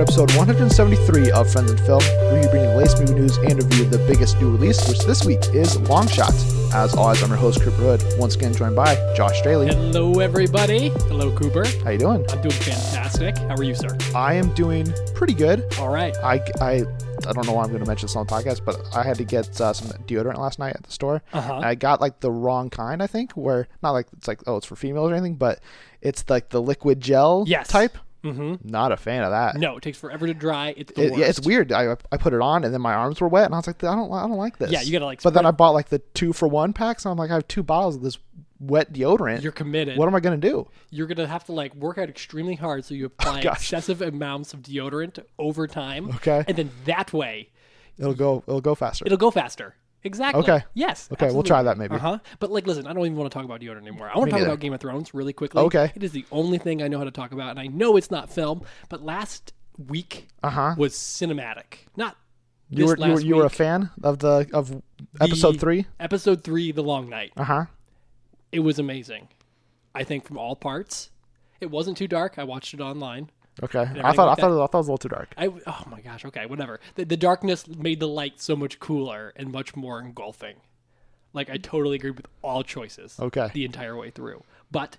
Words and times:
episode 0.00 0.30
173 0.36 1.30
of 1.32 1.50
Friends 1.50 1.70
and 1.70 1.80
Film, 1.80 2.00
where 2.02 2.42
you 2.42 2.48
bring 2.50 2.62
the 2.62 2.76
latest 2.76 3.00
movie 3.00 3.14
news 3.14 3.36
and 3.38 3.62
review 3.62 3.84
of 3.84 3.90
the 3.90 3.98
biggest 4.06 4.38
new 4.40 4.50
release, 4.50 4.88
which 4.88 5.00
this 5.00 5.24
week 5.24 5.40
is 5.52 5.76
Long 5.88 6.06
Shot. 6.06 6.32
As 6.72 6.94
always, 6.94 7.22
I'm 7.22 7.30
your 7.30 7.38
host, 7.38 7.60
Cooper 7.62 7.76
Hood, 7.96 8.04
once 8.18 8.36
again 8.36 8.54
joined 8.54 8.76
by 8.76 8.94
Josh 9.16 9.38
Straley. 9.38 9.66
Hello, 9.68 10.20
everybody. 10.20 10.90
Hello, 11.08 11.34
Cooper. 11.36 11.64
How 11.84 11.90
you 11.90 11.98
doing? 11.98 12.24
I'm 12.30 12.40
doing 12.42 12.52
fantastic. 12.54 13.38
How 13.38 13.56
are 13.56 13.62
you, 13.62 13.74
sir? 13.74 13.96
I 14.14 14.34
am 14.34 14.54
doing 14.54 14.92
pretty 15.14 15.34
good. 15.34 15.64
All 15.78 15.88
right. 15.88 16.14
I, 16.18 16.34
I, 16.60 16.84
I 17.26 17.32
don't 17.32 17.46
know 17.46 17.54
why 17.54 17.64
I'm 17.64 17.70
going 17.70 17.82
to 17.82 17.86
mention 17.88 18.06
this 18.06 18.14
on 18.16 18.26
the 18.26 18.32
podcast, 18.32 18.64
but 18.64 18.78
I 18.94 19.02
had 19.02 19.16
to 19.16 19.24
get 19.24 19.60
uh, 19.60 19.72
some 19.72 19.88
deodorant 20.04 20.38
last 20.38 20.58
night 20.58 20.74
at 20.76 20.82
the 20.84 20.92
store. 20.92 21.22
Uh-huh. 21.32 21.54
I 21.58 21.74
got 21.74 22.00
like 22.00 22.20
the 22.20 22.30
wrong 22.30 22.70
kind, 22.70 23.02
I 23.02 23.06
think, 23.06 23.32
where 23.32 23.66
not 23.82 23.92
like 23.92 24.06
it's 24.16 24.28
like 24.28 24.40
oh 24.46 24.58
it's 24.58 24.66
for 24.66 24.76
females 24.76 25.10
or 25.10 25.14
anything, 25.14 25.34
but 25.36 25.60
it's 26.02 26.24
like 26.28 26.50
the 26.50 26.62
liquid 26.62 27.00
gel 27.00 27.44
Yes. 27.46 27.66
type. 27.68 27.98
Mm-hmm. 28.24 28.68
Not 28.68 28.90
a 28.92 28.96
fan 28.96 29.22
of 29.22 29.30
that. 29.30 29.56
No, 29.56 29.76
it 29.76 29.82
takes 29.82 29.96
forever 29.98 30.26
to 30.26 30.34
dry. 30.34 30.74
It's 30.76 30.92
the 30.92 31.06
It, 31.12 31.18
yeah, 31.18 31.26
it's 31.26 31.40
weird. 31.40 31.70
I 31.72 31.96
I 32.10 32.16
put 32.16 32.32
it 32.34 32.40
on 32.40 32.64
and 32.64 32.74
then 32.74 32.80
my 32.80 32.94
arms 32.94 33.20
were 33.20 33.28
wet 33.28 33.44
and 33.46 33.54
I 33.54 33.58
was 33.58 33.66
like, 33.66 33.82
I 33.84 33.94
don't 33.94 34.12
I 34.12 34.22
don't 34.22 34.32
like 34.36 34.58
this. 34.58 34.70
Yeah, 34.72 34.82
you 34.82 34.92
gotta, 34.92 35.04
like, 35.04 35.22
But 35.22 35.34
then 35.34 35.46
I 35.46 35.50
bought 35.52 35.70
like 35.70 35.88
the 35.88 36.00
two 36.00 36.32
for 36.32 36.48
one 36.48 36.72
packs 36.72 37.04
and 37.04 37.12
I'm 37.12 37.18
like, 37.18 37.30
I 37.30 37.34
have 37.34 37.46
two 37.48 37.62
bottles 37.62 37.96
of 37.96 38.02
this 38.02 38.18
wet 38.60 38.92
deodorant. 38.92 39.40
You're 39.42 39.52
committed. 39.52 39.96
what 39.96 40.08
am 40.08 40.16
I 40.16 40.20
gonna 40.20 40.36
do? 40.36 40.68
You're 40.90 41.06
gonna 41.06 41.28
have 41.28 41.44
to 41.44 41.52
like 41.52 41.74
work 41.76 41.96
out 41.98 42.08
extremely 42.08 42.56
hard 42.56 42.84
so 42.84 42.94
you 42.94 43.06
apply 43.06 43.42
Oh, 43.46 43.50
excessive 43.52 44.02
amounts 44.02 44.52
of 44.52 44.62
deodorant 44.62 45.20
over 45.38 45.68
time. 45.68 46.10
Okay. 46.16 46.44
And 46.48 46.56
then 46.56 46.70
that 46.86 47.12
way 47.12 47.50
It'll 47.98 48.14
go 48.14 48.42
it'll 48.48 48.60
go 48.60 48.74
faster. 48.74 49.04
it'll 49.06 49.18
go 49.18 49.30
faster. 49.30 49.74
Exactly. 50.04 50.42
Okay. 50.42 50.64
Yes. 50.74 51.08
Okay, 51.12 51.30
we'll 51.32 51.42
try 51.42 51.62
that 51.62 51.76
maybe. 51.76 51.96
Uh 51.96 51.98
huh. 51.98 52.18
But 52.38 52.50
like, 52.50 52.66
listen, 52.66 52.86
I 52.86 52.92
don't 52.92 53.04
even 53.04 53.16
want 53.16 53.30
to 53.30 53.34
talk 53.36 53.44
about 53.44 53.60
deodorant 53.60 53.82
anymore. 53.82 54.10
I 54.12 54.16
want 54.18 54.30
to 54.30 54.36
talk 54.36 54.46
about 54.46 54.60
Game 54.60 54.72
of 54.72 54.80
Thrones 54.80 55.12
really 55.12 55.32
quickly. 55.32 55.60
Okay. 55.62 55.92
It 55.94 56.02
is 56.04 56.12
the 56.12 56.24
only 56.30 56.58
thing 56.58 56.82
I 56.82 56.88
know 56.88 56.98
how 56.98 57.04
to 57.04 57.10
talk 57.10 57.32
about, 57.32 57.50
and 57.50 57.58
I 57.60 57.66
know 57.66 57.96
it's 57.96 58.10
not 58.10 58.30
film. 58.30 58.62
But 58.88 59.02
last 59.02 59.52
week 59.88 60.28
Uh 60.42 60.50
huh. 60.50 60.74
was 60.78 60.94
cinematic. 60.94 61.86
Not 61.96 62.16
You 62.70 62.86
were 62.86 62.96
you 62.98 63.12
were, 63.12 63.20
you 63.20 63.36
were 63.36 63.44
a 63.46 63.50
fan 63.50 63.90
of 64.02 64.18
the 64.20 64.48
of 64.52 64.82
episode 65.20 65.54
The- 65.54 65.58
three. 65.58 65.86
Episode 65.98 66.44
three, 66.44 66.70
The 66.72 66.82
Long 66.82 67.08
Night. 67.08 67.32
Uh 67.36 67.44
huh. 67.44 67.64
It 68.52 68.60
was 68.60 68.78
amazing. 68.78 69.28
I 69.94 70.04
think 70.04 70.24
from 70.24 70.38
all 70.38 70.54
parts. 70.56 71.10
It 71.60 71.70
wasn't 71.72 71.96
too 71.96 72.06
dark. 72.08 72.38
I 72.38 72.44
watched 72.44 72.72
it 72.72 72.80
online. 72.80 73.30
Okay. 73.62 73.80
I 73.80 74.12
thought 74.12 74.28
I 74.28 74.40
thought 74.40 74.50
it, 74.50 74.62
I 74.62 74.66
thought 74.66 74.74
it 74.74 74.76
was 74.76 74.88
a 74.88 74.92
little 74.92 74.98
too 74.98 75.08
dark. 75.08 75.34
I 75.36 75.46
oh 75.48 75.84
my 75.90 76.00
gosh. 76.00 76.24
Okay, 76.24 76.46
whatever. 76.46 76.80
The, 76.94 77.04
the 77.04 77.16
darkness 77.16 77.66
made 77.66 78.00
the 78.00 78.08
light 78.08 78.40
so 78.40 78.56
much 78.56 78.78
cooler 78.78 79.32
and 79.36 79.50
much 79.52 79.76
more 79.76 80.00
engulfing. 80.00 80.56
Like 81.32 81.50
I 81.50 81.56
totally 81.56 81.96
agree 81.96 82.10
with 82.10 82.26
all 82.42 82.62
choices. 82.62 83.18
Okay. 83.18 83.50
The 83.52 83.64
entire 83.64 83.96
way 83.96 84.10
through, 84.10 84.44
but 84.70 84.98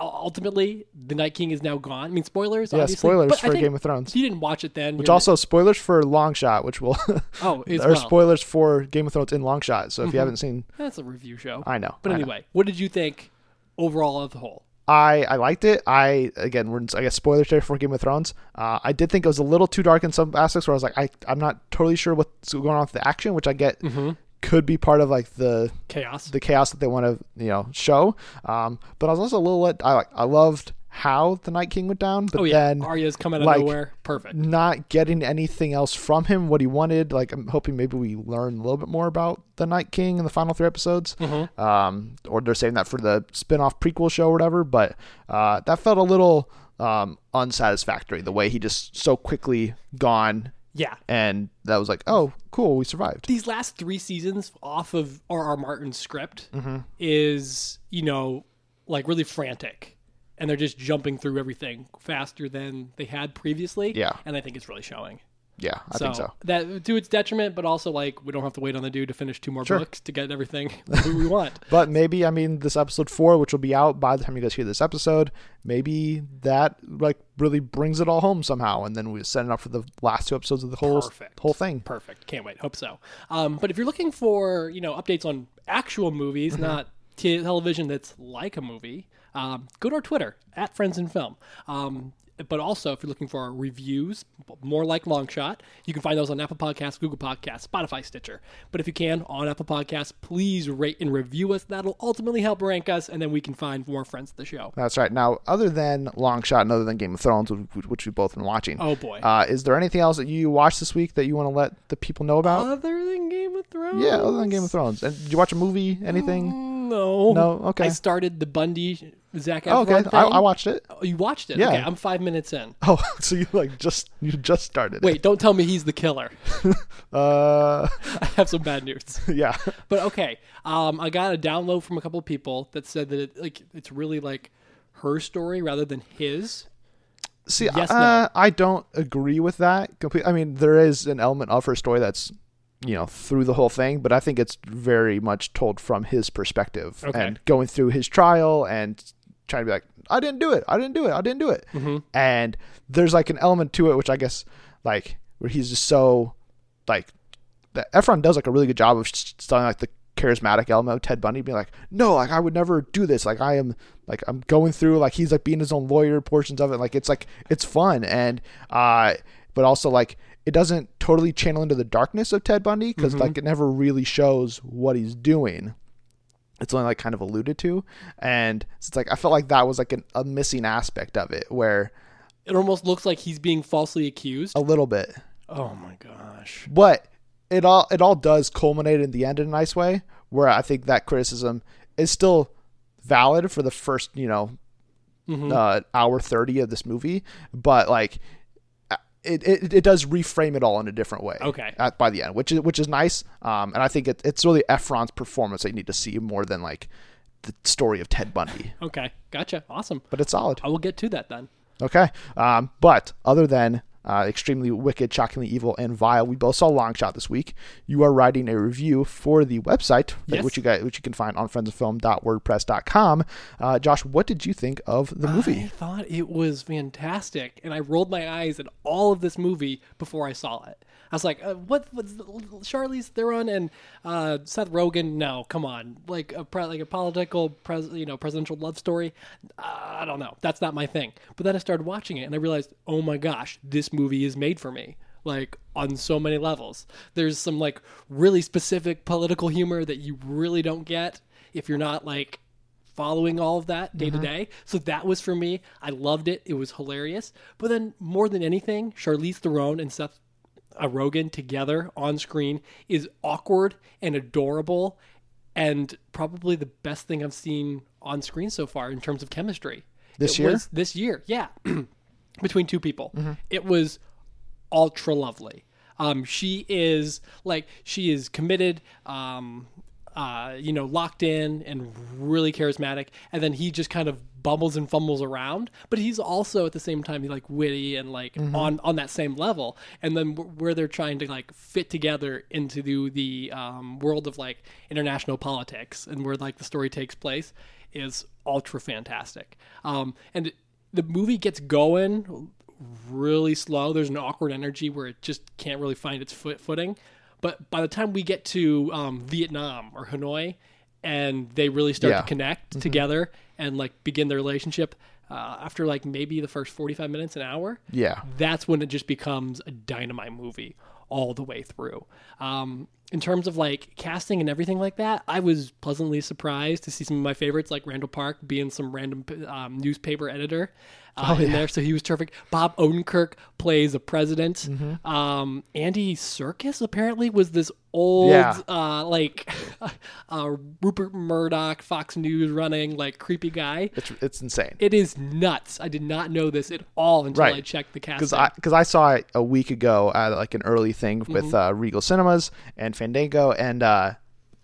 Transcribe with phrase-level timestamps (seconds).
[0.00, 2.04] ultimately, the Night King is now gone.
[2.04, 2.72] I mean, spoilers.
[2.72, 4.10] Yeah, obviously, spoilers but for Game of Thrones.
[4.10, 6.96] If you didn't watch it then, Which also spoilers for Long Shot, which will
[7.42, 7.96] oh, as or well.
[7.96, 9.92] spoilers for Game of Thrones in Long Shot.
[9.92, 10.18] So if you mm-hmm.
[10.18, 11.62] haven't seen, That's a review show.
[11.66, 11.96] I know.
[12.02, 12.22] But I know.
[12.22, 13.30] anyway, what did you think
[13.76, 14.64] overall of the whole?
[14.88, 15.82] I I liked it.
[15.86, 18.32] I again, we're I guess spoilers there for Game of Thrones.
[18.54, 20.76] Uh, I did think it was a little too dark in some aspects where I
[20.76, 23.52] was like, I I'm not totally sure what's going on with the action, which I
[23.52, 24.10] get Mm-hmm.
[24.40, 26.28] could be part of like the Chaos.
[26.30, 28.16] the chaos that they want to you know show.
[28.44, 31.70] Um, but I was also a little let I like I loved how the Night
[31.70, 33.92] King went down, but oh yeah, then Arya's come out of nowhere.
[34.02, 34.34] Perfect.
[34.34, 38.54] not getting anything else from him what he wanted like i'm hoping maybe we learn
[38.54, 41.60] a little bit more about the night king in the final three episodes Mm-hmm.
[41.60, 44.96] um, or they're saying that for the spin-off prequel show or whatever but
[45.28, 46.50] uh, that felt a little
[46.80, 50.94] um, unsatisfactory the way he just so quickly gone Yeah.
[51.06, 55.56] and that was like oh cool we survived these last three seasons off of R.R.
[55.58, 56.78] Martin's script Mm-hmm.
[56.98, 58.44] is, you know,
[58.86, 59.97] like really frantic.
[60.38, 63.92] And they're just jumping through everything faster than they had previously.
[63.96, 64.12] Yeah.
[64.24, 65.20] And I think it's really showing.
[65.60, 68.60] yeah i think so That to its detriment, but also like we don't have to
[68.60, 69.80] wait on the dude to finish two more Sure.
[69.80, 70.70] books to get everything
[71.04, 71.52] we we want.
[71.76, 74.42] but maybe i mean this episode four which will be out by the time you
[74.42, 75.32] guys hear this episode
[75.64, 76.76] maybe that
[77.06, 79.82] like really brings it all home somehow and then we set it up for the
[80.00, 81.40] last two episodes of the whole Perfect.
[81.40, 82.28] whole thing Perfect.
[82.28, 82.58] Can't wait.
[82.60, 82.98] Hope so.
[83.28, 86.62] Um, but if you're looking for, you know, updates on actual movies, Mm-hmm.
[86.62, 91.08] not t- television that's like a movie, um, go to our Twitter at Friends in
[91.08, 91.36] Film.
[91.66, 92.12] Um,
[92.48, 94.24] but also, if you're looking for our reviews,
[94.62, 98.40] more like Long Shot, you can find those on Apple Podcasts, Google Podcasts, Spotify, Stitcher.
[98.70, 101.64] But if you can, on Apple Podcasts, please rate and review us.
[101.64, 104.72] That'll ultimately help rank us, and then we can find more friends of the show.
[104.76, 105.10] That's right.
[105.10, 108.44] Now, other than Long Shot and other than Game of Thrones, which- we've both been
[108.44, 109.18] watching, Oh boy.
[109.20, 111.88] uh, is there anything else that you watched this week that you want to let
[111.88, 112.64] the people know about?
[112.68, 114.00] other than Game of Thrones?
[114.00, 115.02] yeah, other than Game of Thrones.
[115.02, 115.98] And did you watch a movie?
[116.04, 116.88] Anything?
[116.88, 117.32] No.
[117.32, 117.50] No?
[117.64, 117.86] Okay.
[117.86, 120.08] I started the Bundy Zac Efron Oh, okay.
[120.16, 120.86] I, I watched it.
[120.88, 121.58] Oh, you watched it?
[121.58, 121.68] Yeah.
[121.68, 122.74] Okay, I'm five minutes in.
[122.82, 125.02] Oh, so you like just you just started?
[125.02, 126.30] Wait, don't tell me he's the killer.
[127.10, 127.88] Uh,
[128.20, 129.18] I have some bad news.
[129.26, 129.56] yeah.
[129.88, 133.18] But okay, um, I got a download from a couple of people that said that
[133.20, 134.50] it, like it's really like
[134.92, 136.66] her story rather than his.
[137.46, 139.98] See, Yes, uh, I don't agree with that.
[140.00, 140.26] Complete.
[140.26, 142.30] I mean, there is an element of her story that's
[142.84, 146.28] you know through the whole thing, but I think it's very much told from his
[146.28, 147.18] perspective Okay.
[147.26, 149.02] and going through his trial and
[149.48, 151.50] trying to be like, I didn't do it, I didn't do it, I didn't do
[151.50, 151.66] it.
[151.72, 151.98] Mm-hmm.
[152.14, 152.56] And
[152.88, 154.44] there's like an element to it which I guess
[154.84, 156.34] like where he's just so
[156.86, 157.08] like
[157.74, 161.02] that Efron does like a really good job of selling like the charismatic element of
[161.02, 163.24] Ted Bundy being like, no, like I would never do this.
[163.24, 163.74] Like I am
[164.06, 166.78] like I'm going through like he's like being his own lawyer portions of it.
[166.78, 168.40] Like it's like it's fun and
[168.70, 169.14] uh
[169.54, 173.38] but also like it doesn't totally channel into the darkness of Ted Bundy because like
[173.38, 175.74] it never really shows what he's doing.
[176.60, 177.84] It's only like kind of alluded to,
[178.18, 181.44] and it's like I felt like that was like an, a missing aspect of it,
[181.50, 181.92] where
[182.44, 184.56] It almost looks like he's being falsely accused.
[184.56, 185.14] a little bit,
[185.48, 186.66] Oh my gosh.
[186.70, 187.06] but
[187.50, 190.60] it all it all does culminate in the end in a nice way where i
[190.60, 191.62] think that criticism
[191.96, 192.50] is still
[193.02, 194.50] valid for the first you know
[195.26, 195.52] Mm-hmm.
[195.52, 197.22] uh, hour 30 of this movie
[197.54, 198.18] but like
[199.28, 201.74] it, it, it does reframe it all in a different way Okay.
[201.78, 204.44] at, by the end which is which is nice um, and i think it, it's
[204.44, 206.88] really efron's performance that you need to see more than like
[207.42, 209.62] the story of ted bundy Okay, gotcha.
[209.70, 210.02] Awesome.
[210.10, 211.48] but it's solid I will get to that then.
[211.80, 212.08] Okay.
[212.36, 216.26] Um, but other than uh, extremely wicked, shockingly evil, and vile.
[216.26, 217.54] We both saw Longshot this week.
[217.86, 220.42] You are writing a review for the website, Yes.
[220.42, 223.24] which you guys, which you can find on friendsofilm.wordpress.com.
[223.60, 225.64] Uh, Josh, what did you think of the movie?
[225.64, 229.82] I thought it was fantastic, and I rolled my eyes at all of this movie
[229.98, 230.84] before I saw it.
[231.10, 231.86] I was like, uh, "What?
[231.92, 233.70] What's Charlize Theron and
[234.04, 235.14] uh, Seth Rogen?
[235.14, 239.14] No, come on, like a pre- like a political, pres- you know, presidential love story.
[239.58, 240.36] Uh, I don't know.
[240.40, 243.16] That's not my thing." But then I started watching it, and I realized, oh my
[243.16, 244.96] gosh, this movie is made for me.
[245.24, 246.86] Like on so many levels.
[247.14, 251.20] There's some like really specific political humor that you really don't get
[251.52, 252.40] if you're not like
[252.94, 254.48] following all of that day to day.
[254.64, 255.60] So that was for me.
[255.80, 256.42] I loved it.
[256.44, 257.32] It was hilarious.
[257.56, 260.18] But then more than anything, Charlize Theron and Seth
[260.78, 264.98] uh, Rogen together on screen is awkward and adorable
[265.54, 269.84] and probably the best thing I've seen on screen so far in terms of chemistry.
[270.18, 270.52] This It year?
[270.52, 271.48] was this year, yeah.
[272.42, 273.12] Between two people.
[273.50, 273.98] It was
[274.70, 275.64] ultra lovely.
[275.98, 279.66] Um, she is like she is committed, um,
[280.14, 283.08] uh, you know, locked in and really charismatic.
[283.32, 286.80] And then he just kind of bumbles and fumbles around, but he's also at the
[286.80, 289.76] same time like witty and like on on that same level.
[290.02, 294.38] And then where they're trying to like fit together into the the um, world of
[294.38, 297.52] like international politics and where like the story takes place
[297.92, 299.56] is ultra fantastic.
[299.84, 300.52] Um, and
[300.92, 302.50] the movie gets going
[303.10, 303.92] really slow.
[303.92, 306.96] There's an awkward energy where it just can't really find its foot footing.
[307.40, 310.56] But by the time we get to um, Vietnam or Hanoi,
[311.04, 312.20] and they really start Yeah.
[312.22, 314.94] to connect together and like begin the relationship,
[315.30, 318.22] uh, after like maybe the first 45 minutes, an hour, Yeah.
[318.38, 320.76] that's when it just becomes a dynamite movie
[321.10, 322.06] all the way through.
[322.40, 326.90] Um, in terms of like casting and everything like that, I was pleasantly surprised to
[326.90, 330.72] see some of my favorites, like Randall Park being some random um, newspaper editor
[331.16, 332.32] uh, Oh, in there, so he was terrific.
[332.50, 334.68] Bob Odenkirk plays a president.
[334.70, 335.06] Mm-hmm.
[335.10, 338.56] Um, Andy Serkis apparently was this old, Yeah.
[338.68, 339.50] uh, like
[340.28, 340.50] uh,
[340.80, 343.90] Rupert Murdoch, Fox News running like creepy guy.
[343.96, 344.76] It's it's insane.
[344.78, 345.80] It is nuts.
[345.80, 347.54] I did not know this at all until Right.
[347.56, 348.32] I checked the cast because.
[348.32, 351.54] I because I saw it a week ago at like an early thing with Mm-hmm.
[351.56, 354.14] uh, Regal Cinemas and Fandango, and uh,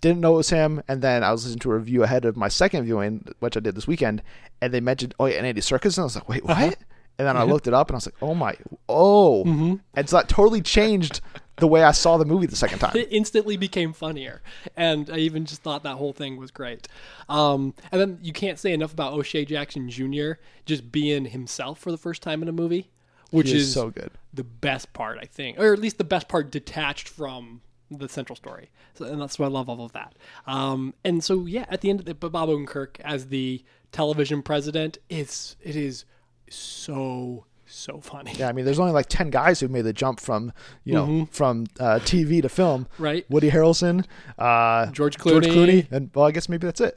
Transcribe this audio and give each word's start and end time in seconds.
didn't 0.01 0.21
know 0.21 0.35
it 0.35 0.39
was 0.39 0.51
him. 0.51 0.83
And 0.89 1.01
then 1.01 1.25
I 1.25 1.33
was 1.33 1.45
listening 1.45 1.61
to 1.61 1.71
a 1.71 1.79
review 1.79 2.03
ahead 2.03 2.25
of 2.25 2.37
my 2.37 2.49
second 2.49 2.85
viewing, 2.85 3.27
which 3.41 3.57
I 3.57 3.61
did 3.61 3.75
this 3.75 3.87
weekend, 3.87 4.23
and 4.61 4.73
they 4.75 4.81
mentioned 4.81 5.15
oh 5.19 5.27
yeah, 5.27 5.37
and 5.37 5.47
Andy 5.47 5.61
Serkis, 5.61 5.97
and 5.97 6.03
I 6.03 6.05
was 6.05 6.15
like, 6.17 6.29
wait, 6.29 6.45
what? 6.45 6.57
Uh-huh. 6.59 6.73
And 7.17 7.29
then 7.29 7.37
I 7.37 7.45
looked 7.45 7.69
it 7.69 7.75
up, 7.75 7.89
and 7.91 7.95
I 7.95 7.99
was 7.99 8.07
like, 8.07 8.17
oh 8.21 8.35
my, 8.35 8.57
oh, 8.89 9.45
Mm-hmm. 9.45 9.75
and 9.95 10.09
so 10.11 10.17
that 10.17 10.29
totally 10.29 10.61
changed 10.61 11.21
the 11.59 11.69
way 11.69 11.85
I 11.85 11.93
saw 11.93 12.17
the 12.17 12.25
movie 12.25 12.47
the 12.47 12.57
second 12.57 12.81
time. 12.81 12.91
it 12.97 13.07
instantly 13.13 13.57
became 13.57 13.93
funnier. 13.93 14.43
And 14.77 15.09
I 15.09 15.19
even 15.19 15.45
just 15.45 15.63
thought 15.63 15.85
that 15.85 15.95
whole 15.95 16.13
thing 16.13 16.37
was 16.37 16.51
great. 16.51 16.89
Um, 17.29 17.73
and 17.93 18.01
then 18.01 18.19
you 18.21 18.33
can't 18.33 18.59
say 18.59 18.73
enough 18.73 18.93
about 18.93 19.13
O'Shea 19.13 19.45
Jackson 19.45 19.89
Jr. 19.89 20.33
just 20.67 20.91
being 20.91 21.27
himself 21.27 21.79
for 21.79 21.93
the 21.93 21.97
first 21.97 22.21
time 22.21 22.43
in 22.43 22.49
a 22.49 22.53
movie, 22.53 22.91
which 23.31 23.47
is 23.53 23.69
is 23.69 23.73
so 23.75 23.91
good. 23.91 24.11
the 24.33 24.43
best 24.43 24.93
part, 24.93 25.17
I 25.23 25.27
think, 25.27 25.57
or 25.61 25.73
at 25.73 25.79
least 25.79 25.99
the 25.99 26.03
best 26.05 26.27
part 26.27 26.51
detached 26.51 27.09
from 27.09 27.61
the 27.91 28.09
central 28.09 28.37
story. 28.37 28.71
So, 28.95 29.05
and 29.05 29.21
that's 29.21 29.39
why 29.39 29.47
I 29.47 29.51
love 29.51 29.69
all 29.69 29.85
of 29.85 29.93
that. 29.93 30.15
Um, 30.47 30.95
and 31.05 31.23
so, 31.23 31.47
yeah, 31.47 31.67
at 31.69 31.81
the 31.81 31.91
end 31.91 32.01
of 32.01 32.07
the, 32.07 32.15
Bob 32.15 32.49
Odenkirk 32.49 33.01
as 33.01 33.29
the 33.29 33.65
television 33.93 34.43
president, 34.43 34.99
it's 35.09 35.57
it 35.63 35.77
is 35.77 36.05
so 36.49 37.47
so 37.67 38.01
funny. 38.01 38.33
Yeah, 38.37 38.49
I 38.49 38.53
mean, 38.53 38.65
there's 38.65 38.79
only 38.79 38.93
like 38.93 39.07
ten 39.09 39.31
guys 39.31 39.61
who 39.61 39.69
made 39.69 39.83
the 39.83 39.93
jump 39.93 40.21
from 40.21 40.53
you 40.85 40.95
know 40.95 41.29
from 41.31 41.67
uh, 41.81 41.99
TV 42.03 42.43
to 42.43 42.49
film. 42.49 42.85
Mm-hmm. 42.85 43.03
Right. 43.03 43.31
Woody 43.31 43.51
Harrelson, 43.51 44.05
uh, 44.39 44.87
George 44.87 45.17
George 45.19 45.45
Clooney. 45.47 45.53
Clooney, 45.53 45.93
and 45.93 46.11
well, 46.15 46.27
I 46.27 46.31
guess 46.31 46.49
maybe 46.49 46.67
that's 46.67 46.81
it. 46.81 46.95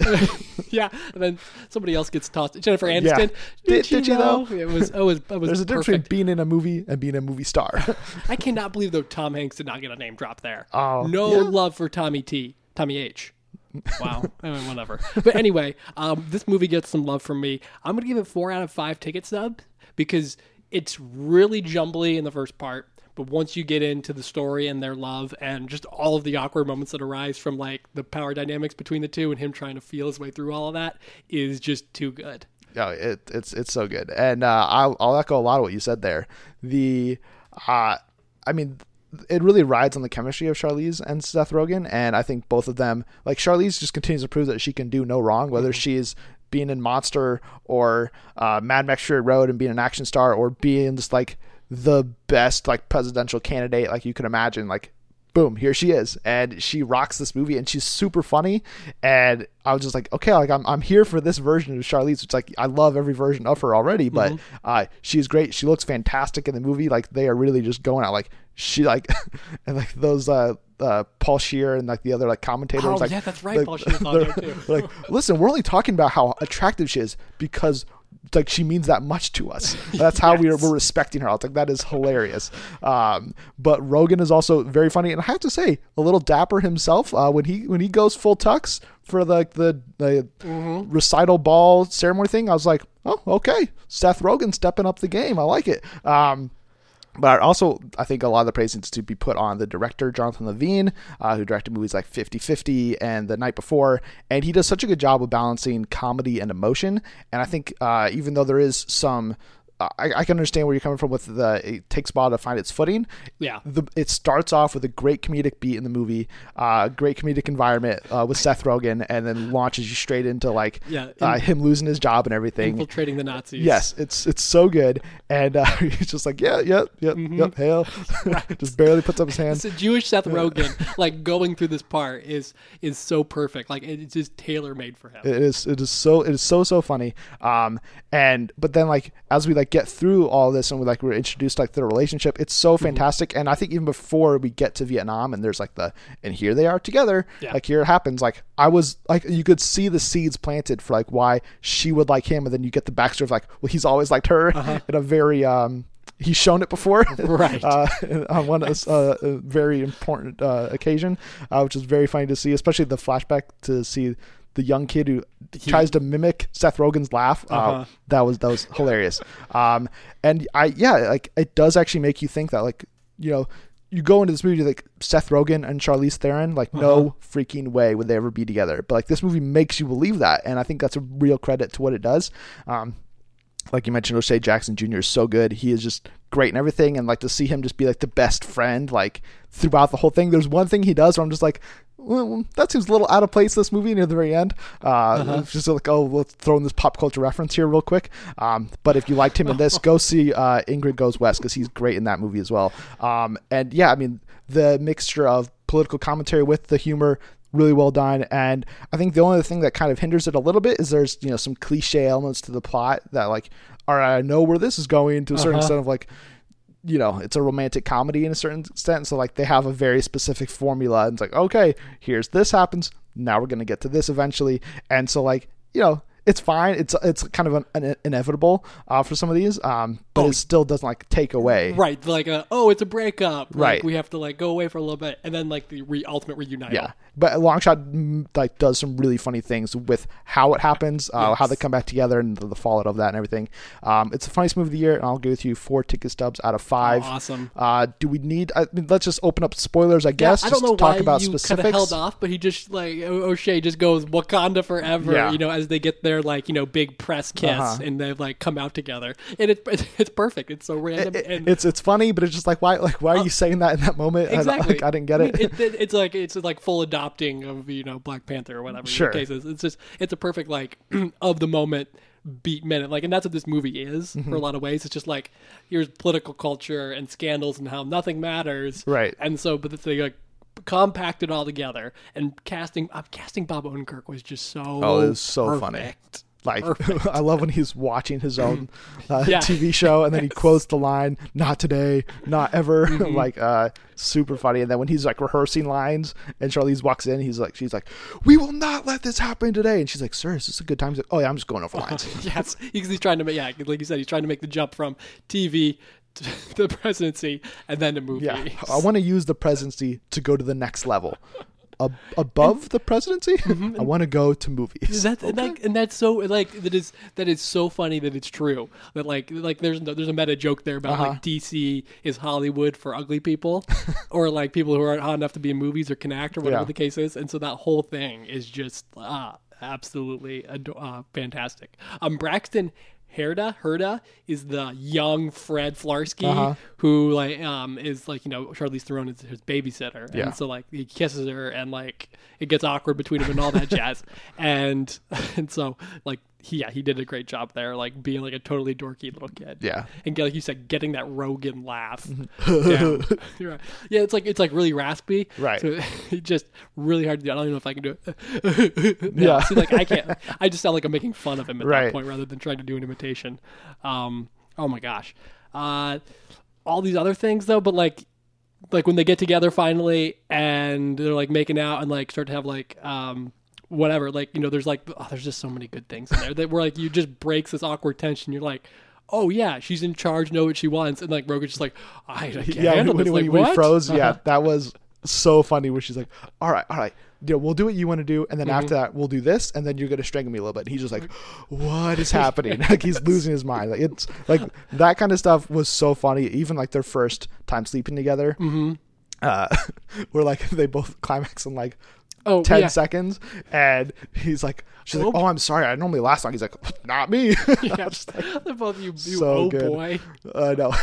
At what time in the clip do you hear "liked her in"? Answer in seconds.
154.12-154.96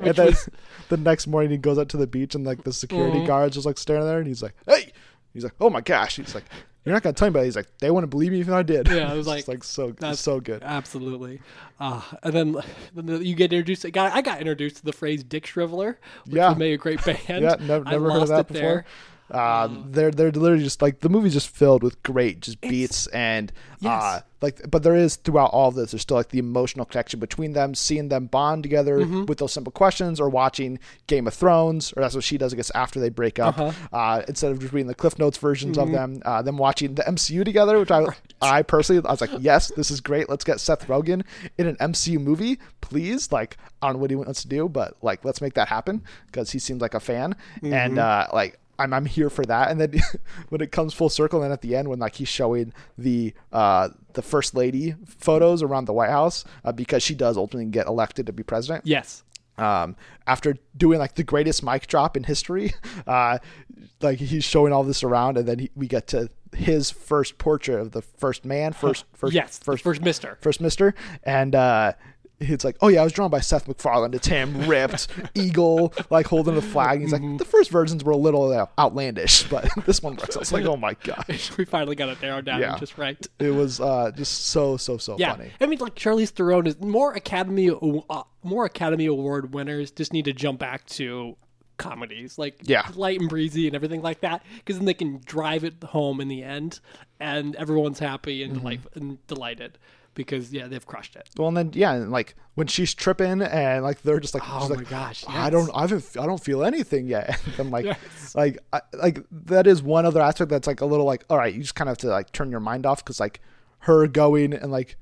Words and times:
and 0.00 0.14
then 0.14 0.26
was- 0.26 0.48
the 0.88 0.96
next 0.96 1.26
morning 1.26 1.50
he 1.50 1.56
goes 1.58 1.78
out 1.78 1.88
to 1.90 1.96
the 1.96 2.06
beach 2.06 2.34
and 2.34 2.44
like 2.46 2.64
the 2.64 2.72
security 2.72 3.18
Mhm. 3.18 3.26
guards 3.26 3.54
just 3.54 3.66
like 3.66 3.78
staring 3.78 4.04
there 4.04 4.18
and 4.18 4.26
he's 4.26 4.42
like 4.42 4.54
hey 4.66 4.92
he's 5.34 5.44
like 5.44 5.54
oh 5.60 5.70
my 5.70 5.80
gosh 5.80 6.16
he's 6.16 6.34
like 6.34 6.44
you're 6.84 6.94
not 6.94 7.02
gonna 7.02 7.12
tell 7.12 7.26
anybody 7.26 7.44
he's 7.46 7.56
like 7.56 7.66
they 7.80 7.90
wouldn't 7.90 8.08
believe 8.10 8.32
me 8.32 8.40
if 8.40 8.48
I 8.48 8.62
did 8.62 8.88
Yeah, 8.88 9.12
it 9.12 9.16
was 9.16 9.26
It's 9.26 9.28
like, 9.28 9.48
like 9.48 9.64
so 9.64 9.90
that's- 9.92 10.20
so 10.20 10.40
good 10.40 10.62
Absolutely. 10.62 11.40
Uh, 11.80 12.00
and 12.22 12.32
then, 12.32 12.56
then 12.94 13.22
you 13.24 13.34
get 13.36 13.52
introduced. 13.52 13.84
I 13.84 13.90
got, 13.90 14.12
I 14.12 14.20
got 14.20 14.40
introduced 14.40 14.78
to 14.78 14.84
the 14.84 14.92
phrase 14.92 15.22
"Dick 15.22 15.44
Shriveler," 15.46 15.94
which 16.24 16.34
Yeah. 16.34 16.54
make 16.54 16.74
a 16.74 16.76
great 16.76 17.04
band. 17.04 17.18
Yeah, 17.28 17.54
never, 17.60 17.84
never 17.84 18.10
heard 18.10 18.22
of 18.22 18.28
that 18.30 18.48
before. 18.48 18.60
there. 18.62 18.84
Um, 19.30 19.86
they're 19.90 20.10
they're 20.10 20.30
literally 20.32 20.64
just 20.64 20.80
like 20.80 21.00
the 21.00 21.08
movie's 21.10 21.34
just 21.34 21.50
filled 21.50 21.82
with 21.82 22.02
great 22.02 22.40
just 22.40 22.60
beats 22.62 23.06
and 23.08 23.52
Yes. 23.80 24.02
uh, 24.02 24.20
like 24.40 24.60
but 24.70 24.82
there 24.82 24.96
is 24.96 25.16
throughout 25.16 25.50
all 25.52 25.68
of 25.68 25.74
this 25.76 25.92
there's 25.92 26.02
still 26.02 26.16
like 26.16 26.30
the 26.30 26.38
emotional 26.40 26.84
connection 26.84 27.20
between 27.20 27.52
them 27.52 27.74
seeing 27.74 28.08
them 28.08 28.26
bond 28.26 28.62
together 28.62 28.98
Mm-hmm. 28.98 29.26
with 29.26 29.38
those 29.38 29.52
simple 29.52 29.70
questions 29.70 30.18
or 30.18 30.28
watching 30.30 30.78
Game 31.06 31.26
of 31.28 31.34
Thrones 31.34 31.92
or 31.96 32.00
that's 32.02 32.14
what 32.14 32.24
she 32.24 32.38
does 32.38 32.52
I 32.54 32.56
guess 32.56 32.70
after 32.74 32.98
they 33.00 33.10
break 33.10 33.38
up 33.38 33.58
Uh-huh. 33.58 33.72
uh, 33.96 34.22
instead 34.26 34.50
of 34.50 34.58
just 34.60 34.72
reading 34.72 34.88
the 34.88 34.94
Cliff 34.94 35.18
Notes 35.18 35.36
versions 35.38 35.76
Mm-hmm. 35.76 35.86
of 35.88 35.92
them 35.92 36.22
uh, 36.24 36.42
them 36.42 36.56
watching 36.56 36.94
the 36.94 37.02
MCU 37.02 37.44
together 37.44 37.78
which 37.78 37.90
I 37.90 38.06
I 38.40 38.62
personally 38.62 39.02
I 39.06 39.10
was 39.10 39.20
like 39.20 39.30
yes 39.40 39.70
this 39.76 39.90
is 39.90 40.00
great 40.00 40.28
let's 40.30 40.44
get 40.44 40.58
Seth 40.58 40.86
Rogen 40.88 41.22
in 41.58 41.66
an 41.66 41.76
MCU 41.76 42.18
movie 42.18 42.58
please 42.80 43.30
like 43.30 43.58
I 43.82 43.86
don't 43.88 43.96
know 43.96 44.00
what 44.00 44.10
he 44.10 44.16
wants 44.16 44.42
to 44.42 44.48
do 44.48 44.68
but 44.68 44.96
like 45.02 45.24
let's 45.24 45.40
make 45.42 45.54
that 45.54 45.68
happen 45.68 46.02
because 46.26 46.50
he 46.50 46.58
seems 46.58 46.80
like 46.80 46.94
a 46.94 47.00
fan 47.00 47.36
Mm-hmm. 47.62 47.74
and 47.74 47.98
uh, 47.98 48.26
like 48.32 48.58
I'm 48.78 48.92
I'm 48.92 49.06
here 49.06 49.30
for 49.30 49.44
that. 49.46 49.70
And 49.70 49.80
then 49.80 50.00
when 50.48 50.60
it 50.60 50.72
comes 50.72 50.94
full 50.94 51.08
circle, 51.08 51.42
and 51.42 51.52
at 51.52 51.60
the 51.62 51.74
end 51.76 51.88
when 51.88 51.98
like 51.98 52.16
he's 52.16 52.28
showing 52.28 52.72
the 52.96 53.34
uh 53.52 53.88
the 54.14 54.22
first 54.22 54.54
lady 54.54 54.94
photos 55.06 55.62
around 55.62 55.86
the 55.86 55.92
White 55.92 56.10
House 56.10 56.44
uh, 56.64 56.72
because 56.72 57.02
she 57.02 57.14
does 57.14 57.36
ultimately 57.36 57.70
get 57.70 57.86
elected 57.86 58.26
to 58.26 58.32
be 58.32 58.42
president. 58.42 58.86
Yes. 58.86 59.24
Um, 59.56 59.96
after 60.28 60.56
doing 60.76 61.00
like 61.00 61.16
the 61.16 61.24
greatest 61.24 61.64
mic 61.64 61.88
drop 61.88 62.16
in 62.16 62.22
history, 62.22 62.74
uh, 63.06 63.38
like 64.00 64.18
he's 64.20 64.44
showing 64.44 64.72
all 64.72 64.84
this 64.84 65.02
around, 65.02 65.36
and 65.36 65.48
then 65.48 65.58
he, 65.58 65.70
we 65.74 65.88
get 65.88 66.06
to 66.08 66.28
his 66.54 66.90
first 66.90 67.38
portrait 67.38 67.80
of 67.80 67.90
the 67.90 68.02
first 68.02 68.44
man, 68.44 68.72
first 68.72 69.04
first 69.12 69.34
yes. 69.34 69.58
first 69.58 69.82
First 69.82 70.00
Mister. 70.02 70.38
first 70.40 70.60
mister 70.60 70.94
and 71.24 71.54
uh 71.54 71.92
it's 72.40 72.64
like, 72.64 72.76
oh 72.80 72.88
yeah, 72.88 73.00
I 73.00 73.04
was 73.04 73.12
drawn 73.12 73.30
by 73.30 73.40
Seth 73.40 73.66
MacFarlane. 73.66 74.14
It's 74.14 74.26
him, 74.28 74.68
ripped, 74.68 75.08
eagle, 75.34 75.92
like 76.10 76.26
holding 76.26 76.54
the 76.54 76.62
flag. 76.62 77.00
He's 77.00 77.12
Mm-hmm. 77.12 77.30
like, 77.30 77.38
the 77.38 77.44
first 77.44 77.70
versions 77.70 78.04
were 78.04 78.12
a 78.12 78.16
little 78.16 78.52
uh, 78.52 78.66
outlandish, 78.78 79.42
but 79.44 79.68
this 79.86 80.02
one 80.02 80.14
works. 80.16 80.36
I 80.36 80.38
was 80.38 80.52
like, 80.52 80.64
oh 80.66 80.76
my 80.76 80.94
god, 81.02 81.24
we 81.58 81.64
finally 81.64 81.96
got 81.96 82.08
it 82.10 82.22
narrowed 82.22 82.44
down 82.44 82.60
Yeah. 82.60 82.76
just 82.78 82.96
right. 82.96 83.24
it 83.38 83.50
was 83.50 83.80
uh, 83.80 84.12
just 84.14 84.46
so 84.46 84.76
so 84.76 84.98
so 84.98 85.16
Yeah, 85.18 85.32
funny. 85.34 85.50
I 85.60 85.66
mean, 85.66 85.78
like 85.80 85.94
Charlize 85.96 86.30
Theron 86.30 86.66
is 86.66 86.78
more 86.80 87.12
Academy 87.14 87.70
uh, 87.70 88.22
more 88.44 88.64
Academy 88.64 89.06
Award 89.06 89.52
winners 89.52 89.90
just 89.90 90.12
need 90.12 90.26
to 90.26 90.32
jump 90.32 90.60
back 90.60 90.86
to 90.86 91.36
comedies 91.76 92.38
like 92.38 92.56
Yeah. 92.64 92.88
light 92.94 93.20
and 93.20 93.28
breezy 93.28 93.66
and 93.68 93.76
everything 93.76 94.02
like 94.02 94.20
that 94.22 94.42
because 94.56 94.76
then 94.78 94.84
they 94.86 94.94
can 94.94 95.20
drive 95.24 95.62
it 95.64 95.74
home 95.84 96.20
in 96.20 96.26
the 96.28 96.42
end 96.42 96.80
and 97.20 97.54
everyone's 97.56 97.98
happy 98.00 98.40
Mm-hmm. 98.40 98.50
and, 98.52 98.60
delight- 98.60 98.80
and 98.94 99.26
delighted 99.28 99.78
because 100.18 100.52
yeah 100.52 100.66
they've 100.66 100.84
crushed 100.84 101.16
it. 101.16 101.30
Well, 101.38 101.48
and 101.48 101.56
then 101.56 101.70
yeah, 101.72 101.94
and 101.94 102.10
like 102.10 102.34
when 102.56 102.66
she's 102.66 102.92
tripping 102.92 103.40
and 103.40 103.82
like 103.84 104.02
they're 104.02 104.18
just 104.20 104.34
like, 104.34 104.42
Oh 104.46 104.68
my 104.68 104.74
like, 104.74 104.90
gosh, 104.90 105.24
I 105.28 105.48
don't, 105.48 105.70
I 105.72 105.82
haven't, 105.82 106.04
I 106.20 106.26
don't 106.26 106.42
feel 106.42 106.64
anything 106.64 107.06
yet. 107.06 107.40
And 107.46 107.60
I'm 107.60 107.70
like, 107.70 107.84
Yes. 107.86 108.34
like, 108.34 108.58
I, 108.72 108.80
like 108.92 109.20
that 109.30 109.66
is 109.68 109.80
one 109.82 110.04
other 110.04 110.20
aspect 110.20 110.50
that's 110.50 110.66
like 110.66 110.80
a 110.80 110.84
little 110.86 111.06
like, 111.06 111.24
all 111.30 111.38
right, 111.38 111.54
you 111.54 111.60
just 111.62 111.76
kind 111.76 111.88
of 111.88 111.92
have 111.92 111.98
to 111.98 112.08
like 112.08 112.32
turn 112.32 112.50
your 112.50 112.60
mind 112.60 112.84
off 112.84 113.02
because 113.02 113.20
like 113.20 113.40
her 113.80 114.06
going 114.08 114.52
and 114.52 114.72
like 114.72 114.96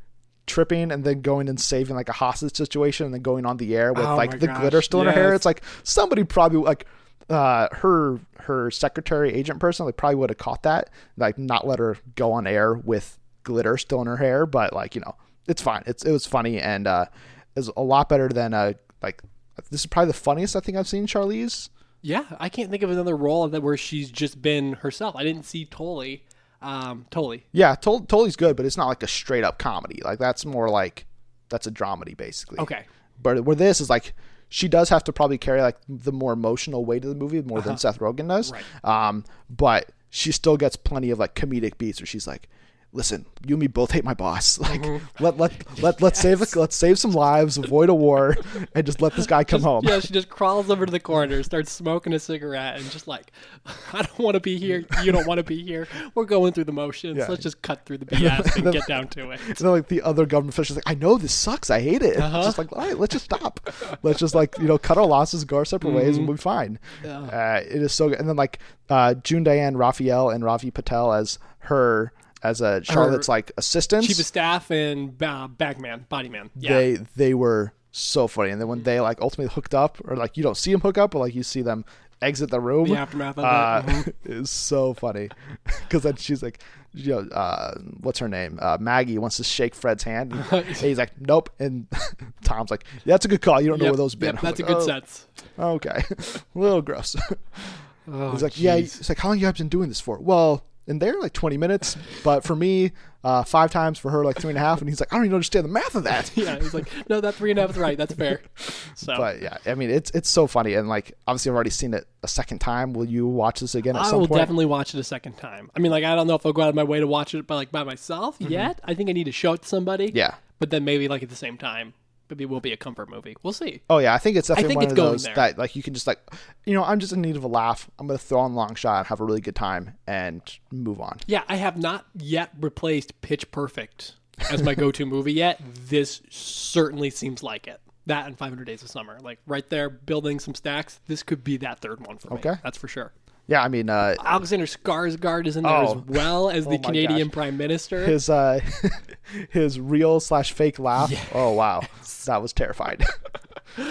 tripping 0.46 0.92
and 0.92 1.02
then 1.02 1.22
going 1.22 1.48
and 1.48 1.58
saving 1.58 1.96
like 1.96 2.08
a 2.10 2.12
hostage 2.12 2.54
situation 2.54 3.06
and 3.06 3.14
then 3.14 3.22
going 3.22 3.44
on 3.46 3.56
the 3.56 3.74
air 3.74 3.92
with 3.92 4.04
Oh 4.06 4.16
like 4.16 4.38
the 4.38 4.46
gosh, 4.46 4.60
glitter 4.60 4.82
still 4.82 5.00
in 5.00 5.06
her 5.06 5.12
hair. 5.12 5.34
It's 5.34 5.46
like 5.46 5.62
somebody 5.82 6.22
probably 6.24 6.58
like 6.60 6.86
uh 7.30 7.66
her 7.72 8.20
her 8.40 8.70
secretary 8.70 9.32
agent 9.34 9.58
person 9.58 9.84
like 9.86 9.96
probably 9.96 10.14
would 10.14 10.30
have 10.30 10.38
caught 10.38 10.62
that 10.62 10.90
like 11.16 11.36
not 11.38 11.66
let 11.66 11.80
her 11.80 11.96
go 12.14 12.30
on 12.32 12.46
air 12.46 12.74
with 12.74 13.18
glitter 13.46 13.76
still 13.78 14.00
in 14.02 14.06
her 14.06 14.16
hair 14.18 14.44
but 14.46 14.72
like 14.72 14.94
you 14.94 15.00
know 15.00 15.14
it's 15.48 15.62
fine 15.62 15.82
it's 15.86 16.04
it 16.04 16.10
was 16.12 16.26
funny 16.26 16.58
and 16.58 16.86
uh 16.86 17.06
is 17.56 17.70
a 17.76 17.82
lot 17.82 18.08
better 18.08 18.28
than 18.28 18.52
uh 18.52 18.72
like 19.02 19.22
this 19.70 19.80
is 19.80 19.86
probably 19.86 20.08
the 20.08 20.18
funniest 20.18 20.54
i 20.56 20.60
think 20.60 20.76
i've 20.76 20.88
seen 20.88 21.06
charlize 21.06 21.68
Yeah, 22.02 22.24
I 22.38 22.48
can't 22.50 22.70
think 22.70 22.82
of 22.82 22.90
another 22.90 23.16
role 23.16 23.48
that 23.48 23.62
where 23.62 23.76
she's 23.76 24.10
just 24.12 24.40
been 24.40 24.74
herself. 24.74 25.16
I 25.16 25.24
didn't 25.24 25.44
see 25.44 25.64
Tully. 25.64 26.24
Um, 26.62 27.06
Tully. 27.10 27.46
yeah 27.52 27.74
Tol- 27.74 28.00
totally 28.00 28.30
good 28.32 28.56
but 28.56 28.66
it's 28.66 28.76
not 28.76 28.86
like 28.88 29.02
a 29.02 29.06
straight 29.08 29.44
up 29.44 29.58
comedy 29.58 30.00
like 30.04 30.18
that's 30.18 30.44
more 30.44 30.68
like 30.68 31.06
that's 31.48 31.66
a 31.66 31.70
dramedy 31.70 32.16
basically 32.16 32.58
Okay. 32.58 32.84
but 33.22 33.44
where 33.44 33.56
this 33.56 33.80
is 33.80 33.88
like 33.90 34.14
she 34.48 34.68
does 34.68 34.88
have 34.90 35.04
to 35.04 35.12
probably 35.12 35.38
carry 35.38 35.60
like 35.62 35.76
the 35.88 36.12
more 36.12 36.32
emotional 36.32 36.84
weight 36.84 37.02
of 37.04 37.10
the 37.10 37.16
movie 37.16 37.42
more 37.42 37.60
than 37.60 37.76
Seth 37.76 37.98
Rogen 37.98 38.28
does. 38.28 38.52
Right. 38.52 38.64
Um, 38.84 39.24
but 39.50 39.90
she 40.10 40.30
still 40.32 40.56
gets 40.56 40.76
plenty 40.76 41.10
of 41.10 41.18
like 41.18 41.34
comedic 41.34 41.78
beats 41.78 42.00
where 42.00 42.06
she's 42.06 42.26
like, 42.28 42.48
"Listen, 42.92 43.26
you 43.46 43.54
and 43.56 43.60
me 43.60 43.66
both 43.66 43.90
hate 43.92 44.04
my 44.04 44.14
boss. 44.14 44.58
Like, 44.66 44.82
let 45.20 45.36
let 45.38 45.82
let 45.82 46.02
let's 46.02 46.20
save 46.26 46.40
let's 46.56 46.74
save 46.76 46.98
some 46.98 47.12
lives, 47.12 47.58
avoid 47.58 47.88
a 47.88 47.94
war, 47.94 48.36
and 48.74 48.84
just 48.86 49.00
let 49.02 49.14
this 49.14 49.26
guy 49.26 49.44
come 49.44 49.62
home." 49.62 49.84
Yeah, 49.86 50.00
she 50.00 50.12
just 50.12 50.28
crawls 50.28 50.70
over 50.70 50.86
to 50.86 50.92
the 50.92 51.00
corner, 51.00 51.42
starts 51.42 51.70
smoking 51.72 52.12
a 52.14 52.18
cigarette, 52.18 52.78
and 52.80 52.90
just 52.90 53.06
like, 53.06 53.32
I 53.92 54.02
don't 54.02 54.18
want 54.18 54.34
to 54.34 54.40
be 54.40 54.56
here. 54.58 54.84
You 55.02 55.12
don't 55.12 55.26
want 55.26 55.38
to 55.38 55.44
be 55.44 55.62
here. 55.62 55.86
We're 56.14 56.24
going 56.24 56.52
through 56.52 56.64
the 56.64 56.72
motions. 56.72 57.18
Yeah. 57.18 57.26
Let's 57.28 57.42
just 57.42 57.62
cut 57.62 57.84
through 57.84 57.98
the 57.98 58.06
BS 58.06 58.56
and 58.56 58.72
get 58.72 58.86
down 58.86 59.08
to 59.08 59.30
it. 59.30 59.40
And 59.46 59.56
then 59.56 59.70
like 59.70 59.88
the 59.88 60.02
other 60.02 60.24
government 60.26 60.54
officials 60.54 60.76
like, 60.76 60.88
I 60.90 60.94
know 60.94 61.18
this 61.18 61.34
sucks. 61.34 61.70
I 61.70 61.80
hate 61.80 62.02
it. 62.02 62.14
It's 62.14 62.20
Uh-huh. 62.20 62.42
just 62.42 62.58
like, 62.58 62.72
all 62.72 62.78
right, 62.78 62.98
let's 62.98 63.12
just 63.12 63.24
stop. 63.26 63.60
let's 64.02 64.18
just 64.18 64.34
like 64.34 64.56
you 64.58 64.64
know 64.66 64.78
cut 64.78 64.96
our 64.98 65.06
losses, 65.06 65.44
go 65.44 65.56
our 65.58 65.64
separate 65.64 65.92
ways, 65.92 66.16
and 66.16 66.26
we'll 66.26 66.36
be 66.36 66.40
fine. 66.42 66.78
Mm-hmm. 67.02 67.06
Yeah. 67.06 67.56
Uh, 67.56 67.60
it 67.60 67.82
is 67.82 67.92
so 67.92 68.08
good. 68.08 68.18
And 68.18 68.28
then 68.28 68.36
like 68.36 68.58
uh, 68.88 69.14
June 69.14 69.42
Diane 69.44 69.76
Raphael 69.76 70.30
and 70.30 70.44
Ravi 70.44 70.70
Patel 70.70 71.12
as 71.12 71.38
her 71.60 72.12
as 72.42 72.60
a 72.60 72.82
Charlotte's 72.84 73.28
like 73.28 73.52
assistant, 73.56 74.04
Chief 74.06 74.18
of 74.18 74.26
staff 74.26 74.70
and 74.70 75.20
uh, 75.22 75.48
bagman, 75.48 76.06
body 76.08 76.28
man. 76.28 76.50
Yeah. 76.58 76.74
They 76.76 76.98
they 77.16 77.34
were 77.34 77.72
so 77.92 78.28
funny. 78.28 78.50
And 78.50 78.60
then 78.60 78.68
when 78.68 78.82
they 78.82 79.00
like 79.00 79.20
ultimately 79.20 79.52
hooked 79.54 79.74
up, 79.74 79.98
or 80.04 80.16
like 80.16 80.36
you 80.36 80.42
don't 80.42 80.56
see 80.56 80.70
them 80.72 80.80
hook 80.80 80.98
up, 80.98 81.12
but 81.12 81.18
like 81.20 81.34
you 81.34 81.42
see 81.42 81.62
them 81.62 81.84
exit 82.22 82.50
the 82.50 82.60
room. 82.60 82.88
The 82.88 82.96
aftermath 82.96 83.38
of 83.38 83.44
uh, 83.44 83.82
it. 83.86 84.22
Mhm. 84.24 84.42
is 84.42 84.50
so 84.50 84.94
funny 84.94 85.28
because 85.64 86.02
then 86.02 86.16
she's 86.16 86.42
like, 86.42 86.60
you 86.92 87.12
know, 87.12 87.28
uh, 87.30 87.74
what's 88.00 88.18
her 88.20 88.28
name? 88.28 88.58
Uh, 88.60 88.78
Maggie 88.80 89.18
wants 89.18 89.36
to 89.38 89.44
shake 89.44 89.74
Fred's 89.74 90.02
hand. 90.02 90.32
And 90.50 90.64
he's 90.76 90.96
like, 90.98 91.18
nope. 91.20 91.50
And 91.58 91.86
Tom's 92.44 92.70
like, 92.70 92.84
yeah, 93.04 93.14
that's 93.14 93.24
a 93.26 93.28
good 93.28 93.42
call. 93.42 93.60
You 93.60 93.68
don't 93.68 93.78
know 93.78 93.86
where 93.86 93.96
those 93.96 94.14
been. 94.14 94.34
yep, 94.34 94.42
that's 94.42 94.60
was 94.62 94.70
a 94.70 94.72
good 94.72 94.82
"Oh, 94.82 94.86
sense. 94.86 95.26
Okay, 95.58 96.02
a 96.54 96.58
little 96.58 96.80
gross. 96.82 97.16
Oh, 98.10 98.30
He's 98.32 98.42
like, 98.42 98.58
yeah. 98.60 98.78
jeez. 98.78 99.00
It's 99.00 99.08
like, 99.08 99.18
how 99.18 99.28
long 99.28 99.38
you 99.38 99.46
guys 99.46 99.58
been 99.58 99.68
doing 99.68 99.88
this 99.88 100.00
for? 100.00 100.18
Well, 100.18 100.64
in 100.86 100.98
there 100.98 101.18
like 101.20 101.32
20 101.32 101.56
minutes, 101.56 101.96
but 102.22 102.44
for 102.44 102.54
me, 102.56 102.92
uh, 103.24 103.42
five 103.42 103.72
times. 103.72 103.98
For 103.98 104.10
her, 104.12 104.24
like 104.24 104.38
three 104.38 104.50
and 104.50 104.56
a 104.56 104.60
half. 104.60 104.80
And 104.80 104.88
he's 104.88 105.00
like, 105.00 105.12
I 105.12 105.16
don't 105.16 105.24
even 105.24 105.34
understand 105.34 105.64
the 105.64 105.68
math 105.70 105.94
of 105.96 106.04
that. 106.04 106.30
Yeah, 106.36 106.56
he's 106.60 106.74
like, 106.74 106.88
no, 107.08 107.20
that 107.20 107.34
three 107.34 107.50
and 107.50 107.58
a 107.58 107.62
half 107.62 107.70
is 107.70 107.76
right. 107.76 107.98
That's 107.98 108.14
fair. 108.14 108.40
So 108.94 109.14
But 109.16 109.42
yeah, 109.42 109.58
I 109.66 109.74
mean, 109.74 109.90
it's 109.90 110.10
it's 110.12 110.28
so 110.28 110.46
funny, 110.46 110.74
and 110.74 110.88
like 110.88 111.12
obviously 111.26 111.50
I've 111.50 111.54
already 111.56 111.70
seen 111.70 111.92
it 111.92 112.06
a 112.22 112.28
second 112.28 112.60
time. 112.60 112.92
Will 112.92 113.04
you 113.04 113.26
watch 113.26 113.60
this 113.60 113.74
again 113.74 113.96
at 113.96 114.02
I 114.02 114.10
some 114.10 114.20
will 114.20 114.28
point? 114.28 114.40
definitely 114.40 114.64
watch 114.66 114.94
it 114.94 115.00
a 115.00 115.04
second 115.04 115.34
time. 115.38 115.70
I 115.76 115.80
mean, 115.80 115.90
like, 115.92 116.04
I 116.04 116.14
don't 116.14 116.26
know 116.26 116.34
if 116.36 116.46
I'll 116.46 116.52
go 116.52 116.62
out 116.62 116.68
of 116.70 116.74
my 116.74 116.84
way 116.84 117.00
to 117.00 117.06
watch 117.06 117.34
it, 117.34 117.46
by 117.46 117.56
like 117.56 117.72
by 117.72 117.82
myself 117.82 118.36
yet. 118.38 118.80
I 118.84 118.94
think 118.94 119.10
I 119.10 119.12
need 119.12 119.24
to 119.24 119.32
show 119.32 119.52
it 119.54 119.62
to 119.62 119.68
somebody. 119.68 120.08
Mm-hmm. 120.08 120.16
Yeah. 120.16 120.34
But 120.58 120.70
then 120.70 120.84
maybe 120.84 121.08
like 121.08 121.22
at 121.22 121.28
the 121.28 121.36
same 121.36 121.58
time, 121.58 121.94
maybe 122.28 122.44
it 122.44 122.50
will 122.50 122.60
be 122.60 122.72
a 122.72 122.76
comfort 122.76 123.08
movie. 123.08 123.36
We'll 123.42 123.52
see. 123.52 123.82
Oh 123.90 123.98
yeah, 123.98 124.14
I 124.14 124.18
think 124.18 124.36
it's 124.36 124.48
definitely 124.48 124.68
think 124.68 124.76
one 124.76 124.84
it's 124.84 124.92
of 124.92 124.96
those 124.96 125.24
there. 125.24 125.34
that 125.34 125.58
like 125.58 125.76
you 125.76 125.82
can 125.82 125.94
just 125.94 126.06
like, 126.06 126.18
you 126.64 126.74
know, 126.74 126.84
I'm 126.84 126.98
just 126.98 127.12
in 127.12 127.20
need 127.22 127.36
of 127.36 127.44
a 127.44 127.48
laugh. 127.48 127.90
I'm 127.98 128.06
gonna 128.06 128.18
throw 128.18 128.40
on 128.40 128.54
long 128.54 128.74
shot, 128.74 128.98
and 128.98 129.06
have 129.08 129.20
a 129.20 129.24
really 129.24 129.40
good 129.40 129.56
time, 129.56 129.94
and 130.06 130.42
move 130.70 131.00
on. 131.00 131.18
Yeah, 131.26 131.42
I 131.48 131.56
have 131.56 131.76
not 131.76 132.06
yet 132.14 132.50
replaced 132.60 133.20
Pitch 133.20 133.50
Perfect 133.50 134.14
as 134.50 134.62
my 134.62 134.74
go-to 134.74 135.06
movie 135.06 135.32
yet. 135.32 135.60
This 135.88 136.22
certainly 136.30 137.10
seems 137.10 137.42
like 137.42 137.66
it. 137.66 137.80
That 138.06 138.26
and 138.26 138.38
500 138.38 138.64
Days 138.64 138.82
of 138.82 138.88
Summer, 138.88 139.18
like 139.20 139.40
right 139.46 139.68
there, 139.68 139.90
building 139.90 140.38
some 140.38 140.54
stacks. 140.54 141.00
This 141.08 141.22
could 141.24 141.42
be 141.42 141.56
that 141.58 141.80
third 141.80 142.06
one 142.06 142.18
for 142.18 142.30
me. 142.30 142.36
Okay. 142.36 142.54
that's 142.62 142.78
for 142.78 142.86
sure. 142.86 143.12
Yeah, 143.48 143.62
I 143.62 143.68
mean, 143.68 143.88
uh, 143.88 144.16
Alexander 144.24 144.66
Skarsgård 144.66 145.46
is 145.46 145.56
in 145.56 145.62
there 145.62 145.72
Oh. 145.72 145.84
as 145.92 145.96
well 146.08 146.50
as 146.50 146.66
Oh 146.66 146.70
the 146.70 146.78
my 146.78 146.82
Canadian 146.82 147.28
gosh. 147.28 147.32
Prime 147.34 147.56
Minister. 147.56 148.04
his 148.04 148.28
uh, 148.28 148.58
his 149.50 149.78
real 149.78 150.18
slash 150.20 150.52
fake 150.52 150.78
laugh. 150.78 151.12
Oh 151.34 151.52
wow, 151.52 151.82
that 152.26 152.42
was 152.42 152.52
terrifying. 152.52 152.98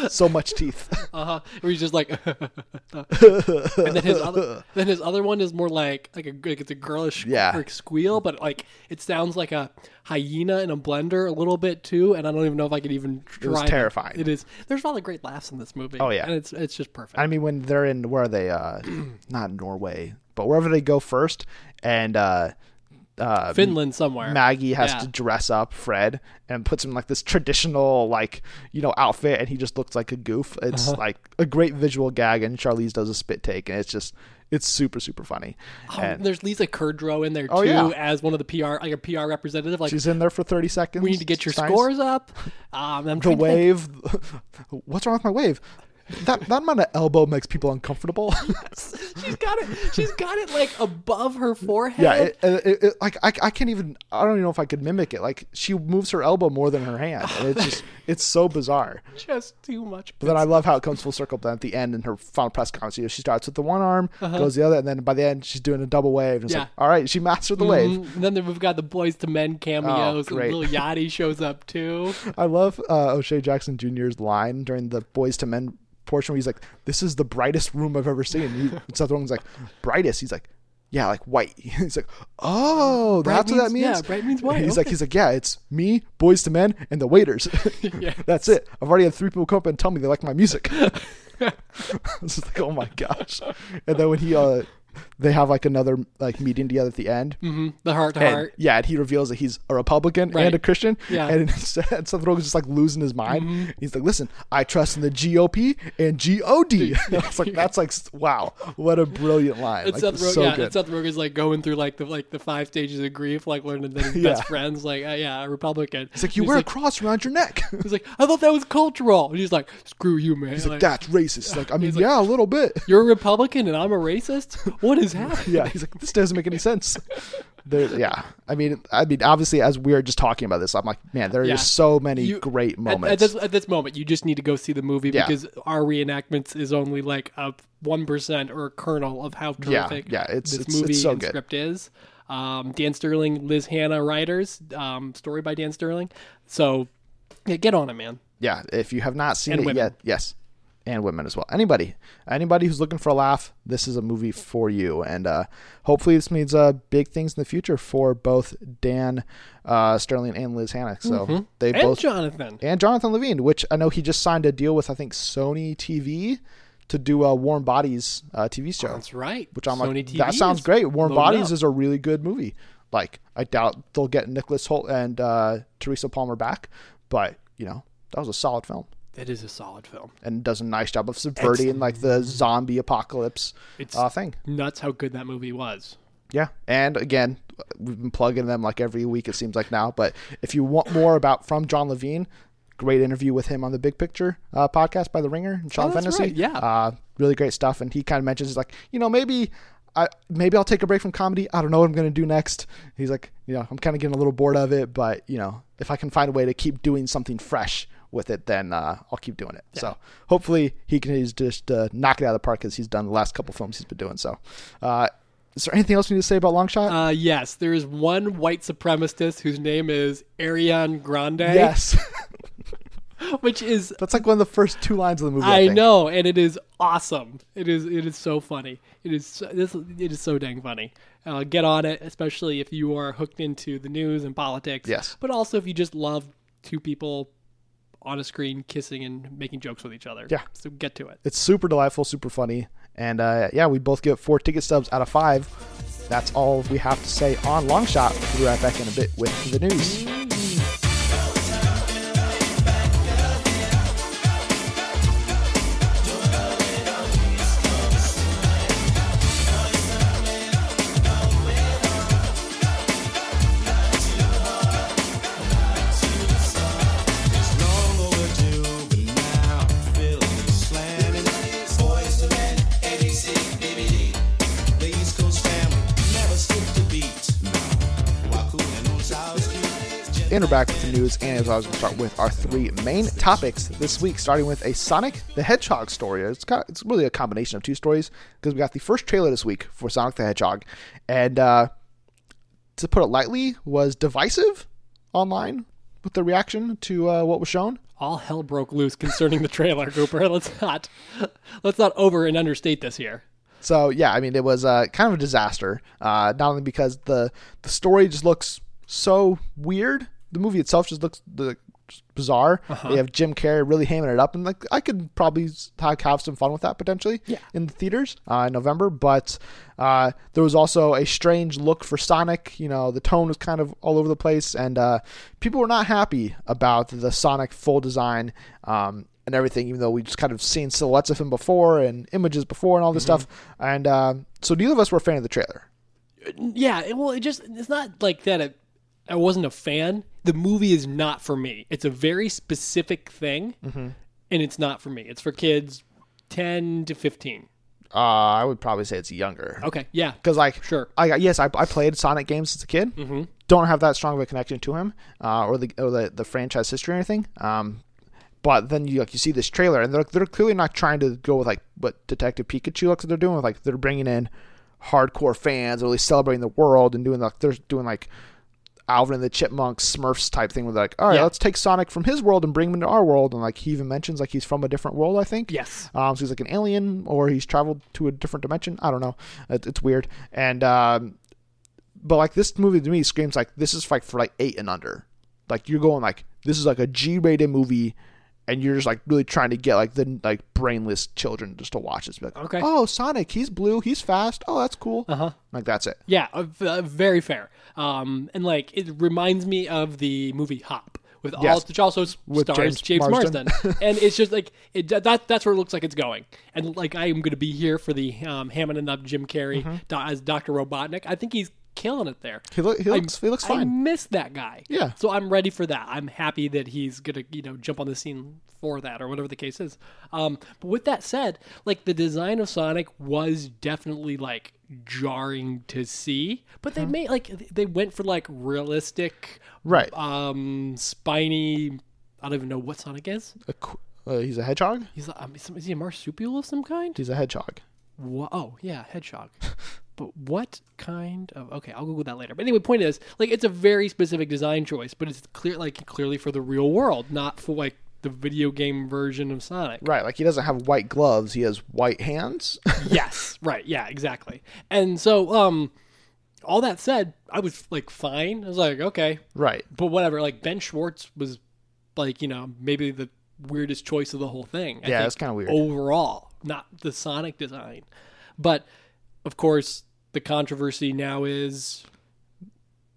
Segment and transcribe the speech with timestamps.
[0.09, 0.89] so much teeth.
[1.15, 1.39] Uh-huh.
[1.61, 2.09] Where he's just like,
[2.93, 6.71] and then his other, then his other one is more like like a like it's
[6.71, 7.53] a girlish Yeah.
[7.55, 9.71] like squeal, but like it sounds like a
[10.03, 12.15] hyena in a blender a little bit too.
[12.15, 13.49] And I don't even know if I could even try.
[13.49, 14.19] was to- terrifying.
[14.19, 14.45] It is.
[14.67, 15.99] There's a lot of great laughs in this movie.
[15.99, 16.25] Oh, yeah.
[16.25, 17.17] and it's it's just perfect.
[17.17, 18.49] I mean, when they're in where are they?
[18.49, 18.81] Uh,
[19.29, 20.15] not Norway.
[20.35, 21.45] but wherever they go first,
[21.81, 22.51] and uh,
[23.17, 24.31] uh, Finland somewhere.
[24.33, 24.99] Maggie has Yeah.
[24.99, 29.39] to dress up Fred and puts him in like this traditional like you know outfit,
[29.39, 30.57] and he just looks like a goof.
[30.61, 30.97] It's Uh-huh.
[30.99, 34.13] like a great visual gag, and Charlize does a spit take, and it's just
[34.51, 35.57] it's super super funny.
[35.89, 37.87] Oh, and there's Lisa Kudrow in there too Oh, yeah.
[37.95, 39.79] as one of the PR, like a PR representative.
[39.79, 41.01] Like she's in there for thirty seconds.
[41.03, 41.67] we need to get your nice.
[41.71, 42.31] scores up.
[42.73, 43.87] Um, I'm The trying to think- wave.
[44.85, 45.61] What's wrong with my wave?
[46.25, 48.31] That that amount of elbow makes people uncomfortable.
[48.77, 49.67] she's got it.
[49.93, 52.03] She's got it like above her forehead.
[52.03, 53.97] yeah, it, it, it, like I, I can't even.
[54.11, 55.21] I don't even know if I could mimic it.
[55.21, 59.01] Like she moves her elbow more than her hand, and it's just it's so bizarre.
[59.17, 60.13] just too much.
[60.19, 61.37] But then I love how it comes full circle.
[61.39, 63.61] Then at the end, in her final press conference, you know, she starts with the
[63.63, 66.41] one arm, goes the other, and then by the end, she's doing a double wave.
[66.41, 66.69] And it's like, Uh-huh.
[66.77, 66.83] Yeah.
[66.83, 67.89] all right, she mastered the wave.
[67.99, 68.15] Mhm.
[68.23, 70.27] And then we've got the Boyz II Men cameos.
[70.31, 72.13] Oh, and Lil Yachty shows up too.
[72.37, 76.47] I love uh, O'Shea Jackson Jr.'s line during the Boyz II Men portion where he's
[76.47, 79.41] like, "This is the brightest room I've ever seen." He, Seth Rogen's like,
[79.81, 80.49] "Brightest?" He's like,
[80.91, 82.07] "Yeah, like white." He's like,
[82.39, 85.13] "Oh, Bright that's what that means- means." yeah, bright means white, He's like, he's like,
[85.13, 87.47] "Yeah, it's me, Boyz II Men, and the waiters."
[87.99, 88.15] Yes.
[88.25, 88.67] That's it.
[88.81, 90.69] I've already had three people come up and tell me they like my music.
[91.41, 93.41] it's just like, oh my gosh.
[93.87, 94.63] And then when he uh
[95.19, 97.35] they have like another like meeting together at the end.
[97.41, 98.53] hmm The heart to And, heart.
[98.57, 100.45] yeah, and he reveals that he's a Republican Right.
[100.45, 100.97] and a Christian.
[101.09, 101.27] Yeah.
[101.29, 103.43] And instead, Seth Rogen's just like losing his mind.
[103.43, 103.71] Mm-hmm.
[103.79, 106.97] He's like, listen, I trust in the GOP and GOD.
[107.13, 109.87] it's like, that's like, wow, what a brilliant line.
[109.87, 110.73] It's like, Seth, Rogen, so yeah, good.
[110.73, 113.91] Seth Rogen's like going through like the like the five stages of grief, like learning
[113.91, 114.33] that his Yeah.
[114.33, 116.09] best friend's like, uh, yeah, a Republican.
[116.13, 117.61] It's like, you he's wear like, a cross around your neck.
[117.83, 119.29] he's like, I thought that was cultural.
[119.29, 120.51] And he's like, screw you, man.
[120.53, 121.55] He's like, that's racist.
[121.55, 122.71] Like, I mean, like- yeah, a little bit.
[122.87, 124.55] You're a Republican and I'm a racist.
[124.85, 125.55] What is happening?
[125.55, 126.97] yeah, he's like, this doesn't make any sense.
[127.67, 130.85] There, yeah, I mean, I mean, obviously, as we are just talking about this, I'm
[130.85, 131.55] like, man, there are Yeah.
[131.55, 133.11] just so many You- great moments.
[133.13, 135.25] at this at this moment, you just need to go see the movie Yeah.
[135.25, 139.87] because our reenactments is only like a one percent or a kernel of how Yeah,
[139.87, 141.29] terrific yeah, it's- this it's- movie it's so and good.
[141.29, 141.89] script is.
[142.29, 146.11] Um, Dan Sterling, Liz Hannah writers, um, story by Dan Sterling.
[146.45, 146.87] So
[147.47, 148.19] yeah, get on it, man.
[148.39, 149.77] yeah, if you have not seen And it women.
[149.77, 150.35] yet, yes,
[150.85, 151.45] and women as well.
[151.51, 151.95] Anybody,
[152.29, 155.01] anybody who's looking for a laugh, this is a movie for you.
[155.03, 155.45] And uh,
[155.83, 159.23] hopefully, this means uh, big things in the future for both Dan
[159.63, 160.97] uh, Sterling and Liz Hannah.
[160.99, 162.59] So they And both Jonathan.
[162.61, 165.75] and Jonathan Levine, which I know he just signed a deal with, I think Sony
[165.75, 166.39] TV
[166.87, 168.89] to do a Warm Bodies uh, TV show.
[168.89, 169.49] That's right.
[169.53, 170.85] which I'm Sony like, TV that sounds great.
[170.91, 171.51] Warm Bodies up.
[171.53, 172.53] is a really good movie.
[172.91, 176.69] Like, I doubt they'll get Nicholas Hoult and uh, Teresa Palmer back,
[177.09, 178.85] but you know, that was a solid film
[179.17, 180.11] It is a solid film.
[180.23, 184.35] and does a nice job of subverting like the zombie apocalypse It's uh, thing.
[184.45, 185.97] nuts how good that movie was.
[186.31, 187.37] Yeah, and again,
[187.79, 189.27] we've been plugging them like every week.
[189.27, 189.91] It seems like now.
[189.91, 192.27] But if you want more about from John Levine,
[192.77, 195.91] great interview with him on the Big Picture uh, podcast by The Ringer and Sean
[195.91, 196.23] Oh, Fennessey.
[196.23, 196.57] right, yeah.
[196.57, 197.79] uh, really great stuff.
[197.79, 199.51] And he kind of mentions like, you know, maybe.
[199.97, 201.47] I, maybe I'll take a break from comedy.
[201.53, 202.67] I don't know what I'm going to do next.
[202.97, 205.37] He's like, you know, I'm kind of getting a little bored of it, but you
[205.37, 208.73] know, if I can find a way to keep doing something fresh with it, then
[208.73, 209.65] uh, I'll keep doing it.
[209.73, 209.97] So
[210.27, 213.11] hopefully he can just uh, knock it out of the park as he's done the
[213.11, 214.17] last couple films he's been doing.
[214.17, 214.39] So,
[214.81, 215.09] uh,
[215.55, 217.07] is there anything else we need to say about Longshot?
[217.07, 221.39] Uh, yes, there is one white supremacist whose name is Ariana Grande.
[221.39, 221.95] yes.
[223.39, 225.45] which is That's like one of the first two lines of the movie.
[225.45, 227.39] I, I know, and it is awesome.
[227.55, 228.79] It is it is so funny.
[229.03, 230.93] It is so, this it is so dang funny.
[231.25, 234.89] Uh, get on it, especially if you are hooked into the news and politics.
[234.89, 235.17] Yes.
[235.19, 236.25] but also if you just love
[236.61, 237.29] two people
[238.05, 240.27] on a screen kissing and making jokes with each other.
[240.29, 240.41] Yeah.
[240.53, 241.19] so get to it.
[241.23, 245.01] It's super delightful, super funny, and uh, yeah, we both give four ticket stubs out
[245.01, 245.47] of five.
[246.07, 248.11] That's all we have to say on Longshot.
[248.33, 250.44] We'll be right back in a bit with the news.
[280.35, 283.05] And we're back with the news, and as always, we'll start with our three main
[283.05, 286.23] topics this week, starting with a Sonic the Hedgehog story.
[286.23, 289.29] It's got, it's really a combination of two stories because we got the first trailer
[289.29, 290.65] this week for Sonic the Hedgehog,
[291.07, 291.69] and uh,
[292.75, 294.67] to put it lightly, was divisive
[295.13, 295.63] online
[296.03, 297.79] with the reaction to uh, what was shown.
[297.97, 300.27] All hell broke loose concerning the trailer, Cooper.
[300.27, 300.89] Let's not
[301.63, 303.23] let's not over and understate this here.
[303.61, 305.81] So yeah, I mean, it was uh, kind of a disaster.
[306.01, 311.01] Uh, not only because the the story just looks so weird, the movie itself just
[311.01, 311.57] looks the
[312.15, 312.61] bizarre.
[312.89, 316.21] They have Jim Carrey really hamming it up, and like I could probably have have
[316.21, 317.37] some fun with that potentially Yeah.
[317.53, 318.89] in the theaters uh, in November.
[318.89, 319.37] But
[319.77, 322.59] uh, there was also a strange look for Sonic.
[322.59, 324.99] You know, the tone was kind of all over the place, and uh,
[325.39, 328.33] people were not happy about the Sonic full design.
[328.63, 332.07] Um, and everything, even though we just kind of seen silhouettes of him before and
[332.13, 333.25] images before and all this stuff,
[333.59, 335.63] and uh, so neither of us were a fan of the trailer.
[336.37, 338.41] Yeah, well, it just it's not like that.
[338.41, 338.59] It,
[339.07, 340.03] I wasn't a fan.
[340.23, 341.65] The movie is not for me.
[341.69, 343.89] It's a very specific thing, Mm-hmm.
[344.31, 345.03] and it's not for me.
[345.03, 345.83] It's for kids
[346.29, 347.47] ten to fifteen.
[347.93, 349.61] Uh, I would probably say it's younger.
[349.63, 350.89] Okay, yeah, because like Sure.
[350.97, 352.95] I yes, I, I played Sonic games as a kid.
[352.95, 353.23] Mm-hmm.
[353.47, 356.25] Don't have that strong of a connection to him uh, or the or the, the
[356.25, 357.27] franchise history or anything.
[357.39, 357.81] Um,
[358.41, 361.15] but then you like you see this trailer and they're they're clearly not trying to
[361.17, 363.41] go with like what Detective Pikachu looks like they're doing.
[363.41, 364.29] Like they're bringing in
[364.85, 368.09] hardcore fans, really celebrating the world and doing like they're doing like
[368.87, 370.65] Alvin and the Chipmunks Smurfs type thing.
[370.65, 371.23] Where they're like, all right, Yeah.
[371.23, 373.33] let's take Sonic from his world and bring him into our world.
[373.33, 375.17] And like he even mentions like he's from a different world.
[375.17, 375.51] I think.
[375.51, 378.77] yes, Um, so he's like an alien, or he's traveled to a different dimension.
[378.81, 379.15] I don't know.
[379.49, 380.07] It, it's weird.
[380.31, 381.17] And um,
[382.03, 384.69] but like this movie to me screams like this is like for like eight and
[384.69, 385.05] under.
[385.49, 387.95] Like you're going like this is like a G-rated movie,
[388.47, 391.79] and you're just like really trying to get like the like brainless children just to
[391.79, 392.21] watch this.
[392.21, 392.59] Like, Okay.
[392.63, 394.43] Oh, Sonic, he's blue, he's fast.
[394.47, 395.05] Oh, that's cool.
[395.07, 395.29] uh huh.
[395.51, 395.97] Like that's it.
[396.05, 397.49] Yeah, uh, uh, very fair.
[397.75, 401.67] Um, and like it reminds me of the movie Hop with all, Yes.
[401.67, 403.47] which also With stars James James, Marsden.
[403.47, 406.25] Marsden, and it's just like it that that's where it looks like it's going.
[406.53, 409.25] And like I am going to be here for the um, hamming it up Jim
[409.25, 409.75] Carrey Mm-hmm.
[409.87, 411.03] do- as Doctor Robotnik.
[411.07, 412.41] I think he's killing it there.
[412.53, 413.83] He, look, he looks he looks I fine.
[413.83, 414.63] miss that guy.
[414.69, 414.93] Yeah.
[414.95, 415.85] So I'm ready for that.
[415.89, 419.27] I'm happy that he's gonna, you know, jump on the scene for that or whatever
[419.27, 419.77] the case is.
[420.13, 424.53] Um, but with that said, like the design of Sonic was definitely like
[424.85, 429.93] jarring to see, but they made like they went for like realistic, Right.
[429.93, 431.79] um, spiny.
[432.21, 433.33] I don't even know what Sonic is.
[433.47, 434.85] A qu- uh, he's a hedgehog.
[434.95, 436.97] He's um, is he a marsupial of some kind?
[436.97, 437.59] He's a hedgehog.
[437.97, 439.29] Wha- oh yeah, hedgehog.
[439.95, 441.51] but what kind of?
[441.53, 442.35] Okay, I'll Google that later.
[442.35, 445.85] But anyway, point is, like, it's a very specific design choice, but it's clear, like,
[445.85, 449.79] clearly for the real world, not for like the video game version of Sonic.
[449.81, 450.03] Right.
[450.03, 451.33] Like he doesn't have white gloves.
[451.33, 452.59] He has white hands.
[452.87, 454.43] yes, right, yeah, exactly.
[454.69, 455.71] And so, um,
[456.43, 458.43] all that said, I was like fine.
[458.43, 459.65] I was like, okay, right.
[459.75, 460.21] but whatever.
[460.21, 461.39] Like Ben Schwartz was,
[461.97, 463.09] like, you know, maybe the
[463.47, 464.81] weirdest choice of the whole thing.
[464.83, 465.49] I Yeah, think, it's kinda weird.
[465.49, 467.81] overall, not the Sonic design.
[468.37, 468.67] But
[469.25, 469.83] of course,
[470.15, 471.83] the controversy now is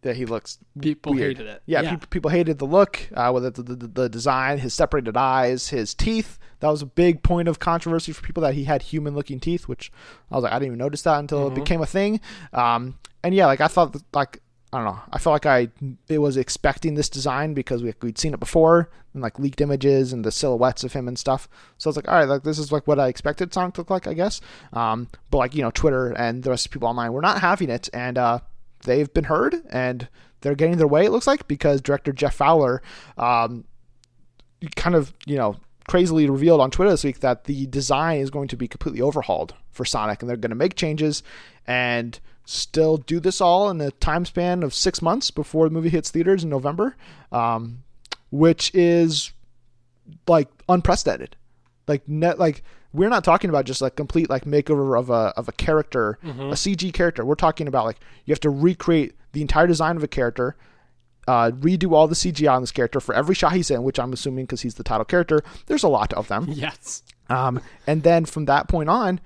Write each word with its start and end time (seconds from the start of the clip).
That 0.03 0.17
he 0.17 0.25
looks 0.25 0.59
people 0.81 1.13
weird. 1.13 1.37
hated 1.37 1.51
it. 1.51 1.63
Yeah, 1.67 1.91
People, 1.91 2.07
people 2.09 2.31
hated 2.31 2.59
the 2.59 2.65
look, 2.65 3.09
uh, 3.15 3.31
whether 3.31 3.51
the, 3.51 3.63
the, 3.63 3.87
the 3.87 4.09
design, 4.09 4.59
his 4.59 4.73
separated 4.73 5.17
eyes, 5.17 5.69
his 5.69 5.93
teeth. 5.95 6.39
That 6.61 6.69
was 6.71 6.83
a 6.83 6.87
big 6.87 7.23
point 7.23 7.47
of 7.49 7.59
controversy 7.59 8.13
for 8.13 8.23
people 8.23 8.43
that 8.43 8.55
he 8.55 8.65
had 8.65 8.83
human 8.83 9.15
looking 9.15 9.39
teeth, 9.41 9.69
which 9.69 9.93
I 10.31 10.37
was 10.37 10.45
like, 10.45 10.53
I 10.53 10.57
didn't 10.57 10.69
even 10.69 10.79
notice 10.79 11.03
that 11.03 11.19
until 11.19 11.49
Mm-hmm. 11.51 11.57
it 11.57 11.61
became 11.61 11.83
a 11.83 11.87
thing. 11.87 12.21
Um, 12.53 12.99
and 13.23 13.35
yeah, 13.35 13.47
like 13.47 13.61
I 13.61 13.69
thought, 13.69 13.97
like 14.15 14.41
I 14.73 14.79
don't 14.79 14.87
know, 14.87 15.01
I 15.11 15.19
felt 15.19 15.33
like 15.33 15.47
I 15.47 15.69
it 16.09 16.19
was 16.19 16.37
expecting 16.37 16.95
this 16.95 17.09
design 17.09 17.55
because 17.55 17.83
we, 17.83 17.95
we'd 18.03 18.19
seen 18.19 18.35
it 18.35 18.41
before 18.41 18.91
and 19.15 19.23
like 19.23 19.39
leaked 19.39 19.63
images 19.63 20.13
and 20.13 20.25
the 20.25 20.31
silhouettes 20.31 20.85
of 20.85 20.93
him 20.93 21.09
and 21.09 21.19
stuff. 21.19 21.49
So 21.79 21.89
I 21.89 21.91
was 21.91 21.97
like, 21.97 22.09
all 22.09 22.15
right, 22.15 22.29
like 22.29 22.43
this 22.43 22.59
is 22.59 22.71
like 22.71 22.87
what 22.87 23.01
I 23.01 23.09
expected 23.09 23.55
Sonic 23.55 23.75
to 23.75 23.81
look 23.81 23.91
like, 23.91 24.07
I 24.07 24.13
guess. 24.13 24.41
Um, 24.75 25.09
but 25.31 25.39
like 25.39 25.55
you 25.55 25.63
know, 25.63 25.71
Twitter 25.71 26.13
and 26.13 26.43
the 26.43 26.51
rest 26.51 26.67
of 26.67 26.73
people 26.73 26.89
online 26.89 27.13
were 27.13 27.23
not 27.23 27.41
having 27.41 27.71
it, 27.71 27.89
and 27.95 28.19
uh, 28.19 28.41
they've 28.85 29.13
been 29.13 29.25
heard 29.25 29.57
and 29.71 30.07
they're 30.41 30.55
getting 30.55 30.77
their 30.77 30.87
way. 30.87 31.07
It 31.07 31.13
looks 31.13 31.27
like 31.27 31.49
because 31.49 31.81
director 31.81 32.13
Jeff 32.13 32.35
Fowler, 32.35 32.83
um, 33.17 33.65
kind 34.77 34.95
of 34.95 35.15
you 35.27 35.37
know 35.37 35.57
crazily 35.89 36.29
revealed 36.29 36.61
on 36.61 36.71
Twitter 36.71 36.91
this 36.91 37.05
week 37.05 37.21
that 37.21 37.45
the 37.45 37.67
design 37.69 38.21
is 38.21 38.29
going 38.29 38.49
to 38.49 38.57
be 38.57 38.69
completely 38.69 39.01
overhauled 39.01 39.55
for 39.71 39.87
Sonic, 39.87 40.21
and 40.21 40.29
they're 40.29 40.37
going 40.37 40.51
to 40.51 40.57
make 40.57 40.75
changes 40.75 41.23
and 41.67 42.21
still 42.49 42.97
do 42.97 43.21
this 43.21 43.43
all 43.43 43.69
in 43.69 43.79
a 43.81 43.91
time 43.91 44.25
span 44.25 44.63
of 44.63 44.73
six 44.73 45.03
months 45.03 45.31
before 45.31 45.69
the 45.69 45.75
movie 45.75 45.91
hits 45.91 46.11
theaters 46.11 46.43
in 46.43 46.49
November, 46.49 46.97
um, 47.31 47.83
which 48.31 48.75
is 48.75 49.33
like 50.27 50.49
unprecedented. 50.69 51.37
Like 51.87 52.09
net, 52.09 52.39
like 52.39 52.63
we're 52.95 53.11
not 53.11 53.23
talking 53.23 53.51
about 53.51 53.67
just 53.67 53.83
like 53.83 53.97
complete 53.97 54.31
like 54.31 54.45
makeover 54.45 54.99
of 54.99 55.11
a 55.11 55.33
of 55.37 55.49
a 55.49 55.53
character, 55.53 56.19
a 56.23 56.55
CG 56.55 56.93
character. 56.95 57.25
We're 57.25 57.35
talking 57.35 57.69
about 57.69 57.85
like 57.85 57.99
you 58.25 58.33
have 58.33 58.41
to 58.41 58.51
recreate 58.51 59.15
the 59.33 59.43
entire 59.43 59.67
design 59.67 59.97
of 59.97 60.03
a 60.03 60.09
character, 60.09 60.57
uh, 61.27 61.51
redo 61.51 61.93
all 61.93 62.09
the 62.09 62.15
CGI 62.15 62.51
on 62.51 62.63
this 62.63 62.73
character 62.73 62.99
for 63.01 63.15
every 63.15 63.35
shot 63.35 63.53
he's 63.53 63.71
in, 63.71 63.83
which 63.83 63.99
I'm 63.99 64.13
assuming 64.15 64.47
because 64.47 64.63
he's 64.63 64.77
the 64.77 64.85
title 64.85 65.05
character. 65.05 65.43
There's 65.67 65.83
a 65.83 65.89
lot 65.89 66.15
of 66.15 66.29
them. 66.29 66.47
Yes. 66.49 67.03
Um, 67.29 67.61
and 67.87 68.03
then 68.03 68.25
from 68.25 68.47
that 68.47 68.69
point 68.69 68.89
on, 68.89 69.21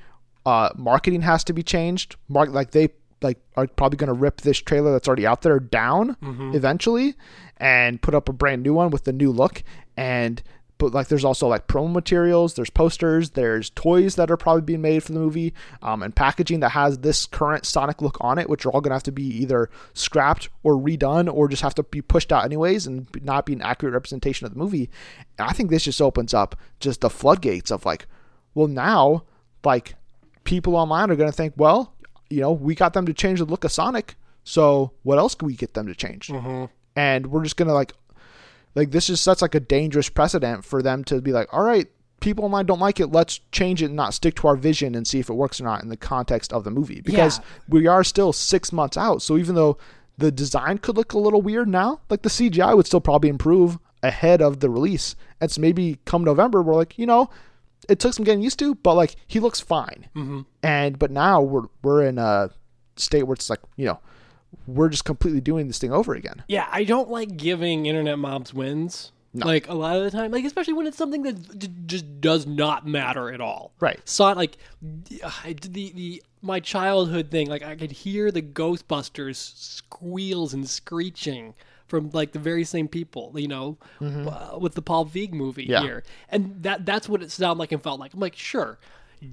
uh, 0.44 0.70
marketing 0.74 1.22
has 1.22 1.44
to 1.44 1.52
be 1.52 1.62
changed. 1.62 2.16
Mark 2.28 2.50
like 2.50 2.72
they 2.72 2.88
like 3.22 3.38
are 3.56 3.66
probably 3.66 3.96
going 3.96 4.08
to 4.08 4.12
rip 4.14 4.40
this 4.40 4.58
trailer 4.58 4.92
that's 4.92 5.08
already 5.08 5.26
out 5.26 5.42
there 5.42 5.60
down 5.60 6.16
eventually, 6.54 7.14
and 7.56 8.00
put 8.02 8.14
up 8.14 8.28
a 8.28 8.32
brand 8.32 8.62
new 8.62 8.74
one 8.74 8.90
with 8.90 9.04
the 9.04 9.12
new 9.12 9.30
look. 9.30 9.62
And 9.96 10.42
but 10.78 10.92
like 10.92 11.06
there's 11.08 11.24
also 11.24 11.46
like 11.46 11.68
promo 11.68 11.92
materials, 11.92 12.54
there's 12.54 12.70
posters, 12.70 13.30
there's 13.30 13.70
toys 13.70 14.16
that 14.16 14.30
are 14.32 14.36
probably 14.36 14.62
being 14.62 14.80
made 14.80 15.02
for 15.04 15.12
the 15.12 15.20
movie, 15.20 15.54
um, 15.80 16.02
and 16.02 16.16
packaging 16.16 16.60
that 16.60 16.70
has 16.70 16.98
this 16.98 17.24
current 17.26 17.64
Sonic 17.64 18.02
look 18.02 18.16
on 18.20 18.38
it, 18.38 18.48
which 18.48 18.66
are 18.66 18.70
all 18.70 18.80
going 18.80 18.90
to 18.90 18.96
have 18.96 19.02
to 19.04 19.12
be 19.12 19.22
either 19.22 19.70
scrapped 19.94 20.48
or 20.64 20.74
redone, 20.74 21.32
or 21.32 21.46
just 21.46 21.62
have 21.62 21.74
to 21.76 21.84
be 21.84 22.02
pushed 22.02 22.32
out 22.32 22.44
anyways, 22.44 22.86
and 22.86 23.06
not 23.22 23.46
be 23.46 23.52
an 23.52 23.62
accurate 23.62 23.94
representation 23.94 24.44
of 24.44 24.54
the 24.54 24.58
movie. 24.58 24.90
And 25.38 25.48
I 25.48 25.52
think 25.52 25.70
this 25.70 25.84
just 25.84 26.02
opens 26.02 26.34
up 26.34 26.56
just 26.80 27.00
the 27.00 27.10
floodgates 27.10 27.70
of 27.70 27.84
like, 27.84 28.06
well 28.54 28.66
now 28.68 29.22
like 29.64 29.94
people 30.44 30.76
online 30.76 31.10
are 31.10 31.16
going 31.16 31.30
to 31.30 31.36
think, 31.36 31.54
well, 31.56 31.94
you 32.32 32.40
know, 32.40 32.52
we 32.52 32.74
got 32.74 32.92
them 32.94 33.06
to 33.06 33.14
change 33.14 33.38
the 33.38 33.44
look 33.44 33.64
of 33.64 33.72
Sonic, 33.72 34.16
so 34.44 34.92
what 35.02 35.18
else 35.18 35.34
can 35.34 35.46
we 35.46 35.54
get 35.54 35.74
them 35.74 35.86
to 35.86 35.94
change? 35.94 36.28
Mm-hmm. 36.28 36.64
And 36.96 37.26
we're 37.28 37.42
just 37.44 37.56
to 37.56 37.64
like, 37.66 37.92
like 38.74 38.90
this 38.90 39.08
is 39.10 39.20
such 39.20 39.42
like 39.42 39.54
a 39.54 39.60
dangerous 39.60 40.08
precedent 40.08 40.64
for 40.64 40.82
them 40.82 41.04
to 41.04 41.20
be 41.20 41.32
like, 41.32 41.52
all 41.52 41.62
right, 41.62 41.88
people 42.20 42.44
online 42.44 42.66
don't 42.66 42.78
like 42.80 43.00
it, 43.00 43.08
let's 43.08 43.40
change 43.50 43.82
it 43.82 43.86
and 43.86 43.96
not 43.96 44.14
stick 44.14 44.34
to 44.36 44.48
our 44.48 44.56
vision 44.56 44.94
and 44.94 45.06
see 45.06 45.18
if 45.18 45.28
it 45.28 45.34
works 45.34 45.60
or 45.60 45.64
not 45.64 45.82
in 45.82 45.88
the 45.88 45.96
context 45.96 46.52
of 46.52 46.64
the 46.64 46.70
movie 46.70 47.00
because 47.00 47.38
Yeah. 47.38 47.44
we 47.68 47.86
are 47.86 48.04
still 48.04 48.32
six 48.32 48.72
months 48.72 48.96
out. 48.96 49.22
So 49.22 49.36
even 49.36 49.54
though 49.54 49.78
the 50.18 50.30
design 50.30 50.78
could 50.78 50.96
look 50.96 51.12
a 51.12 51.18
little 51.18 51.42
weird 51.42 51.68
now, 51.68 52.00
like 52.10 52.22
the 52.22 52.28
CGI 52.28 52.76
would 52.76 52.86
still 52.86 53.00
probably 53.00 53.28
improve 53.30 53.78
ahead 54.02 54.40
of 54.40 54.60
the 54.60 54.70
release. 54.70 55.16
And 55.40 55.50
so 55.50 55.60
maybe 55.60 55.98
come 56.04 56.24
November, 56.24 56.62
we're 56.62 56.74
like, 56.74 56.98
you 56.98 57.06
know, 57.06 57.28
it 57.92 58.00
took 58.00 58.14
some 58.14 58.24
getting 58.24 58.42
used 58.42 58.58
to, 58.58 58.74
but 58.74 58.94
like 58.94 59.16
he 59.26 59.38
looks 59.38 59.60
fine. 59.60 60.08
Mm-hmm. 60.16 60.40
And 60.62 60.98
but 60.98 61.10
now 61.10 61.42
we're 61.42 61.68
we're 61.82 62.02
in 62.04 62.18
a 62.18 62.50
state 62.96 63.24
where 63.24 63.34
it's 63.34 63.50
like 63.50 63.60
you 63.76 63.84
know 63.86 64.00
we're 64.66 64.88
just 64.88 65.04
completely 65.04 65.40
doing 65.40 65.66
this 65.66 65.78
thing 65.78 65.92
over 65.92 66.14
again. 66.14 66.42
Yeah, 66.48 66.68
I 66.70 66.84
don't 66.84 67.10
like 67.10 67.36
giving 67.36 67.86
internet 67.86 68.18
mobs 68.18 68.52
wins 68.54 69.12
Like 69.34 69.68
a 69.68 69.74
lot 69.74 69.96
of 69.96 70.04
the 70.04 70.10
time, 70.10 70.30
like 70.30 70.44
especially 70.44 70.74
when 70.74 70.86
it's 70.86 70.98
something 70.98 71.22
that 71.22 71.58
d- 71.58 71.68
just 71.86 72.20
does 72.20 72.46
not 72.46 72.86
matter 72.86 73.32
at 73.32 73.40
all. 73.40 73.72
Right. 73.80 73.98
Saw 74.06 74.32
it 74.32 74.36
like 74.36 74.58
I 75.44 75.54
did 75.54 75.72
the 75.72 75.92
the 75.92 76.22
my 76.42 76.60
childhood 76.60 77.30
thing. 77.30 77.48
Like 77.48 77.62
I 77.62 77.74
could 77.76 77.92
hear 77.92 78.30
the 78.30 78.42
Ghostbusters 78.42 79.36
squeals 79.36 80.52
and 80.52 80.68
screeching 80.68 81.54
from 81.92 82.08
like 82.14 82.32
the 82.32 82.38
very 82.38 82.64
same 82.64 82.88
people. 82.88 83.32
You 83.36 83.48
know, 83.48 83.76
uh, 84.00 84.58
with 84.58 84.74
the 84.74 84.80
Paul 84.82 85.04
Feig 85.04 85.32
movie 85.32 85.64
Yeah. 85.64 85.82
here, 85.82 86.02
and 86.30 86.62
that 86.62 86.86
that's 86.86 87.06
what 87.06 87.22
it 87.22 87.30
sounded 87.30 87.58
like 87.60 87.70
and 87.70 87.82
felt 87.82 88.00
like. 88.00 88.14
I'm 88.14 88.20
like, 88.20 88.34
sure, 88.34 88.78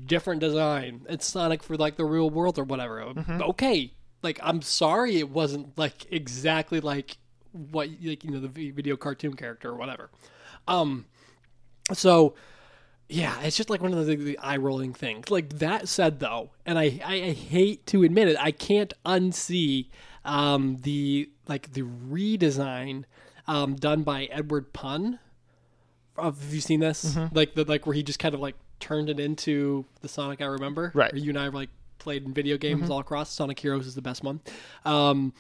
different 0.06 0.42
design. 0.42 1.02
It's 1.08 1.26
Sonic 1.26 1.64
for 1.64 1.78
like 1.78 1.96
the 1.96 2.04
real 2.06 2.30
world 2.30 2.60
or 2.60 2.66
whatever. 2.66 3.02
Okay. 3.28 3.94
Like 4.22 4.40
I'm 4.44 4.62
sorry 4.62 5.18
it 5.20 5.30
wasn't 5.30 5.78
like 5.78 6.12
exactly 6.12 6.82
like 6.82 7.16
what 7.72 7.88
like 8.04 8.26
you 8.26 8.32
know 8.32 8.42
the 8.42 8.50
video 8.72 8.98
cartoon 8.98 9.34
character 9.36 9.70
or 9.70 9.76
whatever. 9.76 10.10
Um 10.68 11.06
so 11.94 12.36
yeah, 13.08 13.40
it's 13.42 13.58
just 13.58 13.70
like 13.72 13.82
one 13.82 13.92
of 13.94 14.06
the, 14.06 14.16
the 14.18 14.38
eye 14.38 14.58
rolling 14.58 14.94
things. 14.94 15.32
Like 15.32 15.50
that 15.60 15.88
said 15.88 16.20
though, 16.20 16.52
and 16.66 16.78
I, 16.78 17.00
I, 17.04 17.14
I 17.16 17.32
hate 17.32 17.88
to 17.88 18.04
admit 18.04 18.28
it, 18.28 18.38
I 18.40 18.52
can't 18.52 18.94
unsee 19.06 19.88
um 20.26 20.78
the 20.82 21.30
like 21.50 21.74
the 21.74 21.82
redesign 21.82 23.04
um 23.48 23.76
done 23.76 24.04
by 24.04 24.26
Edward 24.26 24.72
Pun. 24.74 25.20
Have 26.18 26.38
you 26.54 26.62
seen 26.62 26.80
this? 26.80 27.18
Like 27.34 27.56
the 27.56 27.66
like 27.66 27.86
where 27.86 27.96
he 27.96 28.04
just 28.04 28.20
kind 28.20 28.36
of 28.36 28.42
like 28.42 28.56
turned 28.80 29.10
it 29.10 29.20
into 29.20 29.86
the 30.02 30.08
Sonic 30.08 30.42
I 30.42 30.46
remember. 30.46 30.92
Right. 30.94 31.12
Where 31.12 31.22
you 31.22 31.30
and 31.30 31.40
I 31.40 31.48
like 31.48 31.70
played 31.98 32.24
in 32.24 32.34
video 32.34 32.58
games 32.58 32.90
all 32.90 33.00
across. 33.00 33.32
Sonic 33.32 33.60
Heroes 33.60 33.88
is 33.88 33.96
the 33.96 34.02
best 34.02 34.24
one. 34.24 34.40
Um, 34.86 35.34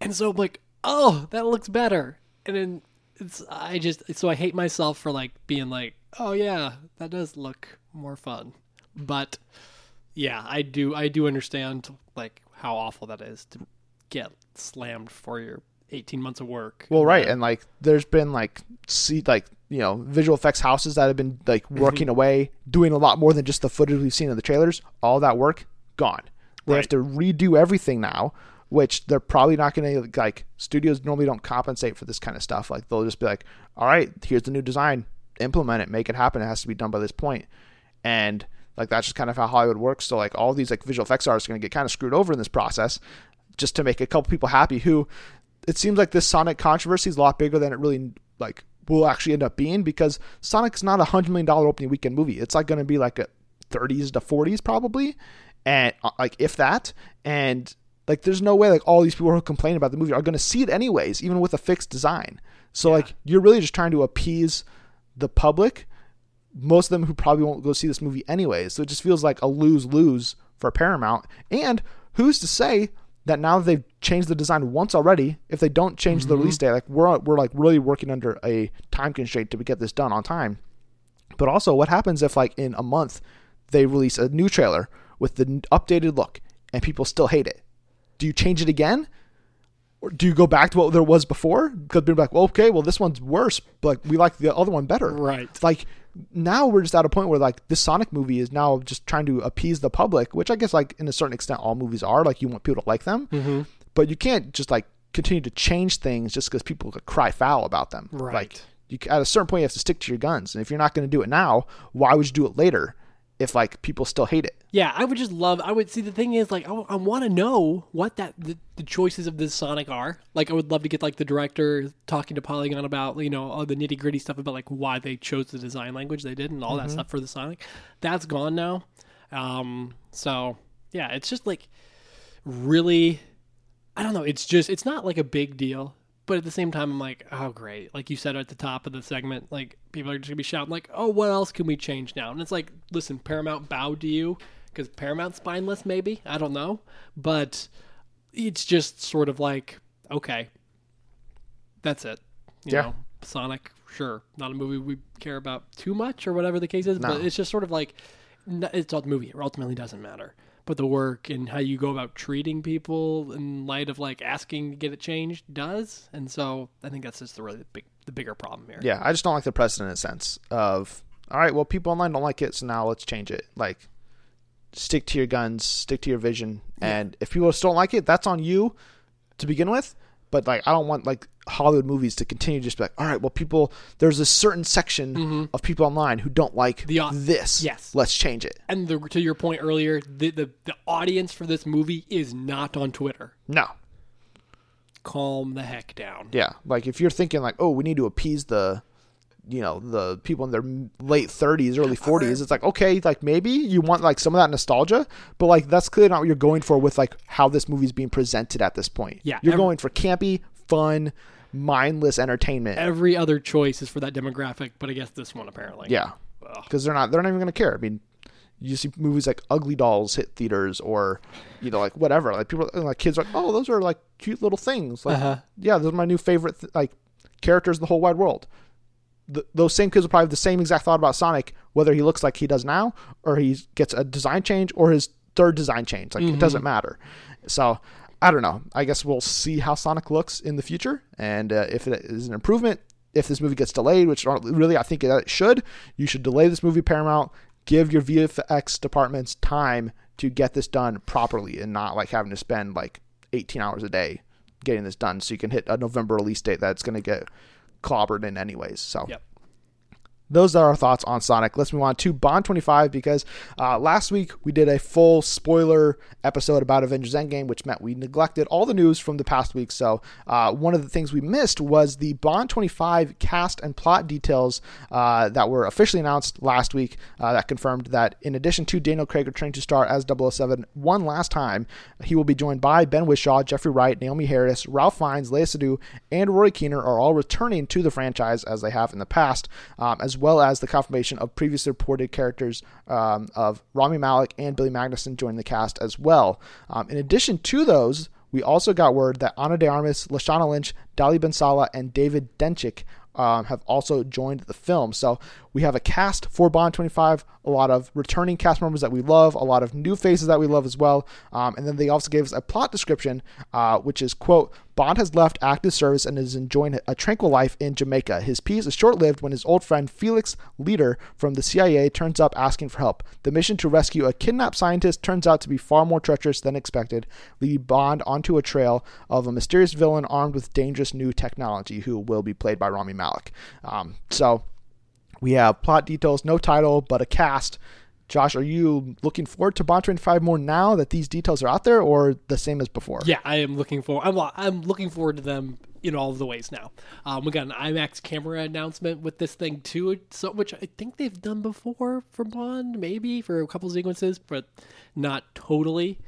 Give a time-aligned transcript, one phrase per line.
[0.00, 2.18] and so I'm like, oh, that looks better.
[2.44, 2.82] And then
[3.16, 7.36] it's I just so I hate myself for like being like, oh yeah, that does
[7.36, 8.52] look more fun.
[8.94, 9.38] But
[10.14, 13.60] yeah, I do I do understand like how awful that is to
[14.10, 16.86] get slammed for your 18 months of work.
[16.88, 20.94] Well, right, uh, and like there's been like see like you know visual effects houses
[20.94, 21.78] that have been like mm-hmm.
[21.78, 24.82] working away, doing a lot more than just the footage we've seen in the trailers.
[25.02, 25.66] All that work
[25.96, 26.22] gone.
[26.66, 28.32] They have to redo everything now,
[28.70, 30.46] which they're probably not going to like.
[30.56, 32.70] Studios normally don't compensate for this kind of stuff.
[32.70, 33.44] Like they'll just be like,
[33.76, 35.06] "All right, here's the new design,
[35.38, 36.42] implement it, make it happen.
[36.42, 37.44] It has to be done by this point,"
[38.02, 38.44] and
[38.76, 40.06] like that's just kind of how Hollywood works.
[40.06, 42.14] So like all these like visual effects artists are going to get kind of screwed
[42.14, 42.98] over in this process,
[43.56, 45.08] just to make a couple people happy who
[45.66, 49.06] it seems like this Sonic controversy is a lot bigger than it really like will
[49.06, 52.38] actually end up being because Sonic's not a hundred million dollar opening weekend movie.
[52.38, 53.26] It's like going to be like a
[53.70, 55.16] 30s to 40s probably,
[55.64, 56.92] and uh, like if that,
[57.24, 57.74] and
[58.06, 60.34] like there's no way like all these people who complain about the movie are going
[60.34, 62.40] to see it anyways, even with a fixed design.
[62.72, 64.64] So like you're really just trying to appease
[65.16, 65.86] the public.
[66.54, 68.74] Most of them who probably won't go see this movie anyways.
[68.74, 71.26] So it just feels like a lose lose for Paramount.
[71.50, 71.82] And
[72.14, 72.90] who's to say
[73.26, 76.42] that now they've changed the design once already, if they don't change the mm-hmm.
[76.42, 79.92] release date, like we're we're like really working under a time constraint to get this
[79.92, 80.58] done on time.
[81.36, 83.20] But also, what happens if like in a month
[83.72, 86.40] they release a new trailer with the updated look
[86.72, 87.62] and people still hate it?
[88.18, 89.08] Do you change it again?
[90.00, 91.70] Or do you go back to what there was before?
[91.70, 94.54] Because people are like, well, okay, well, this one's worse, but like, we like the
[94.54, 95.10] other one better.
[95.10, 95.48] Right.
[95.62, 95.86] Like
[96.32, 99.26] now we're just at a point where like this Sonic movie is now just trying
[99.26, 102.24] to appease the public, which I guess like in a certain extent all movies are.
[102.24, 103.62] Like you want people to like them, mm-hmm.
[103.94, 107.90] but you can't just like continue to change things just because people cry foul about
[107.90, 108.08] them.
[108.12, 108.34] Right.
[108.34, 110.70] Like you at a certain point you have to stick to your guns, and if
[110.70, 112.94] you're not going to do it now, why would you do it later?
[113.38, 114.56] If like people still hate it.
[114.70, 115.60] Yeah, I would just love.
[115.62, 118.82] I would see the thing is like I, want to know what that the, the
[118.82, 120.20] choices of this Sonic are.
[120.34, 123.50] Like I would love to get like the director talking to Polygon about you know
[123.50, 126.50] all the nitty gritty stuff about like why they chose the design language they did
[126.50, 127.64] and all that stuff for the Sonic.
[128.00, 128.84] That's gone now.
[129.32, 130.56] Um, so
[130.92, 131.68] yeah, it's just like
[132.44, 133.20] really.
[133.98, 134.22] I don't know.
[134.24, 135.94] It's just it's not like a big deal,
[136.26, 137.94] but at the same time, I'm like, oh great.
[137.94, 140.42] Like you said at the top of the segment, like people are just gonna be
[140.42, 142.30] shouting like, oh, what else can we change now?
[142.30, 144.36] And it's like, listen, Paramount bowed to you
[144.66, 146.80] because Paramount's spineless, maybe I don't know,
[147.16, 147.68] but
[148.32, 149.78] it's just sort of like,
[150.10, 150.48] okay,
[151.82, 152.20] that's it.
[152.64, 152.82] You Yeah.
[152.82, 156.86] know, Sonic, sure, not a movie we care about too much or whatever the case
[156.86, 157.94] is, but it's just sort of like,
[158.46, 159.28] it's all the movie.
[159.28, 160.34] It ultimately doesn't matter.
[160.66, 164.72] But the work and how you go about treating people in light of like asking
[164.72, 168.10] to get it changed does, and so I think that's just the really big, the
[168.10, 168.80] bigger problem here.
[168.82, 172.22] Yeah, I just don't like the precedent sense of all right, well, people online don't
[172.22, 173.46] like it, so now let's change it.
[173.54, 173.88] Like,
[174.72, 178.04] stick to your guns, stick to your vision, and if people still don't like it,
[178.04, 178.74] that's on you
[179.38, 179.94] to begin with.
[180.30, 183.20] But like, I don't want like Hollywood movies to continue just be like, all right,
[183.20, 187.14] well, people, there's a certain section of people online who don't like Mm-hmm.
[187.14, 187.62] The this.
[187.62, 187.94] yes.
[187.94, 188.58] let's change it.
[188.68, 192.76] And the, to your point earlier, the, the the audience for this movie is not
[192.76, 193.34] on Twitter.
[193.48, 193.68] No,
[195.04, 196.28] Calm the heck down.
[196.32, 198.82] Yeah, like if you're thinking like, oh, we need to appease the,
[199.48, 200.64] you know, the people in their
[201.00, 204.50] late 30s, early 40s, it's like okay, like maybe you want like some of that
[204.50, 205.06] nostalgia,
[205.38, 208.10] but like that's clearly not what you're going for with like how this movie's being
[208.10, 209.20] presented at this point.
[209.22, 211.12] Yeah, you're every- going for campy, fun,
[211.52, 212.78] mindless entertainment.
[212.78, 215.88] Every other choice is for that demographic, but I guess this one apparently.
[215.90, 216.12] yeah,
[216.64, 217.74] because they're not they're not even going to care.
[217.74, 218.00] I mean.
[218.58, 221.20] You see movies like Ugly Dolls hit theaters, or
[221.60, 222.32] you know, like whatever.
[222.32, 225.04] Like people, like kids, are like, oh, those are like cute little things.
[225.04, 225.36] Like, Uh-huh.
[225.58, 226.92] yeah, those are my new favorite th- like
[227.42, 228.46] characters in the whole wide world.
[229.32, 232.02] Th those same kids will probably have the same exact thought about Sonic, whether he
[232.02, 235.84] looks like he does now, or he gets a design change, or his third design
[235.84, 236.14] change.
[236.14, 236.98] Like it doesn't matter.
[237.46, 237.78] So
[238.22, 238.62] I don't know.
[238.74, 242.28] I guess we'll see how Sonic looks in the future, and uh, if it is
[242.28, 242.80] an improvement,
[243.14, 245.62] if this movie gets delayed, which really I think it should,
[245.96, 247.32] you should delay this movie, Paramount.
[247.64, 252.36] Give your VFX departments time to get this done properly and not like having to
[252.36, 253.00] spend like
[253.32, 254.22] 18 hours a day
[254.64, 257.28] getting this done so you can hit a November release date that's going to get
[257.86, 258.80] clobbered in anyways.
[258.80, 259.22] So Yep.
[260.28, 261.56] Those are our thoughts on Sonic.
[261.56, 263.24] Let's move on to Bond 25 because
[263.58, 267.94] uh, last week we did a full spoiler episode about Avengers Endgame, which meant we
[267.94, 269.70] neglected all the news from the past week.
[269.70, 274.06] So uh, one of the things we missed was the Bond 25 cast and plot
[274.06, 274.60] details
[274.90, 279.06] uh, that were officially announced last week uh, that confirmed that in addition to Daniel
[279.06, 281.66] Craig returning to star as 007 one last time,
[282.04, 285.78] he will be joined by Ben Whishaw, Jeffrey Wright, Naomie Harris, Ralph Fiennes, Léa Seydoux,
[286.10, 289.48] and Rory Kinnear are all returning to the franchise as they have in the past,
[289.78, 294.56] um, as well as the confirmation of previously reported characters um, of Rami Malek and
[294.56, 296.40] Billy Magnussen joining the cast as well.
[296.68, 300.74] Um, in addition to those, we also got word that Ana de Armas, Lashana Lynch,
[300.96, 304.92] Dali Benssalah, and David Dencik um, have also joined the film.
[304.92, 305.18] So
[305.56, 309.00] we have a cast for Bond 25, a lot of returning cast members that we
[309.00, 311.08] love, a lot of new faces that we love as well.
[311.32, 313.22] Um, and then they also gave us a plot description,
[313.54, 317.56] uh, which is, quote, Bond has left active service and is enjoying a tranquil life
[317.58, 318.20] in Jamaica.
[318.20, 322.20] His peace is short lived when his old friend Felix Leiter from the CIA turns
[322.20, 323.02] up asking for help.
[323.22, 326.54] The mission to rescue a kidnapped scientist turns out to be far more treacherous than
[326.54, 327.06] expected,
[327.40, 331.98] leading Bond onto a trail of a mysterious villain armed with dangerous new technology who
[331.98, 333.32] will be played by Rami Malek.
[333.64, 334.42] Um, so
[335.20, 337.58] we have plot details, no title, but a cast.
[338.08, 341.64] Josh, are you looking forward to Bond 25 more now that these details are out
[341.64, 343.00] there, or the same as before?
[343.04, 344.04] Yeah, I am looking for.
[344.04, 346.70] I'm I'm looking forward to them in all of the ways now.
[347.04, 350.96] Um, we got an IMAX camera announcement with this thing too, so which I think
[350.96, 354.48] they've done before for Bond, maybe for a couple sequences, but
[354.94, 355.98] not totally.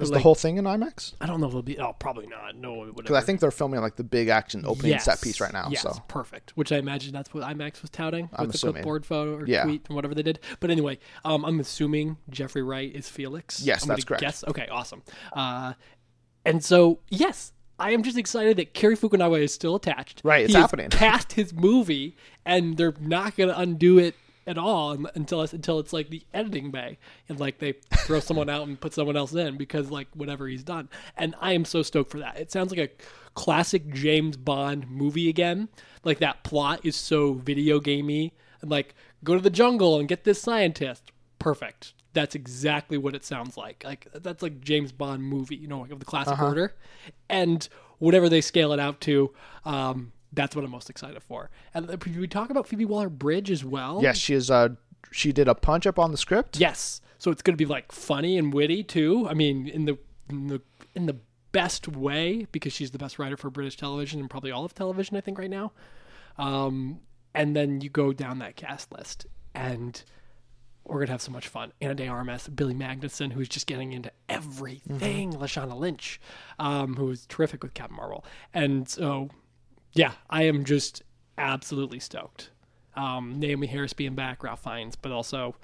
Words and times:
Is 0.00 0.10
Like, 0.10 0.18
the 0.18 0.22
whole 0.22 0.34
thing 0.34 0.56
in 0.56 0.64
IMAX? 0.64 1.14
I 1.20 1.26
don't 1.26 1.40
know 1.40 1.46
if 1.46 1.50
it'll 1.50 1.62
be. 1.62 1.78
Oh, 1.78 1.92
probably 1.92 2.26
not. 2.26 2.56
No. 2.56 2.92
Because 2.96 3.14
I 3.16 3.20
think 3.20 3.38
they're 3.38 3.52
filming 3.52 3.80
like 3.80 3.94
the 3.94 4.02
big 4.02 4.26
action 4.28 4.64
opening 4.66 4.98
set 4.98 5.20
piece 5.22 5.40
right 5.40 5.52
now. 5.52 5.68
Yes, 5.70 5.82
So 5.82 5.92
perfect. 6.08 6.50
Which 6.56 6.72
I 6.72 6.78
imagine 6.78 7.12
that's 7.12 7.32
what 7.32 7.44
IMAX 7.44 7.80
was 7.80 7.90
touting 7.90 8.28
with 8.32 8.40
I'm 8.40 8.48
the 8.48 8.54
assuming. 8.54 8.74
clipboard 8.82 9.06
photo 9.06 9.36
or 9.36 9.46
Yeah. 9.46 9.62
tweet 9.62 9.86
and 9.86 9.94
whatever 9.94 10.14
they 10.14 10.24
did. 10.24 10.40
But 10.58 10.70
anyway, 10.72 10.98
um, 11.24 11.44
I'm 11.44 11.60
assuming 11.60 12.16
Jeffrey 12.28 12.62
Wright 12.62 12.92
is 12.92 13.08
Felix. 13.08 13.60
Yes, 13.60 13.82
I'm 13.84 13.88
that's 13.90 14.04
correct. 14.04 14.20
Guess. 14.20 14.42
Okay, 14.48 14.66
awesome. 14.66 15.02
Uh, 15.32 15.74
and 16.44 16.64
so 16.64 16.98
yes, 17.08 17.52
I 17.78 17.92
am 17.92 18.02
just 18.02 18.18
excited 18.18 18.56
that 18.56 18.74
Cary 18.74 18.96
Fukunaga 18.96 19.40
is 19.40 19.54
still 19.54 19.76
attached. 19.76 20.22
Right, 20.24 20.44
it's 20.44 20.54
He 20.54 20.58
happening. 20.58 20.88
Cast 20.90 21.32
his 21.34 21.52
movie, 21.52 22.16
and 22.44 22.76
they're 22.76 22.94
not 23.00 23.36
going 23.36 23.48
to 23.48 23.58
undo 23.58 23.98
it 23.98 24.14
at 24.46 24.58
all 24.58 24.92
until 25.14 25.42
it's, 25.42 25.52
until 25.52 25.78
it's 25.78 25.92
like 25.92 26.10
the 26.10 26.22
editing 26.34 26.70
bay. 26.70 26.98
And 27.28 27.40
like 27.40 27.58
they 27.58 27.74
throw 28.06 28.20
someone 28.28 28.48
out 28.50 28.66
and 28.68 28.80
put 28.80 28.92
someone 28.94 29.16
else 29.16 29.32
in 29.34 29.56
because 29.56 29.90
like 29.90 30.08
whatever 30.14 30.46
he's 30.46 30.62
done. 30.64 30.88
And 31.16 31.34
i 31.40 31.52
am 31.52 31.64
so 31.64 31.82
stoked 31.82 32.10
for 32.10 32.18
that. 32.20 32.38
It 32.38 32.52
sounds 32.52 32.70
like 32.70 32.80
a 32.90 33.04
classic 33.34 33.88
james 33.92 34.36
bond 34.36 34.90
movie 34.90 35.28
again. 35.28 35.68
Like 36.04 36.18
that 36.18 36.44
plot 36.44 36.80
is 36.84 36.96
so 36.96 37.34
video 37.34 37.80
gamey. 37.80 38.32
And 38.60 38.70
like 38.70 38.94
go 39.22 39.34
to 39.34 39.40
the 39.40 39.50
jungle 39.50 39.98
and 39.98 40.08
get 40.08 40.24
this 40.24 40.40
scientist. 40.40 41.10
Perfect. 41.38 41.94
That's 42.12 42.34
exactly 42.34 42.96
what 42.96 43.14
it 43.14 43.24
sounds 43.24 43.56
like. 43.56 43.82
Like 43.84 44.06
that's 44.14 44.42
like 44.42 44.60
james 44.60 44.92
bond 44.92 45.22
movie 45.22 45.56
you 45.56 45.66
know 45.68 45.80
like 45.80 45.90
of 45.90 45.98
the 45.98 46.04
classic 46.04 46.34
Uh-huh. 46.34 46.46
order. 46.46 46.74
And 47.28 47.68
whatever 47.98 48.28
they 48.28 48.40
scale 48.40 48.72
it 48.72 48.80
out 48.80 49.00
to 49.02 49.32
um 49.64 50.12
that's 50.34 50.54
what 50.56 50.64
I'm 50.64 50.70
most 50.70 50.90
excited 50.90 51.22
for. 51.22 51.50
And 51.72 51.88
we 52.04 52.26
talk 52.26 52.50
about 52.50 52.66
Phoebe 52.66 52.84
Waller 52.84 53.08
Bridge 53.08 53.50
as 53.50 53.64
well. 53.64 54.00
yes, 54.02 54.18
she 54.18 54.34
is. 54.34 54.50
Uh, 54.50 54.70
she 55.10 55.32
did 55.32 55.48
a 55.48 55.54
punch 55.54 55.86
up 55.86 55.98
on 55.98 56.10
the 56.10 56.16
script. 56.16 56.58
Yes. 56.58 57.00
So 57.18 57.30
it's 57.30 57.42
going 57.42 57.56
to 57.56 57.62
be 57.62 57.68
like 57.68 57.92
funny 57.92 58.36
and 58.36 58.52
witty 58.52 58.82
too. 58.82 59.26
I 59.28 59.34
mean, 59.34 59.68
in 59.68 59.84
the 59.84 59.98
in 60.28 60.48
the 60.48 60.62
in 60.94 61.06
the 61.06 61.16
best 61.52 61.86
way 61.88 62.46
because 62.50 62.72
she's 62.72 62.90
the 62.90 62.98
best 62.98 63.18
writer 63.18 63.36
for 63.36 63.48
British 63.48 63.76
television 63.76 64.20
and 64.20 64.28
probably 64.28 64.50
all 64.50 64.64
of 64.64 64.74
television, 64.74 65.16
I 65.16 65.20
think, 65.20 65.38
right 65.38 65.50
now. 65.50 65.72
Um, 66.36 67.00
and 67.34 67.54
then 67.54 67.80
you 67.80 67.88
go 67.90 68.12
down 68.12 68.40
that 68.40 68.56
cast 68.56 68.92
list, 68.92 69.26
and 69.54 70.02
we're 70.84 71.00
gonna 71.00 71.12
have 71.12 71.22
so 71.22 71.32
much 71.32 71.48
fun. 71.48 71.72
Ana 71.80 71.94
De 71.94 72.08
Armas, 72.08 72.48
Billy 72.48 72.74
Magnussen, 72.74 73.32
who's 73.32 73.48
just 73.48 73.66
getting 73.66 73.92
into 73.92 74.10
everything. 74.28 75.32
Lashana 75.32 75.76
Lynch, 75.76 76.20
um, 76.58 76.94
who 76.96 77.06
was 77.06 77.26
terrific 77.26 77.62
with 77.62 77.74
Captain 77.74 77.96
Marvel, 77.96 78.24
and 78.52 78.88
so 78.88 79.30
yeah, 79.94 80.12
I 80.30 80.44
am 80.44 80.64
just 80.64 81.02
absolutely 81.38 81.98
stoked. 82.00 82.50
Um, 82.96 83.38
Naomi 83.40 83.66
Harris 83.66 83.92
being 83.92 84.14
back, 84.14 84.42
Ralph 84.44 84.62
Fiennes, 84.62 84.94
but 84.96 85.10
also 85.12 85.56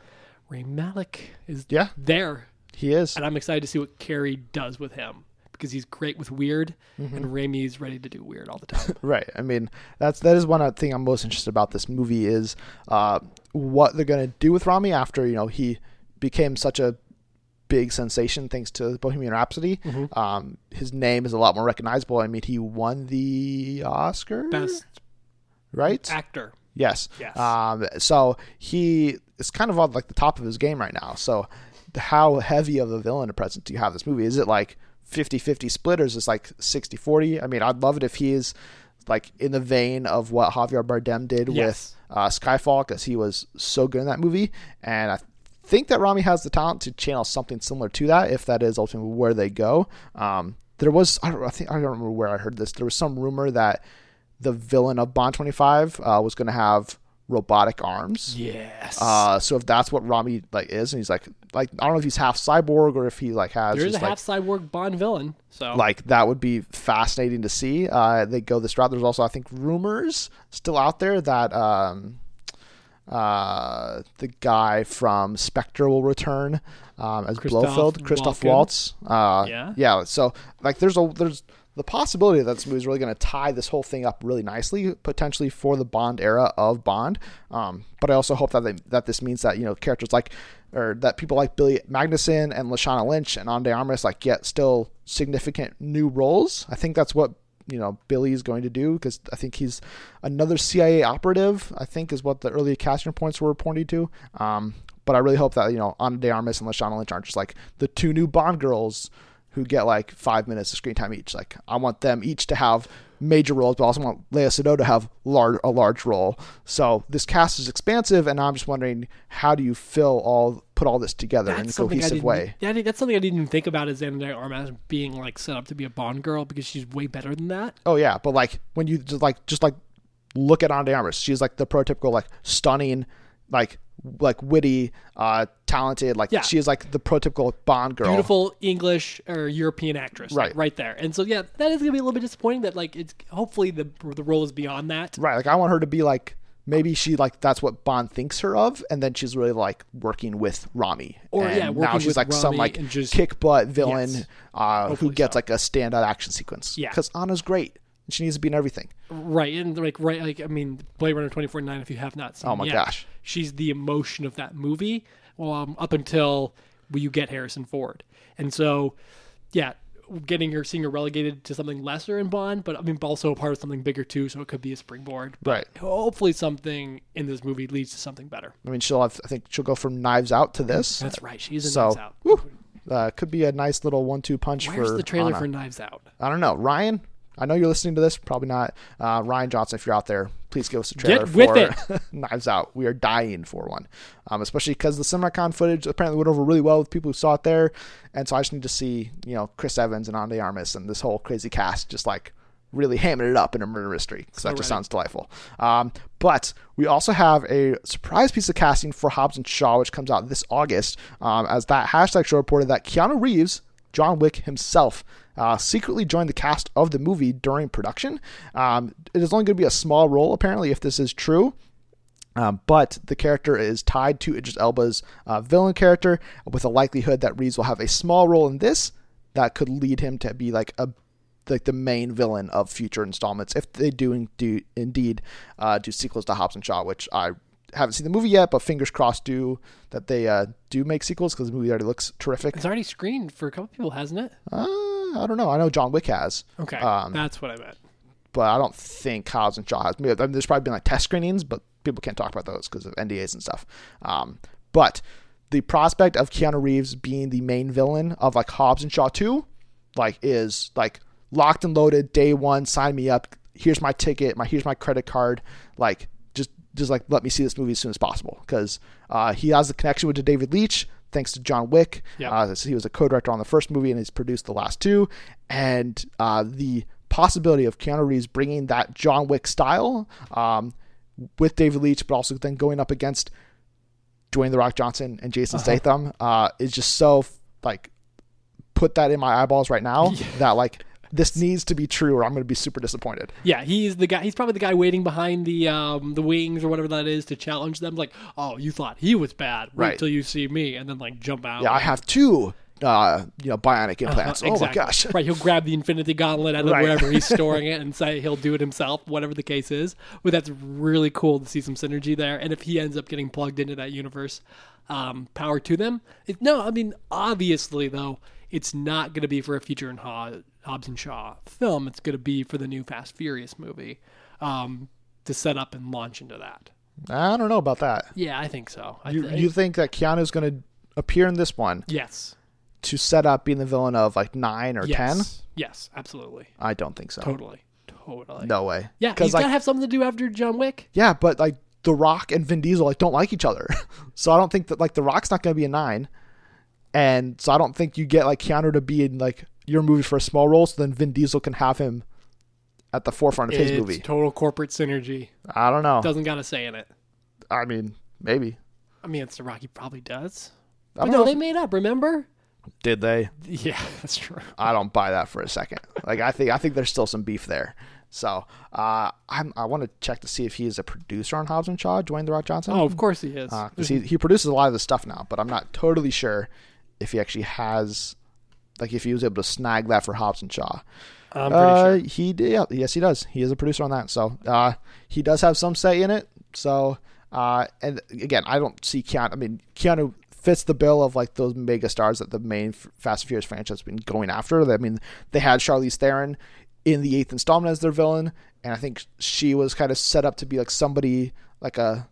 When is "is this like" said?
36.04-36.48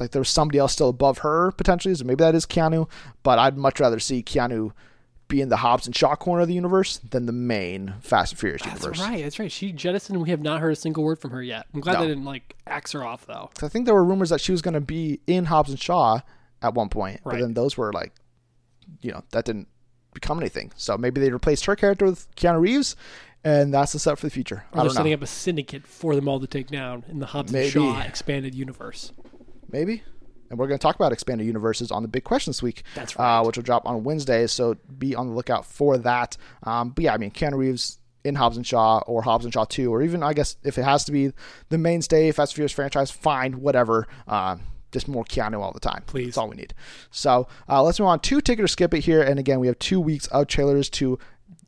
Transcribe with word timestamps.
like 0.00 0.10
there 0.10 0.20
was 0.20 0.28
somebody 0.28 0.58
else 0.58 0.72
still 0.72 0.88
above 0.88 1.18
her 1.18 1.52
potentially, 1.52 1.94
so 1.94 2.04
maybe 2.04 2.22
that 2.24 2.34
is 2.34 2.46
Keanu. 2.46 2.88
But 3.22 3.38
I'd 3.38 3.56
much 3.56 3.80
rather 3.80 3.98
see 3.98 4.22
Keanu 4.22 4.72
be 5.28 5.40
in 5.40 5.48
the 5.48 5.58
Hobbs 5.58 5.86
and 5.86 5.94
Shaw 5.96 6.14
corner 6.14 6.42
of 6.42 6.48
the 6.48 6.54
universe 6.54 6.98
than 6.98 7.26
the 7.26 7.32
main 7.32 7.94
Fast 8.00 8.32
and 8.32 8.38
Furious 8.38 8.62
That's 8.62 8.80
universe. 8.80 8.98
That's 8.98 9.10
right. 9.10 9.22
That's 9.22 9.38
right. 9.38 9.50
She 9.52 9.72
jettisoned. 9.72 10.20
We 10.20 10.30
have 10.30 10.42
not 10.42 10.60
heard 10.60 10.72
a 10.72 10.76
single 10.76 11.04
word 11.04 11.20
from 11.20 11.30
her 11.30 11.42
yet. 11.42 11.66
I'm 11.72 11.80
glad 11.80 11.94
No. 11.94 12.00
they 12.00 12.08
didn't 12.08 12.24
like 12.24 12.54
axe 12.66 12.92
her 12.92 13.04
off 13.04 13.26
though. 13.26 13.50
I 13.62 13.68
think 13.68 13.86
there 13.86 13.94
were 13.94 14.04
rumors 14.04 14.30
that 14.30 14.40
she 14.40 14.52
was 14.52 14.60
going 14.62 14.74
to 14.74 14.80
be 14.80 15.20
in 15.26 15.46
Hobbs 15.46 15.70
and 15.70 15.80
Shaw 15.80 16.20
at 16.60 16.74
one 16.74 16.88
point, 16.88 17.20
right. 17.24 17.34
but 17.34 17.40
then 17.40 17.54
those 17.54 17.76
were 17.76 17.92
like, 17.92 18.12
you 19.00 19.10
know, 19.12 19.22
that 19.30 19.44
didn't 19.44 19.68
become 20.12 20.38
anything. 20.38 20.70
So 20.76 20.98
maybe 20.98 21.20
they 21.20 21.30
replaced 21.30 21.64
her 21.64 21.76
character 21.76 22.04
with 22.04 22.34
Keanu 22.36 22.60
Reeves, 22.60 22.94
and 23.42 23.72
that's 23.72 23.92
the 23.92 23.98
set 23.98 24.18
for 24.18 24.26
the 24.26 24.30
future. 24.30 24.56
Or 24.56 24.80
I 24.80 24.82
they're 24.82 24.84
don't 24.84 24.86
know. 24.88 24.92
setting 24.98 25.12
up 25.14 25.22
a 25.22 25.26
syndicate 25.26 25.86
for 25.86 26.14
them 26.14 26.28
all 26.28 26.38
to 26.40 26.46
take 26.46 26.68
down 26.68 27.04
in 27.08 27.18
the 27.20 27.26
Hobbs 27.26 27.54
and 27.54 27.70
Shaw 27.70 28.00
expanded 28.02 28.54
universe. 28.54 29.12
Maybe. 29.72 30.02
And 30.50 30.58
we're 30.58 30.66
going 30.66 30.78
to 30.78 30.82
talk 30.82 30.96
about 30.96 31.12
expanded 31.12 31.46
universes 31.46 31.90
on 31.90 32.02
the 32.02 32.08
big 32.08 32.24
question 32.24 32.50
this 32.50 32.62
week. 32.62 32.82
That's 32.94 33.18
right. 33.18 33.38
Uh, 33.38 33.44
which 33.44 33.56
will 33.56 33.64
drop 33.64 33.86
on 33.86 34.04
Wednesday. 34.04 34.46
So 34.46 34.76
be 34.98 35.14
on 35.14 35.28
the 35.28 35.32
lookout 35.32 35.64
for 35.64 35.96
that. 35.98 36.36
Um, 36.64 36.90
but 36.90 37.04
yeah, 37.04 37.14
I 37.14 37.16
mean, 37.16 37.30
Keanu 37.30 37.56
Reeves 37.56 37.98
in 38.22 38.34
Hobbs 38.34 38.58
and 38.58 38.66
Shaw 38.66 38.98
or 39.06 39.22
Hobbs 39.22 39.44
and 39.44 39.52
Shaw 39.52 39.64
2, 39.64 39.92
or 39.92 40.02
even, 40.02 40.22
I 40.22 40.34
guess, 40.34 40.56
if 40.62 40.76
it 40.76 40.84
has 40.84 41.04
to 41.06 41.12
be 41.12 41.32
the 41.70 41.78
mainstay 41.78 42.30
Fast 42.32 42.52
and 42.52 42.56
Furious 42.56 42.72
franchise, 42.72 43.10
fine, 43.10 43.60
whatever. 43.60 44.06
Uh, 44.28 44.56
just 44.92 45.08
more 45.08 45.24
Keanu 45.24 45.60
all 45.60 45.72
the 45.72 45.80
time. 45.80 46.02
Please. 46.06 46.26
That's 46.26 46.38
all 46.38 46.48
we 46.50 46.56
need. 46.56 46.74
So 47.10 47.48
uh, 47.66 47.82
let's 47.82 47.98
move 47.98 48.08
on. 48.08 48.20
to 48.20 48.40
ticket 48.42 48.62
or 48.62 48.68
skip 48.68 48.92
it 48.92 49.00
here. 49.00 49.22
And 49.22 49.40
again, 49.40 49.58
we 49.58 49.66
have 49.68 49.78
two 49.78 50.00
weeks 50.00 50.26
of 50.26 50.48
trailers 50.48 50.90
to 50.90 51.18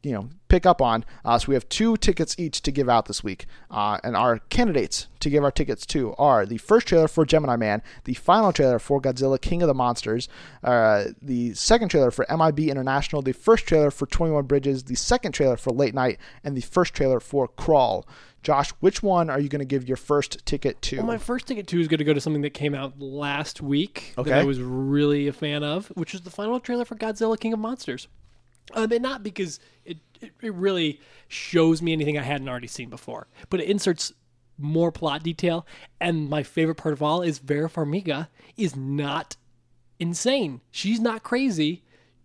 you 0.05 0.13
know 0.13 0.29
pick 0.49 0.67
up 0.67 0.81
on. 0.81 1.05
Uh, 1.25 1.39
so 1.39 1.47
we 1.49 1.55
have 1.55 1.69
two 1.69 1.97
tickets 1.97 2.37
each 2.39 2.63
to 2.63 2.71
give 2.71 2.89
out 2.89 3.07
this 3.07 3.25
week, 3.25 3.47
uh, 3.71 3.99
and 4.05 4.17
our 4.17 4.39
candidates 4.51 5.09
to 5.21 5.31
give 5.31 5.43
our 5.43 5.51
tickets 5.51 5.85
to 5.87 6.15
are 6.17 6.47
the 6.47 6.59
first 6.59 6.87
trailer 6.87 7.09
for 7.09 7.25
Gemini 7.25 7.57
Man, 7.57 7.83
the 8.05 8.15
final 8.15 8.53
trailer 8.53 8.79
for 8.79 9.01
Godzilla 9.01 9.41
King 9.41 9.63
of 9.63 9.69
the 9.69 9.75
Monsters, 9.75 10.29
uh, 10.63 11.07
the 11.21 11.55
second 11.55 11.89
trailer 11.89 12.11
for 12.11 12.27
MIB 12.31 12.61
International, 12.69 13.23
the 13.23 13.33
first 13.33 13.67
trailer 13.67 13.91
for 13.91 14.07
Twenty 14.07 14.33
One 14.33 14.45
Bridges, 14.45 14.85
the 14.85 14.95
second 14.95 15.33
trailer 15.33 15.57
for 15.57 15.71
Late 15.71 15.95
Night, 15.95 16.19
and 16.45 16.57
the 16.57 16.61
first 16.61 16.95
trailer 16.95 17.21
for 17.21 17.49
Crawl. 17.49 18.07
Josh, 18.43 18.71
which 18.81 19.03
one 19.03 19.31
are 19.31 19.41
you 19.41 19.49
going 19.49 19.61
to 19.61 19.65
give 19.65 19.89
your 19.89 19.97
first 19.97 20.45
ticket 20.45 20.83
to? 20.83 20.99
Well, 20.99 21.07
my 21.07 21.17
first 21.17 21.47
ticket 21.47 21.67
too 21.67 21.81
is 21.81 21.89
going 21.89 21.99
to 21.99 22.05
go 22.05 22.13
to 22.13 22.21
something 22.21 22.43
that 22.43 22.53
came 22.53 22.75
out 22.75 23.01
last 23.01 23.63
week 23.63 24.13
that 24.17 24.21
Okay. 24.21 24.33
I 24.35 24.45
was 24.45 24.61
really 24.61 25.27
a 25.29 25.33
fan 25.33 25.65
of, 25.65 25.87
which 25.89 26.15
is 26.15 26.21
the 26.21 26.31
final 26.31 26.61
trailer 26.61 26.85
for 26.85 26.95
Godzilla 26.95 27.41
King 27.41 27.55
of 27.55 27.59
Monsters. 27.59 28.07
Um, 28.73 28.91
and 28.93 29.03
not 29.03 29.23
because 29.23 29.61
it, 29.85 29.99
it, 30.21 30.33
it 30.41 30.55
really 30.55 31.01
shows 31.29 31.83
me 31.83 31.93
anything 31.93 32.19
I 32.19 32.23
hadn't 32.23 32.49
already 32.49 32.67
seen 32.67 32.89
before, 32.89 33.27
but 33.51 33.61
it 33.61 33.69
inserts 33.69 34.13
more 34.59 34.91
plot 34.91 35.23
detail. 35.23 35.67
And 36.01 36.29
my 36.31 36.43
favorite 36.43 36.77
part 36.77 36.93
of 36.95 37.03
all 37.03 37.23
is 37.23 37.39
Vera 37.39 37.69
Farmiga 37.69 38.29
is 38.57 38.75
not 38.75 39.37
insane. 39.99 40.61
She's 40.71 41.01
not 41.01 41.23
crazy. 41.23 41.83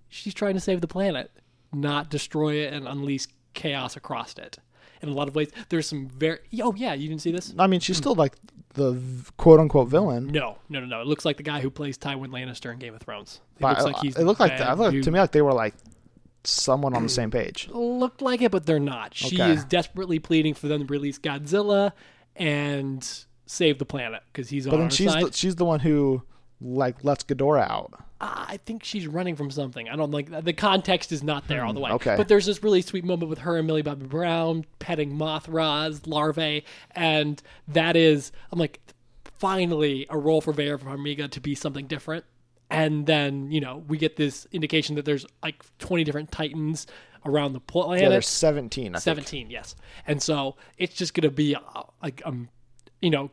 She's 0.08 0.34
trying 0.34 0.54
to 0.56 0.60
save 0.60 0.82
the 0.82 0.88
planet, 0.88 1.32
not 1.74 2.10
destroy 2.10 2.56
it 2.56 2.74
and 2.74 2.88
unleash 2.88 3.28
chaos 3.54 3.96
across 3.96 4.38
it. 4.38 4.58
In 5.02 5.10
a 5.10 5.14
lot 5.14 5.28
of 5.28 5.36
ways, 5.36 5.50
there's 5.70 5.88
some 5.88 6.10
very. 6.10 6.40
Oh 6.62 6.74
yeah, 6.76 6.94
you 6.94 7.08
didn't 7.08 7.22
see 7.22 7.32
this? 7.32 7.54
I 7.58 7.68
mean, 7.68 7.80
she's 7.80 7.96
still 7.96 8.16
like 8.16 8.34
the 8.74 9.00
quote 9.38 9.60
unquote 9.60 9.88
villain. 9.88 10.28
No, 10.28 10.58
no, 10.68 10.82
no, 10.82 10.86
no. 10.86 11.02
It 11.02 11.08
looks 11.08 11.24
like 11.24 11.38
the 11.38 11.44
guy 11.44 11.62
who 11.62 11.70
plays 11.70 11.98
Tywin 11.98 12.28
Lannister 12.30 12.74
in 12.74 12.80
Game 12.80 12.94
of 12.94 13.02
Thrones. 13.02 13.40
It 13.58 13.62
But 13.62 13.70
looks 13.70 13.82
I- 13.82 13.86
like 13.86 13.96
he's. 14.02 14.18
it 14.18 14.24
looked 14.26 14.40
like 14.42 14.58
that. 14.58 14.74
It 14.74 14.78
looked 14.78 15.04
to 15.04 15.12
me 15.12 15.20
like 15.20 15.32
they 15.32 15.42
were 15.42 15.54
like 15.54 15.74
someone 16.44 16.94
on 16.96 17.04
the 17.04 17.10
same 17.10 17.32
page. 17.32 17.68
looked 17.74 18.22
like 18.22 18.42
it, 18.42 18.52
but 18.52 18.66
they're 18.66 18.80
not. 18.80 19.14
She 19.14 19.36
Okay. 19.40 19.52
is 19.52 19.64
desperately 19.66 20.20
pleading 20.20 20.54
for 20.54 20.68
them 20.68 20.86
to 20.88 20.92
release 20.92 21.20
Godzilla 21.20 21.92
and 22.36 23.08
save 23.46 23.80
the 23.80 23.86
planet 23.86 24.22
because 24.32 24.50
he's 24.50 24.66
on 24.68 24.72
But 24.72 24.78
then 24.78 24.90
she's 24.90 25.12
side. 25.12 25.26
the, 25.28 25.34
she's 25.34 25.56
the 25.56 25.66
one 25.66 25.80
who 25.82 26.24
like 26.62 27.04
lets 27.04 27.24
Ghidorah 27.24 27.70
out. 27.70 27.94
Uh, 28.22 28.46
I 28.50 28.58
think 28.66 28.84
she's 28.84 29.08
running 29.08 29.36
from 29.38 29.50
something. 29.50 29.88
I 29.88 29.96
don't 29.96 30.12
like 30.12 30.44
the 30.44 30.52
context 30.54 31.12
is 31.14 31.24
not 31.24 31.48
there 31.48 31.64
all 31.64 31.74
the 31.74 31.80
way. 31.80 31.90
Hmm, 31.90 31.96
okay. 31.96 32.16
But 32.18 32.28
there's 32.28 32.46
this 32.46 32.62
really 32.64 32.82
sweet 32.82 33.06
moment 33.06 33.30
with 33.30 33.40
her 33.40 33.58
and 33.58 33.66
Millie 33.66 33.82
Bobby 33.82 34.06
Brown 34.08 34.66
petting 34.80 35.18
Mothra's 35.18 36.06
larvae, 36.06 36.66
and 36.92 37.42
that 37.70 37.96
is 37.96 38.32
I'm 38.52 38.60
like, 38.60 38.82
finally 39.38 40.06
a 40.10 40.18
role 40.18 40.42
for 40.42 40.52
Vera 40.52 40.78
Farmiga 40.78 41.30
to 41.32 41.40
be 41.40 41.56
something 41.56 41.88
different. 41.88 42.26
And 42.70 43.06
then 43.06 43.52
you 43.52 43.62
know 43.62 43.84
we 43.88 43.98
get 43.98 44.16
this 44.16 44.48
indication 44.52 44.96
that 44.96 45.06
there's 45.06 45.26
like 45.44 45.64
20 45.80 46.04
different 46.04 46.32
Titans 46.32 46.86
around 47.26 47.54
the 47.54 47.60
planet. 47.60 48.02
Yeah, 48.04 48.10
there's 48.10 48.28
17. 48.28 48.96
I 48.96 49.00
think. 49.00 49.02
17 49.02 49.50
yes 49.50 49.76
and 50.08 50.22
so 50.22 50.56
it's 50.78 50.96
just 50.96 51.14
gonna 51.14 51.30
be 51.30 51.54
uh, 51.56 51.84
like 52.02 52.22
um 52.26 52.48
you 53.02 53.10
know 53.10 53.30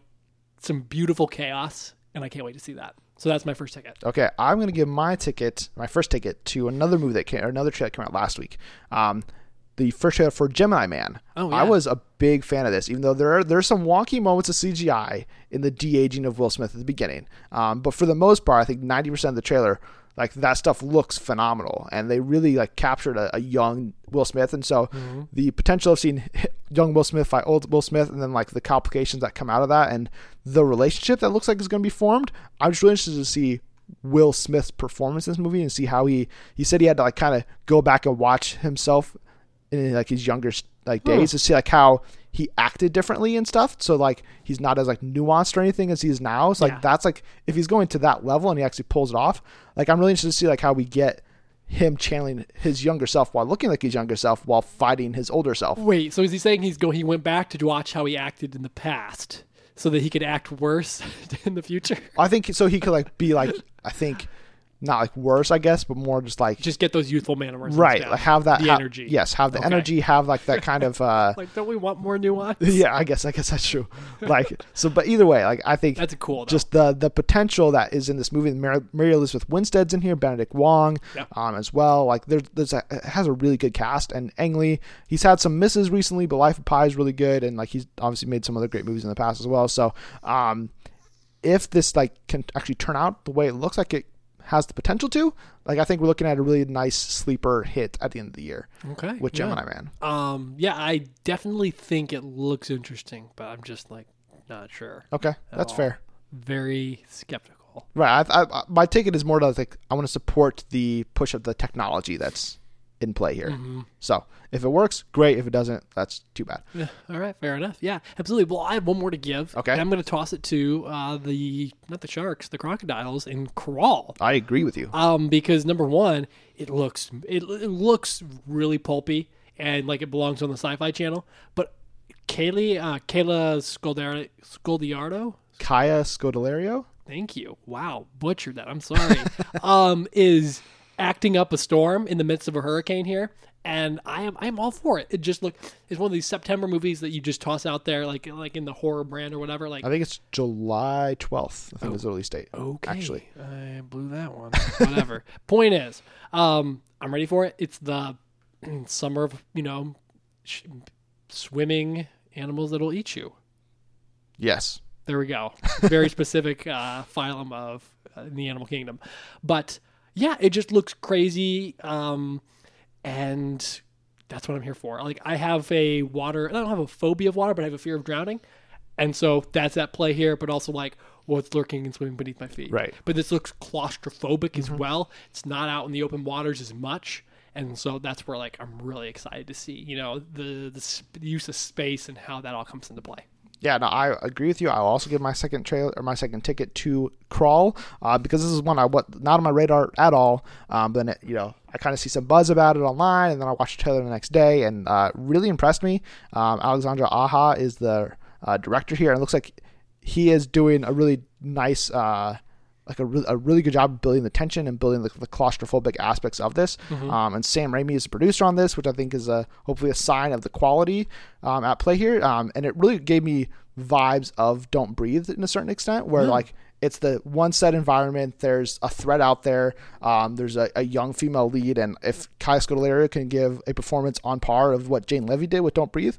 some 0.58 0.80
beautiful 0.80 1.28
chaos 1.28 1.94
and 2.12 2.24
i 2.24 2.28
can't 2.28 2.44
wait 2.44 2.54
to 2.54 2.58
see 2.58 2.72
that 2.72 2.96
so 3.16 3.28
that's 3.28 3.46
my 3.46 3.54
first 3.54 3.74
ticket 3.74 3.96
Okay, 4.04 4.28
I'm 4.38 4.58
gonna 4.58 4.72
give 4.72 4.88
my 4.88 5.16
ticket, 5.16 5.70
my 5.76 5.86
first 5.86 6.10
ticket, 6.10 6.44
to 6.46 6.68
another 6.68 6.98
movie 6.98 7.14
that 7.14 7.24
came, 7.24 7.42
or 7.44 7.48
another 7.48 7.70
trailer 7.70 7.88
that 7.90 7.96
came 7.96 8.04
out 8.04 8.12
last 8.12 8.38
week. 8.38 8.58
Um, 8.90 9.22
the 9.76 9.90
first 9.90 10.16
trailer 10.16 10.30
for 10.30 10.48
Gemini 10.48 10.86
Man. 10.86 11.20
Oh, 11.36 11.50
yeah. 11.50 11.56
I 11.56 11.62
was 11.64 11.86
a 11.86 12.00
big 12.18 12.44
fan 12.44 12.64
of 12.66 12.72
this, 12.72 12.88
even 12.88 13.02
though 13.02 13.14
there 13.14 13.32
are 13.38 13.44
there's 13.44 13.66
some 13.66 13.84
wonky 13.84 14.20
moments 14.22 14.48
of 14.48 14.54
CGI 14.54 15.26
in 15.50 15.60
the 15.60 15.70
de 15.70 15.98
aging 15.98 16.24
of 16.24 16.38
Will 16.38 16.50
Smith 16.50 16.72
at 16.74 16.78
the 16.78 16.84
beginning. 16.84 17.26
Um, 17.52 17.80
but 17.80 17.92
for 17.94 18.06
the 18.06 18.14
most 18.14 18.44
part, 18.44 18.60
I 18.62 18.64
think 18.64 18.82
90% 18.82 19.28
of 19.30 19.34
the 19.34 19.42
trailer, 19.42 19.78
like 20.16 20.32
that 20.34 20.54
stuff 20.54 20.82
looks 20.82 21.18
phenomenal, 21.18 21.88
and 21.92 22.10
they 22.10 22.20
really 22.20 22.54
like 22.56 22.74
captured 22.76 23.18
a, 23.18 23.36
a 23.36 23.40
young 23.40 23.92
Will 24.10 24.24
Smith, 24.24 24.54
and 24.54 24.64
so 24.64 24.86
Mm-hmm. 24.86 25.22
the 25.32 25.50
potential 25.50 25.92
of 25.92 25.98
seeing 25.98 26.22
young 26.70 26.94
Will 26.94 27.04
Smith 27.04 27.26
fight 27.28 27.44
old 27.46 27.70
Will 27.70 27.82
Smith, 27.82 28.08
and 28.08 28.22
then 28.22 28.32
like 28.32 28.50
the 28.52 28.60
complications 28.62 29.20
that 29.20 29.34
come 29.34 29.50
out 29.50 29.62
of 29.62 29.68
that, 29.68 29.92
and 29.92 30.08
the 30.46 30.64
relationship 30.64 31.20
that 31.20 31.30
looks 31.30 31.48
like 31.48 31.60
is 31.60 31.68
going 31.68 31.82
to 31.82 31.86
be 31.86 31.90
formed. 31.90 32.32
I'm 32.62 32.70
just 32.72 32.82
really 32.82 32.92
interested 32.94 33.16
to 33.16 33.24
see 33.26 33.60
Will 34.02 34.32
Smith's 34.32 34.70
performance 34.70 35.26
in 35.28 35.32
this 35.32 35.38
movie 35.38 35.60
and 35.60 35.70
see 35.70 35.84
how 35.84 36.06
he 36.06 36.28
he 36.54 36.64
said 36.64 36.80
he 36.80 36.86
had 36.86 36.96
to 36.96 37.02
like 37.02 37.16
kind 37.16 37.34
of 37.34 37.44
go 37.66 37.82
back 37.82 38.06
and 38.06 38.18
watch 38.18 38.56
himself 38.56 39.16
in 39.70 39.92
like 39.94 40.08
his 40.08 40.26
younger 40.26 40.52
like 40.84 41.02
hmm. 41.02 41.08
days 41.08 41.30
to 41.32 41.38
see 41.38 41.54
like 41.54 41.68
how 41.68 42.02
he 42.30 42.50
acted 42.58 42.92
differently 42.92 43.36
and 43.36 43.48
stuff. 43.48 43.76
So 43.78 43.96
like 43.96 44.22
he's 44.44 44.60
not 44.60 44.78
as 44.78 44.86
like 44.86 45.00
nuanced 45.00 45.56
or 45.56 45.60
anything 45.60 45.90
as 45.90 46.02
he 46.02 46.08
is 46.08 46.20
now. 46.20 46.52
So 46.52 46.66
like 46.66 46.74
Yeah. 46.74 46.80
that's 46.80 47.04
like 47.04 47.22
if 47.46 47.54
he's 47.54 47.66
going 47.66 47.88
to 47.88 47.98
that 48.00 48.24
level 48.24 48.50
and 48.50 48.58
he 48.58 48.64
actually 48.64 48.86
pulls 48.88 49.10
it 49.10 49.16
off, 49.16 49.42
like 49.74 49.88
I'm 49.88 49.98
really 49.98 50.12
interested 50.12 50.28
to 50.28 50.32
see 50.32 50.48
like 50.48 50.60
how 50.60 50.72
we 50.72 50.84
get 50.84 51.22
him 51.66 51.96
channeling 51.96 52.44
his 52.54 52.84
younger 52.84 53.06
self 53.06 53.34
while 53.34 53.44
looking 53.44 53.68
like 53.70 53.82
his 53.82 53.94
younger 53.94 54.16
self 54.16 54.46
while 54.46 54.62
fighting 54.62 55.14
his 55.14 55.30
older 55.30 55.54
self. 55.54 55.78
wait 55.78 56.12
so 56.12 56.22
is 56.22 56.30
he 56.30 56.38
saying 56.38 56.62
he's 56.62 56.76
go 56.76 56.90
he 56.90 57.02
went 57.02 57.24
back 57.24 57.50
to 57.50 57.66
watch 57.66 57.92
how 57.92 58.04
he 58.04 58.16
acted 58.16 58.54
in 58.54 58.62
the 58.62 58.70
past 58.70 59.42
so 59.74 59.90
that 59.90 60.00
he 60.00 60.08
could 60.08 60.22
act 60.22 60.52
worse 60.52 61.02
in 61.44 61.54
the 61.54 61.62
future 61.62 61.98
I 62.16 62.28
think 62.28 62.46
so 62.54 62.68
he 62.68 62.78
could 62.78 62.92
like 62.92 63.18
be 63.18 63.34
like 63.34 63.52
I 63.84 63.90
think 63.90 64.28
not 64.80 65.00
like 65.00 65.16
worse 65.16 65.50
I 65.50 65.58
guess, 65.58 65.84
but 65.84 65.96
more 65.96 66.20
just 66.20 66.38
like 66.40 66.58
just 66.58 66.78
get 66.78 66.92
those 66.92 67.10
youthful 67.10 67.34
mannerisms 67.36 67.78
right, 67.78 68.02
down. 68.02 68.10
like 68.10 68.20
have 68.20 68.44
that 68.44 68.60
the 68.60 68.68
ha- 68.68 68.74
energy 68.76 69.06
Yes, 69.08 69.32
have 69.34 69.52
the 69.52 69.58
Okay. 69.58 69.66
energy, 69.66 70.00
have 70.00 70.26
like 70.28 70.44
that 70.46 70.62
kind 70.62 70.82
of 70.82 71.00
uh 71.00 71.32
like 71.38 71.54
don't 71.54 71.66
we 71.66 71.76
want 71.76 71.98
more 72.00 72.18
nuance 72.18 72.58
yeah, 72.60 72.94
I 72.94 73.04
guess 73.04 73.24
I 73.24 73.30
guess 73.32 73.50
that's 73.50 73.66
true. 73.68 73.86
Like 74.20 74.62
so, 74.74 74.90
but 74.90 75.06
either 75.06 75.24
way, 75.26 75.44
like 75.44 75.62
I 75.64 75.76
think 75.76 75.96
That's 75.96 76.14
cool, 76.16 76.40
though. 76.44 76.50
Just 76.50 76.72
the 76.72 76.92
the 76.92 77.08
potential 77.10 77.70
that 77.72 77.94
is 77.94 78.08
in 78.08 78.16
this 78.18 78.30
movie. 78.32 78.52
Mary, 78.52 78.80
Mary 78.92 79.12
Elizabeth 79.12 79.48
Winstead's 79.48 79.94
in 79.94 80.00
here, 80.02 80.14
Benedict 80.16 80.54
Wong, 80.54 80.98
Yep. 81.14 81.28
um, 81.36 81.54
as 81.56 81.72
well. 81.72 82.04
Like 82.04 82.26
there's 82.26 82.42
there's 82.54 82.72
a, 82.72 82.82
has 83.04 83.26
a 83.26 83.32
really 83.32 83.56
good 83.56 83.72
cast, 83.74 84.12
and 84.12 84.32
Ang 84.38 84.54
Lee, 84.58 84.80
he's 85.08 85.22
had 85.22 85.40
some 85.40 85.58
misses 85.58 85.90
recently, 85.90 86.26
but 86.26 86.36
Life 86.36 86.58
of 86.58 86.64
Pi 86.66 86.86
is 86.86 86.96
really 86.96 87.12
good, 87.12 87.42
and 87.44 87.56
like 87.56 87.70
he's 87.70 87.86
obviously 87.98 88.28
made 88.28 88.44
some 88.44 88.56
other 88.56 88.68
great 88.68 88.84
movies 88.84 89.04
in 89.04 89.08
the 89.08 89.14
past 89.16 89.40
as 89.40 89.46
well. 89.46 89.68
So, 89.68 89.94
um, 90.22 90.68
if 91.42 91.70
this 91.70 91.94
like 91.96 92.14
can 92.26 92.44
actually 92.54 92.74
turn 92.74 92.96
out 92.96 93.24
the 93.24 93.30
way 93.30 93.46
it 93.46 93.54
looks 93.54 93.78
like 93.78 93.94
it 93.94 94.06
has 94.46 94.66
the 94.66 94.74
potential 94.74 95.08
to, 95.10 95.34
like 95.64 95.78
I 95.78 95.84
think 95.84 96.00
we're 96.00 96.06
looking 96.06 96.26
at 96.26 96.38
a 96.38 96.42
really 96.42 96.64
nice 96.64 96.96
sleeper 96.96 97.62
hit 97.64 97.98
at 98.00 98.12
the 98.12 98.18
end 98.20 98.28
of 98.28 98.34
the 98.34 98.42
year 98.42 98.68
okay 98.92 99.14
with 99.20 99.34
yeah. 99.34 99.38
Gemini 99.46 99.64
Man. 99.64 99.90
um 100.02 100.54
yeah 100.58 100.74
i 100.76 101.04
definitely 101.24 101.70
think 101.72 102.12
it 102.12 102.22
looks 102.22 102.70
interesting 102.70 103.28
but 103.36 103.44
i'm 103.48 103.62
just 103.62 103.90
like 103.90 104.06
not 104.48 104.70
sure 104.70 105.04
Okay, 105.12 105.34
that's 105.52 105.72
all. 105.72 105.76
fair. 105.76 105.98
very 106.32 107.04
skeptical 107.08 107.86
Right. 107.94 108.24
I, 108.30 108.42
I, 108.42 108.46
I- 108.60 108.62
my 108.68 108.86
ticket 108.86 109.14
is 109.14 109.22
more 109.24 109.38
to 109.40 109.48
like 109.48 109.76
I 109.90 109.94
want 109.94 110.06
to 110.06 110.12
support 110.12 110.64
the 110.70 111.04
push 111.14 111.34
of 111.34 111.42
the 111.42 111.52
technology 111.52 112.16
that's 112.16 112.58
in 113.00 113.14
play 113.14 113.34
here. 113.34 113.50
Mm-hmm. 113.50 113.80
So 114.00 114.24
if 114.52 114.64
it 114.64 114.68
works, 114.68 115.04
great. 115.12 115.38
If 115.38 115.46
it 115.46 115.50
doesn't, 115.50 115.84
that's 115.94 116.24
too 116.34 116.44
bad. 116.44 116.62
Yeah, 116.74 116.88
all 117.10 117.18
right, 117.18 117.36
fair 117.40 117.56
enough. 117.56 117.76
Yeah, 117.80 117.98
absolutely. 118.18 118.44
Well, 118.52 118.64
I 118.64 118.74
have 118.74 118.86
one 118.86 118.98
more 118.98 119.10
to 119.10 119.16
give. 119.16 119.56
Okay. 119.56 119.72
And 119.72 119.80
I'm 119.80 119.90
going 119.90 120.02
to 120.02 120.08
toss 120.08 120.32
it 120.32 120.42
to 120.44 120.84
uh, 120.86 121.16
the 121.18 121.72
not 121.88 122.00
the 122.00 122.08
sharks, 122.08 122.48
the 122.48 122.58
crocodiles 122.58 123.26
in 123.26 123.48
Crawl. 123.48 124.16
I 124.20 124.34
agree 124.34 124.64
with 124.64 124.76
you. 124.76 124.90
Um, 124.92 125.28
because 125.28 125.64
number 125.66 125.84
one, 125.84 126.26
it 126.56 126.70
looks 126.70 127.10
it, 127.28 127.42
it 127.42 127.70
looks 127.70 128.22
really 128.46 128.78
pulpy 128.78 129.28
and 129.58 129.86
like 129.86 130.02
it 130.02 130.10
belongs 130.10 130.42
on 130.42 130.50
the 130.50 130.56
Sci-Fi 130.56 130.90
Channel. 130.90 131.26
But 131.54 131.74
Kaylee, 132.28 132.80
uh, 132.80 132.98
Kayla 133.06 133.58
Scoldar- 133.58 134.30
Scoldiardo, 134.42 135.34
Kaya 135.58 136.02
Scodelario. 136.02 136.84
thank 137.06 137.36
you. 137.36 137.56
Wow, 137.66 138.06
butchered 138.18 138.56
that. 138.56 138.68
I'm 138.68 138.80
sorry. 138.80 139.18
um, 139.62 140.06
is 140.12 140.60
acting 140.98 141.36
up 141.36 141.52
a 141.52 141.58
storm 141.58 142.06
in 142.06 142.18
the 142.18 142.24
midst 142.24 142.48
of 142.48 142.56
a 142.56 142.60
hurricane 142.62 143.04
here, 143.04 143.30
and 143.64 144.00
I 144.06 144.22
am 144.22 144.36
I 144.40 144.46
am 144.46 144.58
all 144.58 144.70
for 144.70 144.98
it. 144.98 145.06
It 145.10 145.20
just 145.20 145.42
look 145.42 145.54
it's 145.88 145.98
one 146.00 146.06
of 146.06 146.12
these 146.12 146.26
September 146.26 146.66
movies 146.68 147.00
that 147.00 147.10
you 147.10 147.20
just 147.20 147.40
toss 147.40 147.66
out 147.66 147.84
there 147.84 148.06
like 148.06 148.26
like 148.26 148.56
in 148.56 148.64
the 148.64 148.72
horror 148.72 149.04
brand 149.04 149.34
or 149.34 149.38
whatever. 149.38 149.68
Like 149.68 149.84
I 149.84 149.88
think 149.88 150.02
it's 150.02 150.20
July 150.32 151.16
12th. 151.18 151.74
I 151.74 151.78
think 151.78 151.94
is 151.94 152.02
the 152.02 152.08
release 152.08 152.28
date. 152.28 152.48
okay, 152.54 152.90
Actually, 152.90 153.28
I 153.40 153.80
blew 153.82 154.08
that 154.10 154.32
one. 154.36 154.52
Whatever. 154.78 155.24
Point 155.46 155.74
is, 155.74 156.02
um, 156.32 156.82
I'm 157.00 157.12
ready 157.12 157.26
for 157.26 157.44
it. 157.44 157.54
It's 157.58 157.78
the 157.78 158.16
summer 158.86 159.24
of 159.24 159.42
you 159.54 159.62
know 159.62 159.96
sh- 160.44 160.62
swimming 161.28 162.06
animals 162.34 162.70
that'll 162.70 162.92
eat 162.92 163.16
you. 163.16 163.32
yes. 164.38 164.80
There 165.06 165.20
we 165.20 165.26
go. 165.26 165.52
Very 165.82 166.08
specific 166.18 166.66
uh, 166.66 167.04
phylum 167.04 167.52
of 167.52 167.88
uh, 168.16 168.22
in 168.22 168.34
the 168.34 168.48
animal 168.48 168.66
kingdom, 168.66 168.98
but 169.44 169.78
yeah, 170.16 170.36
it 170.40 170.50
just 170.50 170.72
looks 170.72 170.94
crazy, 170.94 171.76
um, 171.82 172.40
and 173.04 173.80
that's 174.28 174.48
what 174.48 174.56
I'm 174.56 174.62
here 174.62 174.74
for. 174.74 175.00
Like 175.02 175.20
I 175.24 175.36
have 175.36 175.70
a 175.70 176.02
water. 176.02 176.48
I 176.48 176.54
don't 176.54 176.70
have 176.70 176.78
a 176.78 176.86
phobia 176.86 177.28
of 177.28 177.36
water, 177.36 177.52
but 177.52 177.62
I 177.62 177.66
have 177.66 177.74
a 177.74 177.78
fear 177.78 177.96
of 177.96 178.02
drowning, 178.02 178.40
and 178.96 179.14
so 179.14 179.44
that's 179.52 179.76
at 179.76 179.92
play 179.92 180.14
here. 180.14 180.34
But 180.34 180.48
also 180.48 180.72
like 180.72 180.96
what's 181.26 181.54
lurking 181.54 181.84
and 181.84 181.94
swimming 181.94 182.16
beneath 182.16 182.40
my 182.40 182.46
feet. 182.46 182.72
Right. 182.72 182.94
But 183.04 183.14
this 183.14 183.30
looks 183.30 183.52
claustrophobic 183.60 184.58
as 184.58 184.70
well. 184.70 185.10
It's 185.30 185.44
not 185.44 185.68
out 185.68 185.84
in 185.84 185.92
the 185.92 186.02
open 186.02 186.24
waters 186.24 186.60
as 186.60 186.72
much. 186.72 187.24
And 187.54 187.78
so 187.78 187.98
that's 187.98 188.26
where 188.26 188.38
like 188.38 188.56
I'm 188.58 188.78
really 188.80 189.08
excited 189.08 189.46
to 189.48 189.54
see, 189.54 189.72
you 189.72 189.96
know, 189.96 190.18
the 190.18 190.70
the 190.70 191.02
use 191.20 191.48
of 191.48 191.56
space 191.56 192.08
and 192.08 192.16
how 192.16 192.40
that 192.40 192.54
all 192.54 192.64
comes 192.64 192.88
into 192.88 193.02
play. 193.02 193.26
Yeah, 193.60 193.78
no, 193.78 193.86
I 193.86 194.14
agree 194.22 194.48
with 194.48 194.60
you. 194.60 194.68
I'll 194.68 194.84
also 194.84 195.08
give 195.08 195.20
my 195.20 195.32
second 195.32 195.64
trailer 195.64 195.92
or 195.96 196.02
my 196.02 196.14
second 196.14 196.44
ticket 196.44 196.74
to 196.76 197.10
Crawl 197.30 197.76
uh, 198.02 198.18
because 198.18 198.42
this 198.42 198.52
is 198.52 198.60
one 198.60 198.78
I 198.78 198.84
what 198.84 199.22
not 199.22 199.38
on 199.38 199.44
my 199.44 199.50
radar 199.50 199.90
at 199.96 200.12
all. 200.12 200.44
Um, 200.68 200.92
then 200.92 201.08
it, 201.08 201.18
you 201.22 201.34
know 201.34 201.54
I 201.72 201.78
kind 201.78 201.94
of 201.94 202.00
see 202.00 202.08
some 202.08 202.24
buzz 202.24 202.50
about 202.50 202.76
it 202.76 202.80
online, 202.80 203.32
and 203.32 203.40
then 203.40 203.48
I 203.48 203.52
watch 203.52 203.76
the 203.76 203.82
trailer 203.82 204.02
the 204.02 204.10
next 204.10 204.32
day, 204.32 204.64
and 204.64 204.86
uh, 204.86 205.10
really 205.14 205.48
impressed 205.48 205.82
me. 205.82 206.02
Um, 206.32 206.60
Alexandre 206.60 207.06
Aja 207.10 207.52
is 207.58 207.76
the 207.76 208.12
uh, 208.42 208.56
director 208.58 208.94
here, 208.94 209.10
and 209.10 209.18
it 209.18 209.20
looks 209.20 209.34
like 209.34 209.60
he 210.00 210.30
is 210.30 210.46
doing 210.46 210.84
a 210.84 210.92
really 210.92 211.22
nice. 211.40 211.90
Uh, 211.90 212.38
like 212.86 212.98
a, 213.00 213.04
re- 213.04 213.24
a 213.26 213.36
really 213.36 213.62
good 213.62 213.72
job 213.72 213.92
of 213.92 214.00
building 214.00 214.22
the 214.22 214.30
tension 214.30 214.68
and 214.68 214.78
building 214.78 215.02
the, 215.02 215.10
the 215.18 215.26
claustrophobic 215.26 215.96
aspects 215.98 216.38
of 216.40 216.54
this. 216.54 216.78
Um, 217.10 217.34
and 217.34 217.44
Sam 217.44 217.72
Raimi 217.72 217.92
is 217.96 218.04
the 218.04 218.10
producer 218.10 218.44
on 218.44 218.56
this, 218.56 218.76
which 218.76 218.86
I 218.86 218.92
think 218.92 219.12
is 219.14 219.28
a 219.28 219.46
hopefully 219.64 219.90
a 219.90 219.94
sign 219.94 220.32
of 220.32 220.42
the 220.42 220.48
quality 220.48 221.08
um, 221.42 221.64
at 221.64 221.78
play 221.78 221.96
here. 221.96 222.22
Um, 222.22 222.52
and 222.54 222.64
it 222.64 222.76
really 222.76 222.98
gave 222.98 223.22
me 223.24 223.48
vibes 223.78 224.32
of 224.38 224.70
Don't 224.70 224.94
Breathe 224.96 225.28
in 225.28 225.42
a 225.42 225.48
certain 225.48 225.68
extent, 225.68 226.06
where 226.06 226.22
like 226.30 226.54
it's 226.80 226.98
the 226.98 227.20
one 227.24 227.52
set 227.52 227.74
environment. 227.74 228.38
There's 228.38 228.78
a 228.82 228.88
threat 228.88 229.20
out 229.20 229.42
there. 229.42 229.74
Um, 230.02 230.36
there's 230.36 230.56
a, 230.56 230.70
a 230.76 230.82
young 230.82 231.12
female 231.12 231.50
lead, 231.50 231.78
and 231.78 231.96
if 232.02 232.28
Kai 232.38 232.58
Scodelario 232.58 233.10
can 233.10 233.28
give 233.28 233.60
a 233.66 233.74
performance 233.74 234.20
on 234.22 234.40
par 234.40 234.72
of 234.72 234.88
what 234.88 235.06
Jane 235.06 235.26
Levy 235.26 235.46
did 235.46 235.60
with 235.60 235.74
Don't 235.74 235.90
Breathe, 235.90 236.16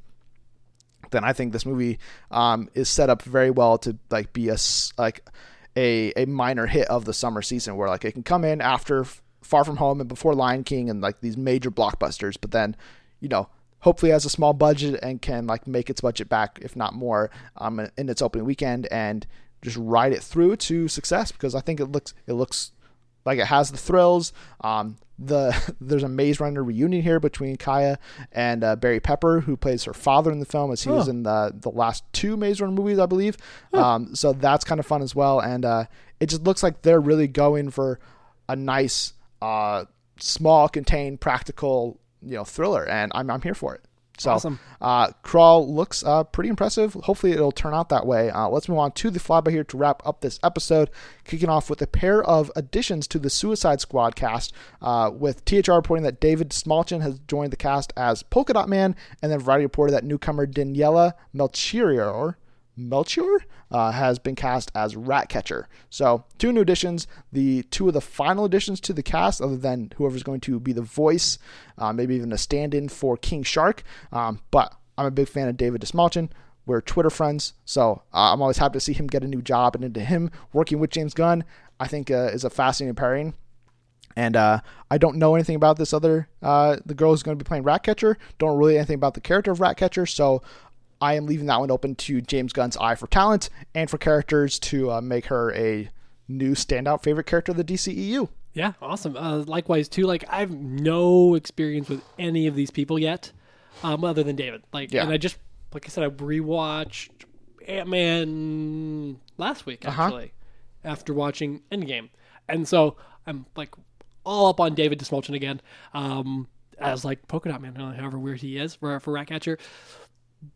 then 1.11 1.24
I 1.24 1.34
think 1.34 1.53
this 1.53 1.65
movie 1.65 1.99
um, 2.32 2.70
is 2.74 2.89
set 2.89 3.09
up 3.09 3.22
very 3.22 3.51
well 3.51 3.78
to 3.80 3.97
like 4.09 4.34
be 4.34 4.49
a 4.49 4.57
like 4.97 5.26
a 5.78 6.11
a 6.17 6.25
minor 6.25 6.65
hit 6.65 6.88
of 6.88 7.05
the 7.05 7.13
summer 7.13 7.41
season, 7.41 7.78
where 7.78 7.88
like 7.88 8.03
it 8.03 8.13
can 8.13 8.23
come 8.23 8.43
in 8.43 8.59
after 8.59 9.05
Far 9.41 9.63
From 9.63 9.78
Home 9.78 10.01
and 10.01 10.09
before 10.09 10.34
Lion 10.34 10.63
King 10.63 10.89
and 10.89 10.99
like 10.99 11.21
these 11.21 11.38
major 11.38 11.71
blockbusters, 11.71 12.36
but 12.39 12.51
then 12.51 12.75
you 13.19 13.30
know 13.30 13.47
hopefully 13.80 14.11
has 14.11 14.25
a 14.25 14.30
small 14.30 14.53
budget 14.53 14.99
and 15.03 15.21
can 15.21 15.45
like 15.45 15.67
make 15.67 15.89
its 15.89 16.01
budget 16.01 16.28
back, 16.28 16.59
if 16.61 16.75
not 16.75 16.93
more, 16.93 17.30
um, 17.57 17.80
in 17.97 18.09
its 18.09 18.21
opening 18.21 18.45
weekend 18.45 18.88
and 18.88 19.28
just 19.61 19.78
ride 19.78 20.13
it 20.13 20.23
through 20.23 20.55
to 20.55 20.88
success 20.88 21.32
because 21.32 21.55
I 21.55 21.61
think 21.61 21.80
it 21.80 21.86
looks 21.86 22.13
it 22.25 22.34
looks 22.34 22.71
like 23.28 23.38
it 23.39 23.45
has 23.45 23.69
the 23.69 23.78
thrills. 23.78 24.34
Um, 24.61 24.97
the 25.19 25.55
there's 25.82 26.03
a 26.03 26.07
Maze 26.09 26.39
Runner 26.39 26.63
reunion 26.63 27.01
here 27.03 27.19
between 27.19 27.55
Kaya 27.57 27.99
and 28.32 28.63
uh, 28.63 28.75
Barry 28.75 28.99
Pepper, 28.99 29.41
who 29.41 29.55
plays 29.57 29.84
her 29.84 29.93
father 29.93 30.32
in 30.32 30.39
the 30.39 30.45
film, 30.45 30.71
as 30.71 30.82
he 30.84 30.89
was 30.89 31.07
Oh. 31.07 31.11
in 31.11 31.23
the 31.23 31.53
the 31.55 31.69
last 31.71 32.03
two 32.13 32.38
Maze 32.38 32.61
Runner 32.61 32.73
movies, 32.73 32.97
I 32.99 33.05
believe. 33.05 33.38
Um, 33.73 34.15
so 34.15 34.34
that's 34.34 34.63
kind 34.65 34.80
of 34.80 34.86
fun 34.86 35.01
as 35.01 35.13
well, 35.15 35.39
and 35.39 35.65
uh, 35.65 35.86
it 36.19 36.28
just 36.30 36.43
looks 36.43 36.63
like 36.63 36.82
they're 36.82 37.01
really 37.01 37.28
going 37.28 37.69
for 37.69 37.99
a 38.49 38.55
nice, 38.55 39.13
uh, 39.41 39.86
small, 40.19 40.69
contained, 40.69 41.19
practical, 41.19 41.99
you 42.21 42.36
know, 42.36 42.43
thriller, 42.45 42.88
and 42.88 43.11
I'm 43.15 43.30
I'm 43.30 43.41
here 43.41 43.55
for 43.55 43.75
it. 43.75 43.82
So, 44.18 44.32
Awesome. 44.32 44.59
uh, 44.82 45.11
Crawl 45.22 45.72
looks 45.72 46.03
uh, 46.03 46.24
pretty 46.24 46.49
impressive. 46.49 46.93
Hopefully, 46.95 47.34
it'll 47.34 47.51
turn 47.51 47.74
out 47.74 47.89
that 47.89 48.05
way. 48.07 48.30
Uh, 48.32 48.49
let's 48.49 48.68
move 48.68 48.80
on 48.80 48.91
to 48.93 49.11
the 49.11 49.20
flyby 49.20 49.51
here 49.51 49.63
to 49.65 49.78
wrap 49.78 50.01
up 50.05 50.22
this 50.22 50.39
episode, 50.43 50.89
kicking 51.24 51.49
off 51.49 51.70
with 51.70 51.82
a 51.84 51.88
pair 51.88 52.24
of 52.24 52.51
additions 52.55 53.07
to 53.09 53.20
the 53.20 53.30
Suicide 53.30 53.80
Squad 53.80 54.15
cast, 54.15 54.53
uh, 54.82 55.11
with 55.13 55.45
THR 55.45 55.74
reporting 55.74 56.03
that 56.03 56.20
David 56.20 56.49
Dastmalchian 56.49 57.01
has 57.01 57.20
joined 57.28 57.51
the 57.53 57.57
cast 57.57 57.93
as 57.95 58.24
Polka 58.24 58.53
Dot 58.53 58.68
Man, 58.70 58.95
and 59.22 59.32
then 59.32 59.39
Variety 59.39 59.65
reported 59.65 59.93
that 59.93 60.03
newcomer 60.03 60.47
Daniela 60.47 61.13
Melchior. 61.34 62.38
Melchior 62.78 63.39
uh, 63.71 63.91
has 63.91 64.19
been 64.19 64.36
cast 64.36 64.71
as 64.75 64.95
Ratcatcher. 64.95 65.67
So, 65.89 66.23
two 66.38 66.53
new 66.53 66.61
additions. 66.61 67.07
The 67.32 67.63
two 67.63 67.88
of 67.88 67.93
the 67.93 68.01
final 68.01 68.45
additions 68.45 68.80
to 68.82 68.93
the 68.93 69.03
cast, 69.03 69.41
other 69.41 69.57
than 69.57 69.91
whoever's 69.97 70.23
going 70.23 70.41
to 70.41 70.59
be 70.59 70.71
the 70.71 70.82
voice, 70.82 71.39
uh, 71.78 71.91
maybe 71.91 72.15
even 72.15 72.32
a 72.32 72.38
stand 72.38 72.73
in 72.73 72.88
for 72.88 73.17
King 73.17 73.43
Shark. 73.43 73.84
Um, 74.11 74.39
but 74.51 74.73
I'm 74.97 75.05
a 75.05 75.11
big 75.11 75.28
fan 75.28 75.47
of 75.47 75.57
David 75.57 75.82
Dastmalchian. 75.82 76.30
We're 76.65 76.82
Twitter 76.82 77.09
friends, 77.09 77.53
so 77.65 78.03
uh, 78.13 78.34
I'm 78.34 78.41
always 78.41 78.57
happy 78.57 78.73
to 78.73 78.80
see 78.82 78.93
him 78.93 79.07
get 79.07 79.23
a 79.23 79.28
new 79.28 79.41
job 79.41 79.73
and 79.73 79.86
into 79.86 80.01
him 80.01 80.32
working 80.51 80.80
with 80.80 80.89
James 80.89 81.13
Gunn. 81.13 81.45
I 81.80 81.88
think 81.88 82.11
uh, 82.11 82.30
is 82.34 82.43
a 82.43 82.49
fascinating 82.49 82.95
pairing. 82.95 83.34
And 84.17 84.36
uh, 84.36 84.61
I 84.89 84.97
don't 84.97 85.17
know 85.17 85.36
anything 85.36 85.55
about 85.55 85.78
this 85.78 85.93
other 85.93 86.28
uh, 86.41 86.78
the 86.86 86.95
girl 86.95 87.11
who's 87.11 87.21
going 87.21 87.38
to 87.38 87.43
be 87.43 87.47
playing 87.47 87.63
Ratcatcher. 87.63 88.17
Don't 88.39 88.57
really 88.57 88.75
anything 88.75 88.95
about 88.95 89.13
the 89.13 89.21
character 89.21 89.51
of 89.51 89.61
Ratcatcher, 89.61 90.07
so 90.07 90.41
I 91.01 91.13
am 91.15 91.25
leaving 91.25 91.45
that 91.47 91.59
one 91.59 91.71
open 91.71 91.95
to 91.95 92.21
James 92.21 92.53
Gunn's 92.53 92.77
eye 92.77 92.95
for 92.95 93.07
talent 93.07 93.49
and 93.75 93.89
for 93.89 93.97
characters 93.97 94.57
to 94.59 94.91
uh, 94.91 95.01
make 95.01 95.27
her 95.27 95.53
a 95.53 95.89
new 96.27 96.51
standout 96.53 97.03
favorite 97.03 97.25
character 97.27 97.51
of 97.51 97.57
the 97.57 97.63
DCEU. 97.63 98.29
Yeah, 98.53 98.73
awesome. 98.81 99.15
Uh, 99.15 99.39
likewise, 99.45 99.87
too. 99.87 100.05
Like 100.07 100.23
I 100.29 100.39
have 100.39 100.51
no 100.51 101.35
experience 101.35 101.89
with 101.89 102.01
any 102.17 102.47
of 102.47 102.55
these 102.55 102.71
people 102.71 102.97
yet, 102.97 103.31
um, 103.83 104.03
other 104.03 104.23
than 104.23 104.35
David. 104.35 104.63
Like, 104.73 104.91
Yeah. 104.91 105.03
and 105.03 105.11
I 105.11 105.17
just, 105.17 105.37
like 105.73 105.85
I 105.85 105.89
said, 105.89 106.03
I 106.03 106.09
rewatched 106.09 107.09
Ant 107.67 107.87
Man 107.89 109.19
last 109.37 109.65
week 109.65 109.85
Uh-huh. 109.87 110.03
actually, 110.03 110.33
after 110.83 111.13
watching 111.13 111.61
Endgame, 111.71 112.09
and 112.49 112.67
so 112.67 112.95
I'm 113.27 113.45
like 113.55 113.75
all 114.23 114.47
up 114.49 114.59
on 114.59 114.73
David 114.73 114.99
Dastmalchian 114.99 115.35
again, 115.35 115.61
um, 115.93 116.47
as 116.79 117.05
like 117.05 117.27
Polka 117.27 117.49
Dot 117.49 117.61
Man, 117.61 117.75
however 117.75 118.17
weird 118.17 118.39
he 118.41 118.57
is 118.57 118.73
for 118.75 118.99
for 118.99 119.11
Ratcatcher. 119.13 119.57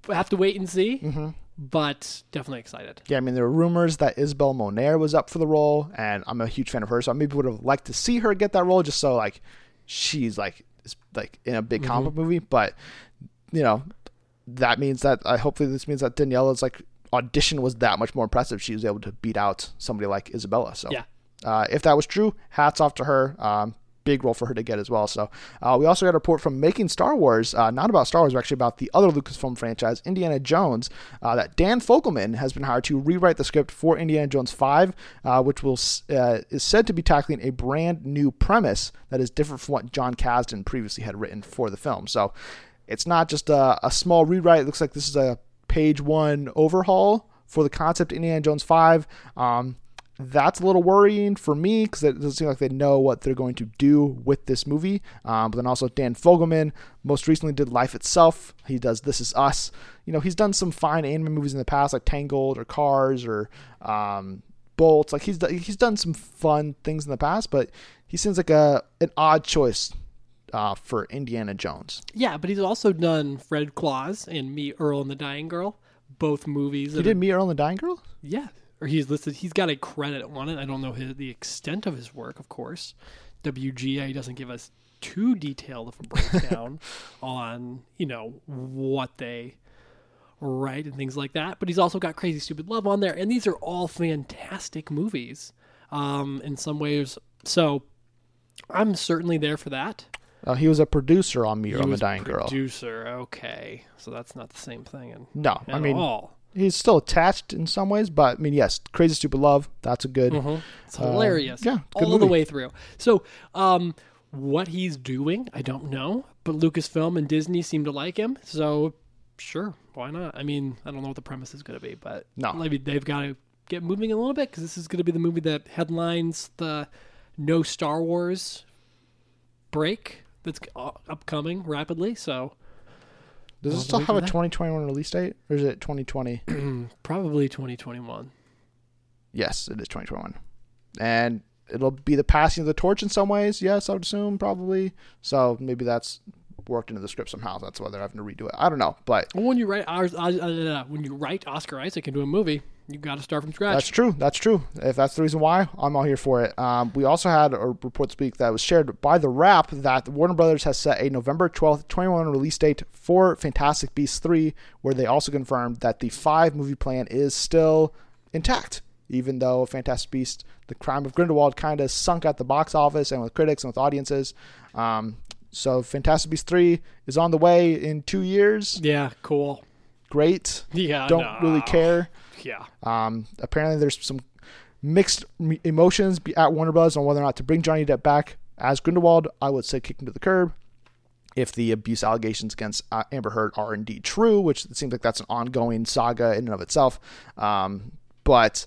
Have 0.08 0.30
to 0.30 0.38
wait 0.38 0.56
and 0.58 0.70
see, 0.70 1.00
Mm-hmm. 1.00 1.30
but 1.58 2.24
definitely 2.32 2.60
excited. 2.60 3.02
Yeah, 3.08 3.18
I 3.18 3.20
mean, 3.20 3.36
there 3.36 3.44
were 3.44 3.52
rumors 3.52 3.98
that 3.98 4.18
Isabel 4.18 4.54
Moner 4.54 4.98
was 4.98 5.14
up 5.16 5.30
for 5.30 5.40
the 5.40 5.48
role, 5.48 5.90
and 5.96 6.24
I'm 6.28 6.42
a 6.42 6.48
huge 6.48 6.70
fan 6.70 6.84
of 6.84 6.90
her, 6.90 7.02
so 7.02 7.12
I 7.12 7.14
maybe 7.14 7.36
would 7.36 7.46
have 7.46 7.62
liked 7.62 7.86
to 7.86 7.94
see 7.94 8.20
her 8.20 8.34
get 8.34 8.54
that 8.54 8.64
role 8.64 8.84
just 8.84 9.00
so, 9.00 9.16
like, 9.16 9.42
she's, 9.86 10.38
like, 10.38 10.66
is, 10.84 10.96
like 11.16 11.40
in 11.46 11.56
a 11.56 11.62
big 11.62 11.84
comic 11.84 12.14
movie. 12.14 12.40
But, 12.40 12.76
you 13.52 13.64
know, 13.64 13.84
that 14.48 14.80
means 14.80 15.02
that, 15.02 15.22
I 15.26 15.38
hopefully 15.38 15.70
this 15.72 15.88
means 15.88 16.02
that 16.02 16.16
Daniela's, 16.16 16.62
like, 16.62 16.82
audition 17.14 17.62
was 17.62 17.76
that 17.76 18.00
much 18.00 18.16
more 18.16 18.24
impressive. 18.26 18.62
She 18.62 18.74
was 18.74 18.86
able 18.86 19.02
to 19.02 19.12
beat 19.12 19.38
out 19.38 19.70
somebody 19.78 20.08
like 20.08 20.30
Isabela. 20.30 20.76
So, 20.78 20.90
Yeah. 20.92 21.04
uh, 21.44 21.66
if 21.70 21.82
that 21.84 21.96
was 21.98 22.06
true, 22.06 22.36
hats 22.52 22.80
off 22.80 22.94
to 22.96 23.04
her. 23.06 23.36
Um, 23.40 23.76
big 24.04 24.24
role 24.24 24.34
for 24.34 24.46
her 24.48 24.54
to 24.54 24.64
get 24.64 24.80
as 24.80 24.90
well. 24.90 25.08
So 25.08 25.30
uh, 25.62 25.78
we 25.80 25.86
also 25.86 26.06
got 26.06 26.12
a 26.12 26.18
report 26.18 26.42
from 26.42 26.60
Making 26.60 26.90
Star 26.90 27.16
Wars, 27.16 27.54
uh, 27.54 27.72
not 27.72 27.90
about 27.90 28.08
Star 28.08 28.22
Wars, 28.22 28.34
but 28.34 28.40
actually 28.40 28.56
about 28.56 28.78
the 28.78 28.90
other 28.94 29.10
Lucasfilm 29.10 29.58
franchise, 29.58 30.02
Indiana 30.06 30.40
Jones, 30.40 30.90
uh, 31.22 31.36
that 31.36 31.56
Dan 31.56 31.80
Fogelman 31.80 32.36
has 32.36 32.54
been 32.54 32.64
hired 32.64 32.84
to 32.86 33.00
rewrite 33.00 33.38
the 33.38 33.44
script 33.44 33.72
for 33.72 33.98
Indiana 33.98 34.28
Jones 34.28 34.52
5, 34.52 34.94
uh, 35.24 35.44
which 35.44 35.64
will 35.64 35.80
uh, 36.10 36.40
is 36.50 36.64
said 36.64 36.88
to 36.88 36.94
be 36.94 37.02
tackling 37.02 37.42
a 37.42 37.52
brand 37.52 38.06
new 38.06 38.32
premise 38.32 38.92
that 39.10 39.22
is 39.22 39.30
different 39.30 39.62
from 39.62 39.74
what 39.74 39.92
Jon 39.92 40.16
Kasdan 40.16 40.66
previously 40.66 41.04
had 41.04 41.20
written 41.20 41.42
for 41.42 41.70
the 41.70 41.78
film. 41.78 42.08
So 42.08 42.34
it's 42.88 43.08
not 43.08 43.30
just 43.30 43.50
a, 43.50 43.80
a 43.86 43.92
small 43.92 44.26
rewrite. 44.26 44.62
It 44.62 44.66
looks 44.66 44.82
like 44.82 44.94
this 44.94 45.08
is 45.08 45.16
a 45.16 45.40
page 45.68 46.02
one 46.02 46.50
overhaul 46.56 47.30
for 47.46 47.64
the 47.64 47.70
concept 47.70 48.12
Indiana 48.12 48.42
Jones 48.42 48.64
5. 48.64 49.08
Um, 49.38 49.78
that's 50.30 50.60
a 50.60 50.66
little 50.66 50.84
worrying 50.84 51.36
for 51.36 51.56
me 51.56 51.86
because 51.86 52.04
it 52.04 52.14
doesn't 52.16 52.32
seem 52.34 52.48
like 52.48 52.58
they 52.60 52.70
know 52.70 53.00
what 53.00 53.22
they're 53.22 53.34
going 53.36 53.56
to 53.56 53.66
do 53.78 54.04
with 54.06 54.46
this 54.46 54.68
movie. 54.68 55.02
Um, 55.26 55.52
but 55.52 55.58
then 55.58 55.68
also 55.68 55.88
Dan 55.88 56.16
Fogelman 56.16 56.72
most 57.04 57.28
recently 57.28 57.54
did 57.54 57.70
Life 57.70 57.96
Itself. 57.96 58.54
He 58.68 58.78
does 58.80 59.02
This 59.02 59.20
Is 59.22 59.34
Us. 59.36 59.72
You 60.06 60.14
know, 60.14 60.20
he's 60.20 60.36
done 60.36 60.54
some 60.54 60.72
fine 60.72 61.06
anime 61.06 61.34
movies 61.34 61.54
in 61.54 61.60
the 61.60 61.66
past, 61.66 61.94
like 61.94 62.06
Tangled 62.06 62.58
or 62.58 62.66
Cars 62.66 63.26
or 63.26 63.50
um, 63.82 64.44
Bolts. 64.78 65.14
Like 65.14 65.24
he's 65.24 65.38
he's 65.50 65.78
done 65.78 65.98
some 65.98 66.14
fun 66.14 66.76
things 66.84 67.06
in 67.06 67.12
the 67.12 67.18
past, 67.18 67.52
but 67.52 67.70
he 68.08 68.18
seems 68.18 68.38
like 68.38 68.50
a 68.50 68.84
an 69.00 69.12
odd 69.16 69.44
choice 69.44 69.92
uh, 70.54 70.76
for 70.76 71.06
Indiana 71.06 71.54
Jones. 71.54 72.02
Yeah, 72.14 72.38
but 72.38 72.50
he's 72.50 72.60
also 72.60 72.92
done 72.92 73.38
Fred 73.38 73.76
Claus 73.76 74.28
and 74.28 74.54
Me, 74.54 74.74
Earl 74.80 75.02
and 75.02 75.10
the 75.12 75.16
Dying 75.16 75.48
Girl, 75.48 75.78
both 76.20 76.48
movies. 76.48 76.94
He 76.94 77.02
did 77.04 77.16
are- 77.16 77.20
Me 77.20 77.32
Earl 77.32 77.44
and 77.44 77.52
the 77.52 77.56
Dying 77.64 77.78
Girl. 77.78 78.02
yeah, 78.22 78.48
or 78.82 78.88
he's 78.88 79.10
listed. 79.10 79.36
He's 79.36 79.54
got 79.54 79.70
a 79.70 79.76
credit 79.76 80.24
on 80.24 80.50
it. 80.50 80.58
I 80.58 80.66
don't 80.66 80.82
know 80.82 80.94
his, 80.94 81.16
the 81.16 81.30
extent 81.30 81.86
of 81.86 81.96
his 81.96 82.14
work, 82.14 82.40
of 82.40 82.50
course. 82.50 82.96
WGA 83.44 84.14
doesn't 84.14 84.36
give 84.36 84.50
us 84.50 84.72
too 85.00 85.36
detailed 85.36 85.88
of 85.88 86.00
a 86.00 86.04
breakdown 86.04 86.80
on 87.24 87.82
you 87.98 88.06
know 88.06 88.34
what 88.46 89.18
they 89.18 89.56
write 90.40 90.86
and 90.86 90.96
things 90.96 91.16
like 91.16 91.34
that. 91.34 91.60
But 91.60 91.70
he's 91.70 91.80
also 91.80 92.00
got 92.00 92.16
Crazy 92.16 92.40
Stupid 92.40 92.68
Love 92.68 92.88
on 92.88 93.00
there, 93.00 93.14
and 93.14 93.30
these 93.30 93.48
are 93.48 93.56
all 93.56 93.88
fantastic 93.88 94.92
movies 94.92 95.54
um, 95.92 96.42
in 96.44 96.58
some 96.58 96.80
ways. 96.80 97.18
So 97.44 97.84
I'm 98.70 98.96
certainly 98.96 99.38
there 99.38 99.58
for 99.58 99.70
that. 99.70 100.06
Uh, 100.46 100.56
he 100.56 100.68
was 100.68 100.80
a 100.80 100.88
producer 100.88 101.46
on 101.46 101.62
Me 101.62 101.74
or 101.74 101.78
He 101.78 101.84
I'm 101.84 101.94
a 101.94 101.98
Dying 101.98 102.24
Girl. 102.24 102.48
Producer, 102.48 103.08
okay, 103.08 103.86
so 103.98 104.10
that's 104.10 104.36
not 104.36 104.50
the 104.50 104.60
same 104.60 104.84
thing. 104.84 105.12
And 105.12 105.28
No, 105.36 105.62
I 105.68 105.80
mean 105.80 105.98
all. 105.98 106.38
He's 106.54 106.76
still 106.76 106.98
attached 106.98 107.54
in 107.54 107.68
some 107.68 107.90
ways, 107.90 108.10
but 108.10 108.38
I 108.38 108.42
mean, 108.42 108.54
yes, 108.54 108.80
Crazy 108.92 109.14
Stupid 109.16 109.40
Love. 109.40 109.70
That's 109.82 110.06
a 110.06 110.08
good. 110.08 110.34
It's 110.86 110.98
hilarious. 110.98 111.64
yeah, 111.66 111.80
good 111.96 112.04
all 112.04 112.18
the 112.18 112.26
way 112.28 112.44
through. 112.44 112.72
So, 112.98 113.24
um, 113.56 113.96
what 114.32 114.70
he's 114.70 114.98
doing, 114.98 115.50
I 115.54 115.62
don't 115.62 115.90
know, 115.90 116.26
but 116.44 116.56
Lucasfilm 116.58 117.18
and 117.18 117.28
Disney 117.28 117.62
seem 117.62 117.84
to 117.86 117.92
like 117.92 118.18
him. 118.18 118.38
So, 118.44 118.94
sure, 119.38 119.74
why 119.94 120.12
not? 120.12 120.36
I 120.38 120.44
mean, 120.44 120.78
I 120.86 120.92
don't 120.92 121.02
know 121.02 121.08
what 121.10 121.16
the 121.16 121.22
premise 121.22 121.54
is 121.54 121.64
going 121.64 121.80
to 121.80 121.86
be, 121.86 121.96
but 121.96 122.26
No. 122.38 122.54
maybe 122.54 122.78
they've 122.78 123.04
got 123.04 123.22
to 123.24 123.36
get 123.70 123.84
moving 123.84 124.12
a 124.12 124.16
little 124.16 124.34
bit 124.34 124.50
because 124.50 124.64
this 124.64 124.78
is 124.78 124.88
going 124.88 124.98
to 125.00 125.04
be 125.04 125.12
the 125.12 125.20
movie 125.20 125.42
that 125.42 125.68
headlines 125.70 126.50
the 126.58 126.88
no 127.38 127.64
Star 127.64 128.02
Wars 128.02 128.66
break 129.72 130.24
that's 130.44 130.60
uh, 130.76 130.92
upcoming 131.10 131.64
rapidly. 131.64 132.16
So, 132.16 132.54
Does 133.62 133.76
it 133.76 133.82
still 133.82 134.00
have 134.00 134.18
a 134.18 134.22
that. 134.22 134.28
2021 134.28 134.86
release 134.86 135.10
date, 135.12 135.36
or 135.50 135.56
is 135.56 135.64
it 135.64 135.82
2020? 135.82 136.42
probably 137.04 137.48
2021. 137.48 138.32
yes, 139.34 139.68
it 139.68 139.80
is 139.80 139.88
2021, 139.88 140.36
and 141.00 141.42
it'll 141.74 141.92
be 141.92 142.16
the 142.16 142.24
passing 142.24 142.62
of 142.62 142.68
the 142.68 142.74
torch 142.74 143.04
in 143.04 143.10
some 143.10 143.30
ways. 143.30 143.62
Yes, 143.62 143.90
I 143.90 143.94
would 143.94 144.04
assume 144.04 144.38
probably. 144.38 144.94
So 145.22 145.58
maybe 145.60 145.86
that's 145.86 146.20
worked 146.68 146.90
into 146.90 147.02
the 147.02 147.08
script 147.08 147.30
somehow. 147.30 147.58
That's 147.58 147.80
why 147.80 147.90
they're 147.90 148.02
having 148.02 148.18
to 148.18 148.24
redo 148.24 148.48
it. 148.48 148.56
I 148.58 148.70
don't 148.70 148.80
know, 148.80 148.98
but 149.06 149.28
when 149.36 149.58
you 149.58 149.68
write 149.68 149.86
when 149.88 151.04
you 151.04 151.16
write 151.16 151.48
Oscar 151.48 151.80
Isaac 151.80 152.08
into 152.08 152.22
a 152.22 152.26
movie, 152.26 152.62
you 152.92 153.00
got 153.00 153.18
to 153.18 153.24
start 153.24 153.44
from 153.44 153.54
scratch. 153.54 153.74
That's 153.76 153.88
true. 153.88 154.16
That's 154.18 154.38
true. 154.38 154.64
If 154.76 154.96
that's 154.96 155.16
the 155.16 155.22
reason 155.22 155.40
why, 155.40 155.68
I'm 155.78 155.96
all 155.96 156.04
here 156.04 156.18
for 156.18 156.44
it. 156.44 156.58
Um, 156.60 156.92
we 156.94 157.04
also 157.04 157.30
had 157.30 157.54
a 157.54 157.58
report 157.58 158.10
this 158.10 158.20
week 158.20 158.38
that 158.38 158.52
was 158.52 158.62
shared 158.62 159.00
by 159.02 159.18
The 159.18 159.30
Wrap 159.30 159.72
that 159.72 160.10
Warner 160.10 160.34
Brothers 160.34 160.64
has 160.66 160.78
set 160.78 161.02
a 161.02 161.10
November 161.10 161.50
12th, 161.50 161.88
21 161.88 162.30
release 162.30 162.58
date 162.58 162.84
for 162.92 163.36
Fantastic 163.36 163.96
Beasts 163.96 164.20
3, 164.20 164.54
where 164.82 164.94
they 164.94 165.06
also 165.06 165.32
confirmed 165.32 165.78
that 165.78 166.00
the 166.00 166.10
five 166.10 166.56
movie 166.56 166.76
plan 166.76 167.08
is 167.10 167.34
still 167.34 167.94
intact, 168.34 168.82
even 169.10 169.40
though 169.40 169.66
Fantastic 169.66 170.12
Beasts, 170.12 170.44
The 170.68 170.76
Crime 170.76 171.06
of 171.06 171.14
Grindelwald, 171.14 171.56
kind 171.56 171.82
of 171.82 171.92
sunk 171.92 172.26
at 172.26 172.38
the 172.38 172.44
box 172.44 172.76
office 172.76 173.12
and 173.12 173.22
with 173.22 173.34
critics 173.34 173.64
and 173.64 173.70
with 173.70 173.78
audiences. 173.78 174.34
Um, 174.74 175.18
so 175.52 175.82
Fantastic 175.82 176.32
Beasts 176.32 176.50
3 176.50 176.80
is 177.08 177.18
on 177.18 177.32
the 177.32 177.38
way 177.38 177.74
in 177.74 178.04
two 178.04 178.22
years. 178.22 178.80
Yeah, 178.82 179.12
cool. 179.22 179.64
Great. 180.10 180.66
Yeah, 180.74 181.08
Don't 181.08 181.22
no. 181.22 181.38
really 181.42 181.62
care. 181.62 182.10
Yeah. 182.46 182.66
Um, 182.84 183.28
apparently, 183.40 183.80
there's 183.80 184.04
some 184.06 184.20
mixed 184.82 185.26
emotions 185.64 186.20
at 186.36 186.54
Warner 186.54 186.72
Bros. 186.72 186.98
on 186.98 187.06
whether 187.06 187.20
or 187.20 187.24
not 187.24 187.36
to 187.38 187.44
bring 187.44 187.62
Johnny 187.62 187.86
Depp 187.86 188.04
back 188.04 188.38
as 188.58 188.80
Grindelwald. 188.80 189.28
I 189.42 189.50
would 189.50 189.66
say 189.66 189.80
kick 189.80 190.02
him 190.02 190.06
to 190.08 190.12
the 190.12 190.20
curb. 190.20 190.54
If 191.34 191.54
the 191.54 191.72
abuse 191.72 192.04
allegations 192.04 192.54
against 192.54 192.84
uh, 192.92 193.06
Amber 193.10 193.30
Heard 193.30 193.54
are 193.56 193.74
indeed 193.74 194.04
true, 194.04 194.42
which 194.42 194.66
it 194.66 194.76
seems 194.76 194.92
like 194.92 195.02
that's 195.02 195.22
an 195.22 195.28
ongoing 195.30 195.86
saga 195.86 196.32
in 196.34 196.40
and 196.40 196.50
of 196.50 196.60
itself. 196.60 197.00
Um, 197.38 197.94
but 198.26 198.66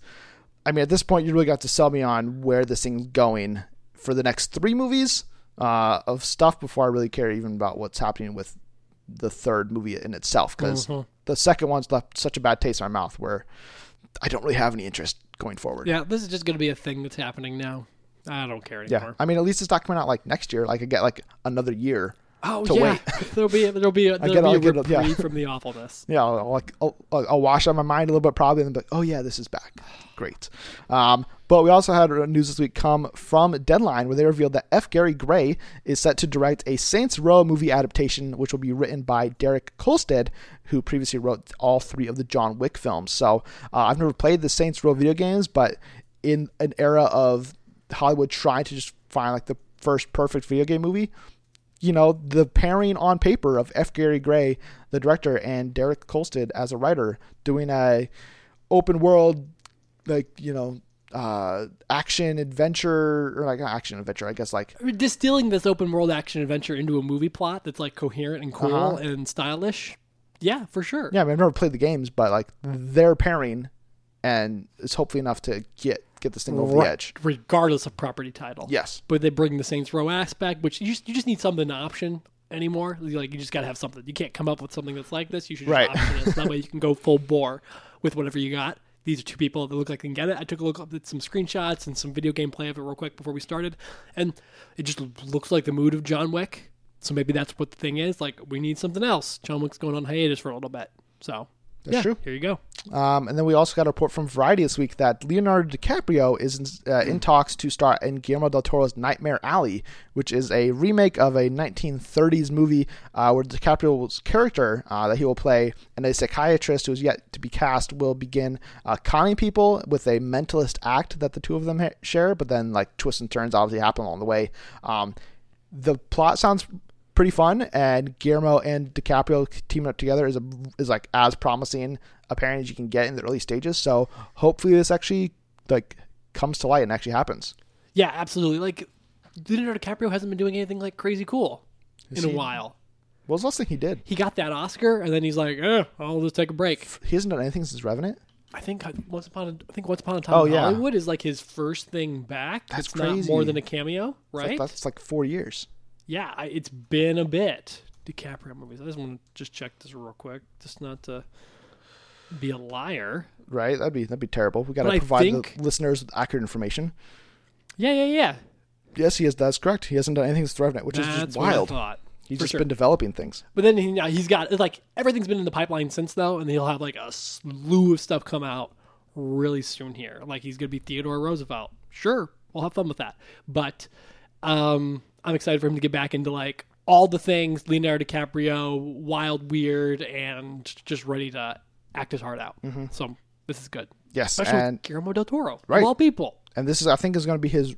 I 0.64 0.72
mean, 0.72 0.83
at 0.83 0.89
this 0.89 1.03
point, 1.03 1.27
you 1.27 1.35
really 1.35 1.45
got 1.45 1.61
to 1.62 1.68
sell 1.68 1.91
me 1.91 2.01
on 2.01 2.41
where 2.41 2.64
this 2.64 2.83
thing's 2.83 3.09
going 3.09 3.62
for 3.93 4.14
the 4.14 4.22
next 4.22 4.47
three 4.53 4.72
movies 4.72 5.25
uh, 5.59 6.01
of 6.07 6.25
stuff 6.25 6.59
before 6.59 6.85
I 6.85 6.89
really 6.89 7.09
care 7.09 7.31
even 7.31 7.55
about 7.55 7.79
what's 7.79 7.99
happening 7.99 8.35
with 8.35 8.57
the 9.09 9.31
third 9.31 9.70
movie 9.70 10.01
in 10.01 10.14
itself 10.14 10.57
because 10.57 10.89
the 11.27 11.37
second 11.37 11.68
one's 11.68 11.91
left 11.91 12.18
such 12.18 12.37
a 12.37 12.41
bad 12.41 12.61
taste 12.61 12.81
in 12.81 12.85
my 12.85 12.89
mouth 13.01 13.18
where 13.18 13.47
I 14.22 14.29
don't 14.29 14.43
really 14.43 14.55
have 14.55 14.75
any 14.75 14.87
interest 14.87 15.16
going 15.39 15.57
forward. 15.57 15.87
Yeah, 15.87 16.05
this 16.05 16.22
is 16.22 16.29
just 16.29 16.45
going 16.45 16.55
to 16.55 16.59
be 16.59 16.68
a 16.68 16.75
thing 16.75 17.03
that's 17.03 17.16
happening 17.16 17.59
now. 17.59 17.87
I 18.29 18.47
don't 18.47 18.64
care 18.64 18.83
anymore. 18.83 19.09
Yeah. 19.09 19.12
I 19.18 19.27
mean, 19.27 19.37
at 19.37 19.43
least 19.43 19.61
it's 19.61 19.70
not 19.70 19.85
coming 19.85 20.01
out 20.01 20.09
like 20.09 20.25
next 20.25 20.53
year. 20.53 20.66
Like 20.66 20.83
I 20.83 20.87
get 20.87 21.03
like 21.03 21.20
another 21.45 21.72
year. 21.72 22.14
Oh 22.43 22.64
to 22.66 22.75
yeah, 22.75 22.81
wait. 22.81 23.01
there'll 23.35 23.49
be 23.49 23.64
a, 23.64 23.72
there'll 23.72 23.93
be 23.93 24.09
a, 24.09 24.18
there'll 24.18 24.61
get- 24.61 24.62
be 24.62 24.68
a 24.68 24.72
reprieve 24.72 25.09
yeah. 25.09 25.14
from 25.14 25.35
the 25.35 25.47
awfulness. 25.47 26.05
Yeah, 26.09 26.25
I'll, 26.25 26.51
like 26.51 26.72
I'll, 26.81 26.97
I'll 27.11 27.27
I'll 27.31 27.41
wash 27.41 27.66
out 27.66 27.75
my 27.75 27.83
mind 27.83 28.11
a 28.11 28.12
little 28.12 28.20
bit 28.20 28.35
probably, 28.35 28.62
and 28.62 28.72
be 28.72 28.81
like, 28.81 28.89
oh 28.93 29.03
yeah, 29.03 29.22
this 29.22 29.39
is 29.39 29.49
back. 29.49 29.75
Great. 30.16 30.49
Um, 30.91 31.27
but 31.47 31.63
we 31.63 31.71
also 31.71 31.93
had 31.93 32.11
news 32.29 32.49
this 32.49 32.59
week 32.59 32.75
come 32.75 33.11
from 33.15 33.53
Deadline, 33.53 34.09
where 34.09 34.17
they 34.17 34.25
revealed 34.25 34.55
that 34.55 34.67
F. 34.73 34.89
Gary 34.89 35.15
Gray 35.15 35.59
is 35.85 36.01
set 36.01 36.17
to 36.19 36.27
direct 36.27 36.65
a 36.67 36.77
Saints 36.77 37.19
Row 37.19 37.45
movie 37.45 37.71
adaptation, 37.71 38.39
which 38.39 38.53
will 38.53 38.61
be 38.61 38.73
written 38.73 39.03
by 39.03 39.29
Derek 39.29 39.77
Kolstad, 39.77 40.29
who 40.65 40.81
previously 40.81 41.19
wrote 41.19 41.53
all 41.59 41.81
three 41.81 42.07
of 42.07 42.17
the 42.17 42.25
John 42.25 42.59
Wick 42.59 42.79
films. 42.79 43.13
So 43.13 43.45
uh, 43.73 43.87
I've 43.87 43.99
never 43.99 44.13
played 44.13 44.41
the 44.41 44.49
Saints 44.49 44.83
Row 44.83 44.95
video 44.95 45.13
games, 45.13 45.47
but 45.47 45.77
in 46.23 46.49
an 46.59 46.73
era 46.79 47.05
of 47.05 47.53
Hollywood 47.93 48.31
trying 48.31 48.65
to 48.65 48.75
just 48.75 48.95
find 49.09 49.33
like 49.33 49.47
the 49.47 49.57
first 49.77 50.13
perfect 50.13 50.47
video 50.47 50.65
game 50.65 50.81
movie, 50.81 51.11
you 51.81 51.93
know, 51.93 52.13
the 52.13 52.47
pairing 52.47 52.97
on 52.97 53.19
paper 53.19 53.59
of 53.59 53.71
F. 53.75 53.93
Gary 53.93 54.19
Gray, 54.19 54.57
the 54.91 54.99
director, 55.01 55.37
and 55.39 55.75
Derek 55.75 56.07
Kolstad 56.07 56.51
as 56.55 56.73
a 56.73 56.79
writer, 56.79 57.19
doing 57.45 57.69
a 57.69 58.09
open 58.71 58.99
world, 58.99 59.47
like 60.07 60.29
you 60.41 60.55
know, 60.55 60.81
uh, 61.15 61.67
action 61.89 62.39
adventure 62.39 63.39
or 63.41 63.45
like 63.47 63.61
action 63.61 63.99
adventure, 63.99 64.29
I 64.29 64.33
guess 64.33 64.53
like 64.53 64.75
I 64.81 64.85
mean, 64.85 64.97
distilling 64.97 65.49
this 65.49 65.65
open 65.65 65.91
world 65.93 66.11
action 66.11 66.43
adventure 66.43 66.75
into 66.75 66.99
a 66.99 67.03
movie 67.03 67.29
plot 67.29 67.65
that's 67.65 67.79
like 67.81 67.95
coherent 67.95 68.43
and 68.43 68.53
cool 68.53 68.75
Uh-huh. 68.75 68.97
and 68.97 69.27
stylish. 69.29 69.97
Yeah, 70.41 70.67
for 70.67 70.83
sure. 70.83 71.11
yeah. 71.12 71.21
I 71.23 71.25
mean, 71.25 71.33
I've 71.33 71.39
never 71.39 71.53
played 71.53 71.73
the 71.73 71.79
games, 71.79 72.11
but 72.11 72.31
like 72.31 72.49
their 72.62 73.15
pairing, 73.15 73.69
and 74.23 74.67
it's 74.79 74.95
hopefully 74.95 75.21
enough 75.21 75.41
to 75.43 75.65
get 75.81 76.05
get 76.21 76.33
this 76.33 76.45
thing 76.45 76.59
over 76.59 76.75
the 76.75 76.81
edge. 76.89 77.12
regardless 77.23 77.87
of 77.87 77.97
property 77.97 78.31
title. 78.33 78.67
Yes. 78.71 79.03
but 79.09 79.21
they 79.21 79.29
bring 79.31 79.57
the 79.59 79.65
Saints 79.65 79.93
Row 79.95 80.11
aspect, 80.11 80.62
which 80.62 80.81
you 80.81 80.87
just 80.89 81.09
you 81.09 81.15
just 81.15 81.27
need 81.27 81.41
something 81.41 81.69
to 81.69 81.75
option 81.75 82.23
anymore. 82.51 82.99
Like 83.01 83.33
you 83.33 83.39
just 83.39 83.53
got 83.53 83.61
to 83.61 83.67
have 83.67 83.79
something. 83.79 84.03
You 84.07 84.12
can't 84.15 84.35
come 84.35 84.49
up 84.49 84.61
with 84.61 84.73
something 84.73 84.95
that's 84.95 85.12
like 85.12 85.29
this. 85.31 85.49
You 85.49 85.57
should 85.57 85.67
just 85.67 85.73
Right. 85.75 85.89
option 85.89 86.17
it. 86.17 86.25
So 86.25 86.31
that 86.43 86.49
way 86.49 86.57
you 86.57 86.62
can 86.65 86.79
go 86.81 86.95
full 86.95 87.19
bore 87.19 87.62
with 88.03 88.17
whatever 88.17 88.39
you 88.39 88.51
got. 88.51 88.79
These 89.05 89.21
are 89.21 89.25
two 89.25 89.37
people 89.37 89.67
that 89.67 89.75
look 89.75 89.89
like 89.89 90.01
they 90.01 90.09
can 90.09 90.15
get 90.15 90.29
it. 90.29 90.37
I 90.39 90.45
took 90.45 90.61
a 90.61 90.65
look 90.65 90.81
at 90.81 91.07
some 91.07 91.21
screenshots 91.21 91.87
and 91.87 91.97
some 91.97 92.13
video 92.13 92.33
gameplay 92.33 92.71
of 92.71 92.79
it 92.79 92.83
real 92.83 92.95
quick 92.95 93.17
before 93.17 93.33
we 93.33 93.41
started, 93.41 93.77
and 94.17 94.33
it 94.77 94.85
just 94.85 95.01
looks 95.25 95.53
like 95.53 95.65
the 95.65 95.73
mood 95.73 95.95
of 95.95 96.03
John 96.03 96.33
Wick. 96.33 96.71
So 97.01 97.13
maybe 97.13 97.33
that's 97.35 97.59
what 97.59 97.71
the 97.71 97.77
thing 97.77 97.99
is. 97.99 98.21
Like 98.21 98.41
we 98.49 98.61
need 98.61 98.79
something 98.79 99.03
else. 99.03 99.39
John 99.39 99.61
Wick's 99.61 99.79
going 99.79 99.95
on 99.95 100.05
hiatus 100.05 100.39
for 100.39 100.51
a 100.51 100.55
little 100.55 100.71
bit. 100.71 100.91
So 101.21 101.49
That's 101.85 101.97
yeah, 101.97 102.03
true. 102.03 102.16
Here 102.24 102.32
you 102.32 102.41
go. 102.41 102.59
Um, 102.93 103.28
and 103.28 103.37
then 103.37 103.45
we 103.45 103.55
also 103.55 103.74
got 103.74 103.87
a 103.87 103.91
report 103.91 104.11
from 104.11 104.26
Variety 104.26 104.62
this 104.62 104.76
week 104.76 104.97
that 104.97 105.24
Leonardo 105.24 105.68
DiCaprio 105.68 106.41
is 106.41 106.59
in, 106.59 106.93
uh, 106.93 107.01
in 107.01 107.20
talks 107.20 107.57
to 107.57 107.70
star 107.70 107.99
in 108.03 108.16
Guillermo 108.16 108.49
del 108.49 108.62
Toro's 108.62 108.97
Nightmare 108.97 109.41
Alley, 109.43 109.85
which 110.12 110.32
is 110.32 110.51
a 110.51 110.70
remake 110.70 111.18
of 111.18 111.37
a 111.37 111.51
1930s 111.51 112.51
movie 112.51 112.87
uh, 113.14 113.32
where 113.32 113.45
DiCaprio's 113.45 114.20
character 114.20 114.85
uh, 114.89 115.09
that 115.09 115.18
he 115.18 115.24
will 115.24 115.35
play 115.35 115.72
and 115.97 116.05
a 116.05 116.12
psychiatrist 116.12 116.87
who 116.87 116.93
is 116.93 117.03
yet 117.03 117.32
to 117.32 117.41
be 117.41 117.49
cast 117.49 117.93
will 117.93 118.14
begin 118.14 118.59
uh, 118.85 118.97
conning 118.97 119.37
people 119.37 119.82
with 119.87 120.07
a 120.07 120.20
mentalist 120.20 120.78
act 120.82 121.20
that 121.20 121.32
the 121.35 121.41
two 121.41 121.57
of 121.57 121.64
them 121.64 121.80
ha- 121.80 121.91
share, 122.03 122.35
but 122.35 122.49
then 122.49 122.72
like 122.72 122.95
twists 122.97 123.20
and 123.20 123.30
turns 123.30 123.55
obviously 123.55 123.82
happen 123.82 124.05
along 124.05 124.18
the 124.18 124.26
way. 124.26 124.51
Um, 124.82 125.14
the 125.70 125.97
plot 125.97 126.39
sounds 126.39 126.66
pretty 127.15 127.31
fun, 127.31 127.62
and 127.73 128.19
Guillermo 128.19 128.59
and 128.59 128.93
DiCaprio 128.95 129.47
teaming 129.69 129.89
up 129.89 129.97
together 129.97 130.27
is 130.27 130.37
a, 130.37 130.43
is 130.79 130.89
like 130.89 131.09
as 131.15 131.35
promising 131.35 131.99
a 132.31 132.35
pairing 132.37 132.61
as 132.61 132.69
you 132.69 132.75
can 132.75 132.89
get 132.89 133.07
in 133.07 133.17
the 133.17 133.23
early 133.23 133.39
stages. 133.39 133.77
So 133.79 134.09
hopefully 134.35 134.75
this 134.75 134.91
actually 134.91 135.33
like 135.69 135.97
comes 136.33 136.59
to 136.59 136.67
light 136.67 136.83
and 136.83 136.93
actually 136.93 137.12
happens. 137.12 137.55
Yeah, 137.95 138.11
absolutely. 138.12 138.59
Like 138.59 138.89
Leonardo 139.49 139.79
DiCaprio 139.79 140.11
hasn't 140.11 140.31
been 140.31 140.39
doing 140.39 140.55
anything 140.57 140.79
like 140.81 140.97
crazy 140.97 141.25
cool 141.25 141.65
in 142.11 142.25
a 142.25 142.29
while. 142.29 142.77
What 143.27 143.35
was 143.37 143.41
the 143.43 143.47
last 143.47 143.57
thing 143.59 143.67
he 143.69 143.77
did? 143.77 144.01
He 144.05 144.15
got 144.15 144.37
that 144.37 144.53
Oscar, 144.53 145.01
and 145.01 145.11
then 145.11 145.23
he's 145.23 145.37
like, 145.37 145.59
eh, 145.59 145.85
"I'll 145.99 146.21
just 146.21 146.35
take 146.35 146.51
a 146.51 146.53
break." 146.55 146.87
He 147.05 147.17
hasn't 147.17 147.31
done 147.31 147.41
anything 147.41 147.65
since 147.65 147.83
Revenant. 147.83 148.19
I 148.53 148.61
think 148.61 148.85
once 149.09 149.27
upon 149.27 149.49
a, 149.49 149.51
I 149.69 149.73
think 149.73 149.89
once 149.89 150.01
upon 150.01 150.17
a 150.17 150.21
time 150.21 150.35
Oh, 150.37 150.45
in 150.45 150.53
yeah. 150.53 150.61
Hollywood 150.61 150.95
is 150.95 151.09
like 151.09 151.23
his 151.23 151.41
first 151.41 151.87
thing 151.89 152.21
back. 152.21 152.69
That's 152.69 152.89
it's 152.89 152.95
not 152.97 153.25
more 153.27 153.43
than 153.45 153.57
a 153.57 153.62
cameo, 153.62 154.09
It's 154.11 154.17
like- 154.35 154.47
right? 154.49 154.59
that's 154.59 154.85
like 154.85 154.99
four 155.01 155.25
years. 155.25 155.67
Yeah, 156.07 156.33
I, 156.37 156.47
it's 156.47 156.69
been 156.69 157.19
a 157.19 157.25
bit. 157.25 157.83
DiCaprio 158.07 158.55
movies. 158.55 158.83
I 158.83 158.85
just 158.85 158.99
want 158.99 159.19
to 159.19 159.19
just 159.35 159.53
check 159.53 159.79
this 159.79 159.95
real 159.95 160.15
quick, 160.19 160.43
just 160.61 160.81
not 160.81 161.03
to 161.05 161.25
be 162.39 162.51
a 162.51 162.59
liar. 162.59 163.27
Right? 163.49 163.79
That'd 163.79 163.95
be 163.95 164.05
that'd 164.05 164.21
be 164.21 164.27
terrible. 164.27 164.65
We 164.65 164.75
got 164.75 164.85
to 164.85 164.99
provide 164.99 165.23
think- 165.23 165.55
the 165.57 165.63
listeners 165.63 166.05
with 166.05 166.17
accurate 166.17 166.43
information. 166.43 166.93
Yeah, 167.77 167.93
yeah, 167.93 168.05
yeah. 168.05 168.37
Yes, 168.97 169.17
he 169.17 169.25
is. 169.25 169.35
That's 169.35 169.59
correct. 169.59 169.87
He 169.87 169.97
hasn't 169.97 170.15
done 170.17 170.27
anything 170.27 170.47
since 170.47 170.61
Revenant, 170.61 170.87
which 170.87 170.99
is 170.99 171.07
That's 171.07 171.25
just 171.25 171.37
what 171.37 171.49
I 171.49 171.57
wild. 171.57 171.69
thought. 171.71 172.01
He's 172.29 172.39
just 172.39 172.53
sure. 172.53 172.59
been 172.59 172.69
developing 172.69 173.13
things. 173.13 173.45
But 173.55 173.65
then 173.65 173.77
he, 173.77 173.93
now 173.93 174.07
he's 174.07 174.29
got 174.29 174.51
like 174.53 174.81
everything's 174.97 175.29
been 175.29 175.39
in 175.39 175.45
the 175.45 175.51
pipeline 175.51 175.91
since 175.91 176.15
though, 176.15 176.39
and 176.39 176.49
he'll 176.49 176.67
have 176.67 176.81
like 176.81 176.97
a 176.97 177.11
slew 177.13 177.93
of 177.95 178.01
stuff 178.01 178.25
come 178.25 178.43
out 178.43 178.73
really 179.15 179.63
soon 179.63 179.95
here. 179.95 180.21
Like 180.25 180.43
he's 180.43 180.57
gonna 180.57 180.69
be 180.69 180.79
Theodore 180.79 181.21
Roosevelt. 181.21 181.73
Sure, 181.91 182.31
we'll 182.53 182.63
have 182.65 182.73
fun 182.73 182.89
with 182.89 182.97
that. 182.99 183.17
But 183.47 183.89
um, 184.43 185.03
I'm 185.25 185.35
excited 185.35 185.61
for 185.61 185.66
him 185.66 185.75
to 185.75 185.81
get 185.81 185.93
back 185.93 186.14
into 186.14 186.31
like 186.31 186.66
all 186.87 187.09
the 187.09 187.18
things 187.18 187.66
Leonardo 187.68 188.05
DiCaprio, 188.05 188.79
wild, 188.79 189.51
weird, 189.51 190.03
and 190.03 190.70
just 190.85 191.07
ready 191.07 191.31
to 191.31 191.59
act 191.95 192.12
his 192.12 192.20
heart 192.20 192.39
out. 192.41 192.57
So 192.91 193.16
this 193.47 193.61
is 193.61 193.68
good. 193.68 193.89
Yes, 194.12 194.33
Especially 194.39 194.61
and 194.61 194.83
Guillermo 194.83 195.12
del 195.12 195.25
Toro, 195.25 195.61
Right. 195.66 195.79
of 195.79 195.85
all 195.85 195.95
people. 195.95 196.37
and 196.57 196.68
this 196.68 196.81
is 196.81 196.87
I 196.87 196.97
think 196.97 197.16
is 197.16 197.27
going 197.27 197.39
to 197.39 197.41
be 197.43 197.49
his 197.49 197.75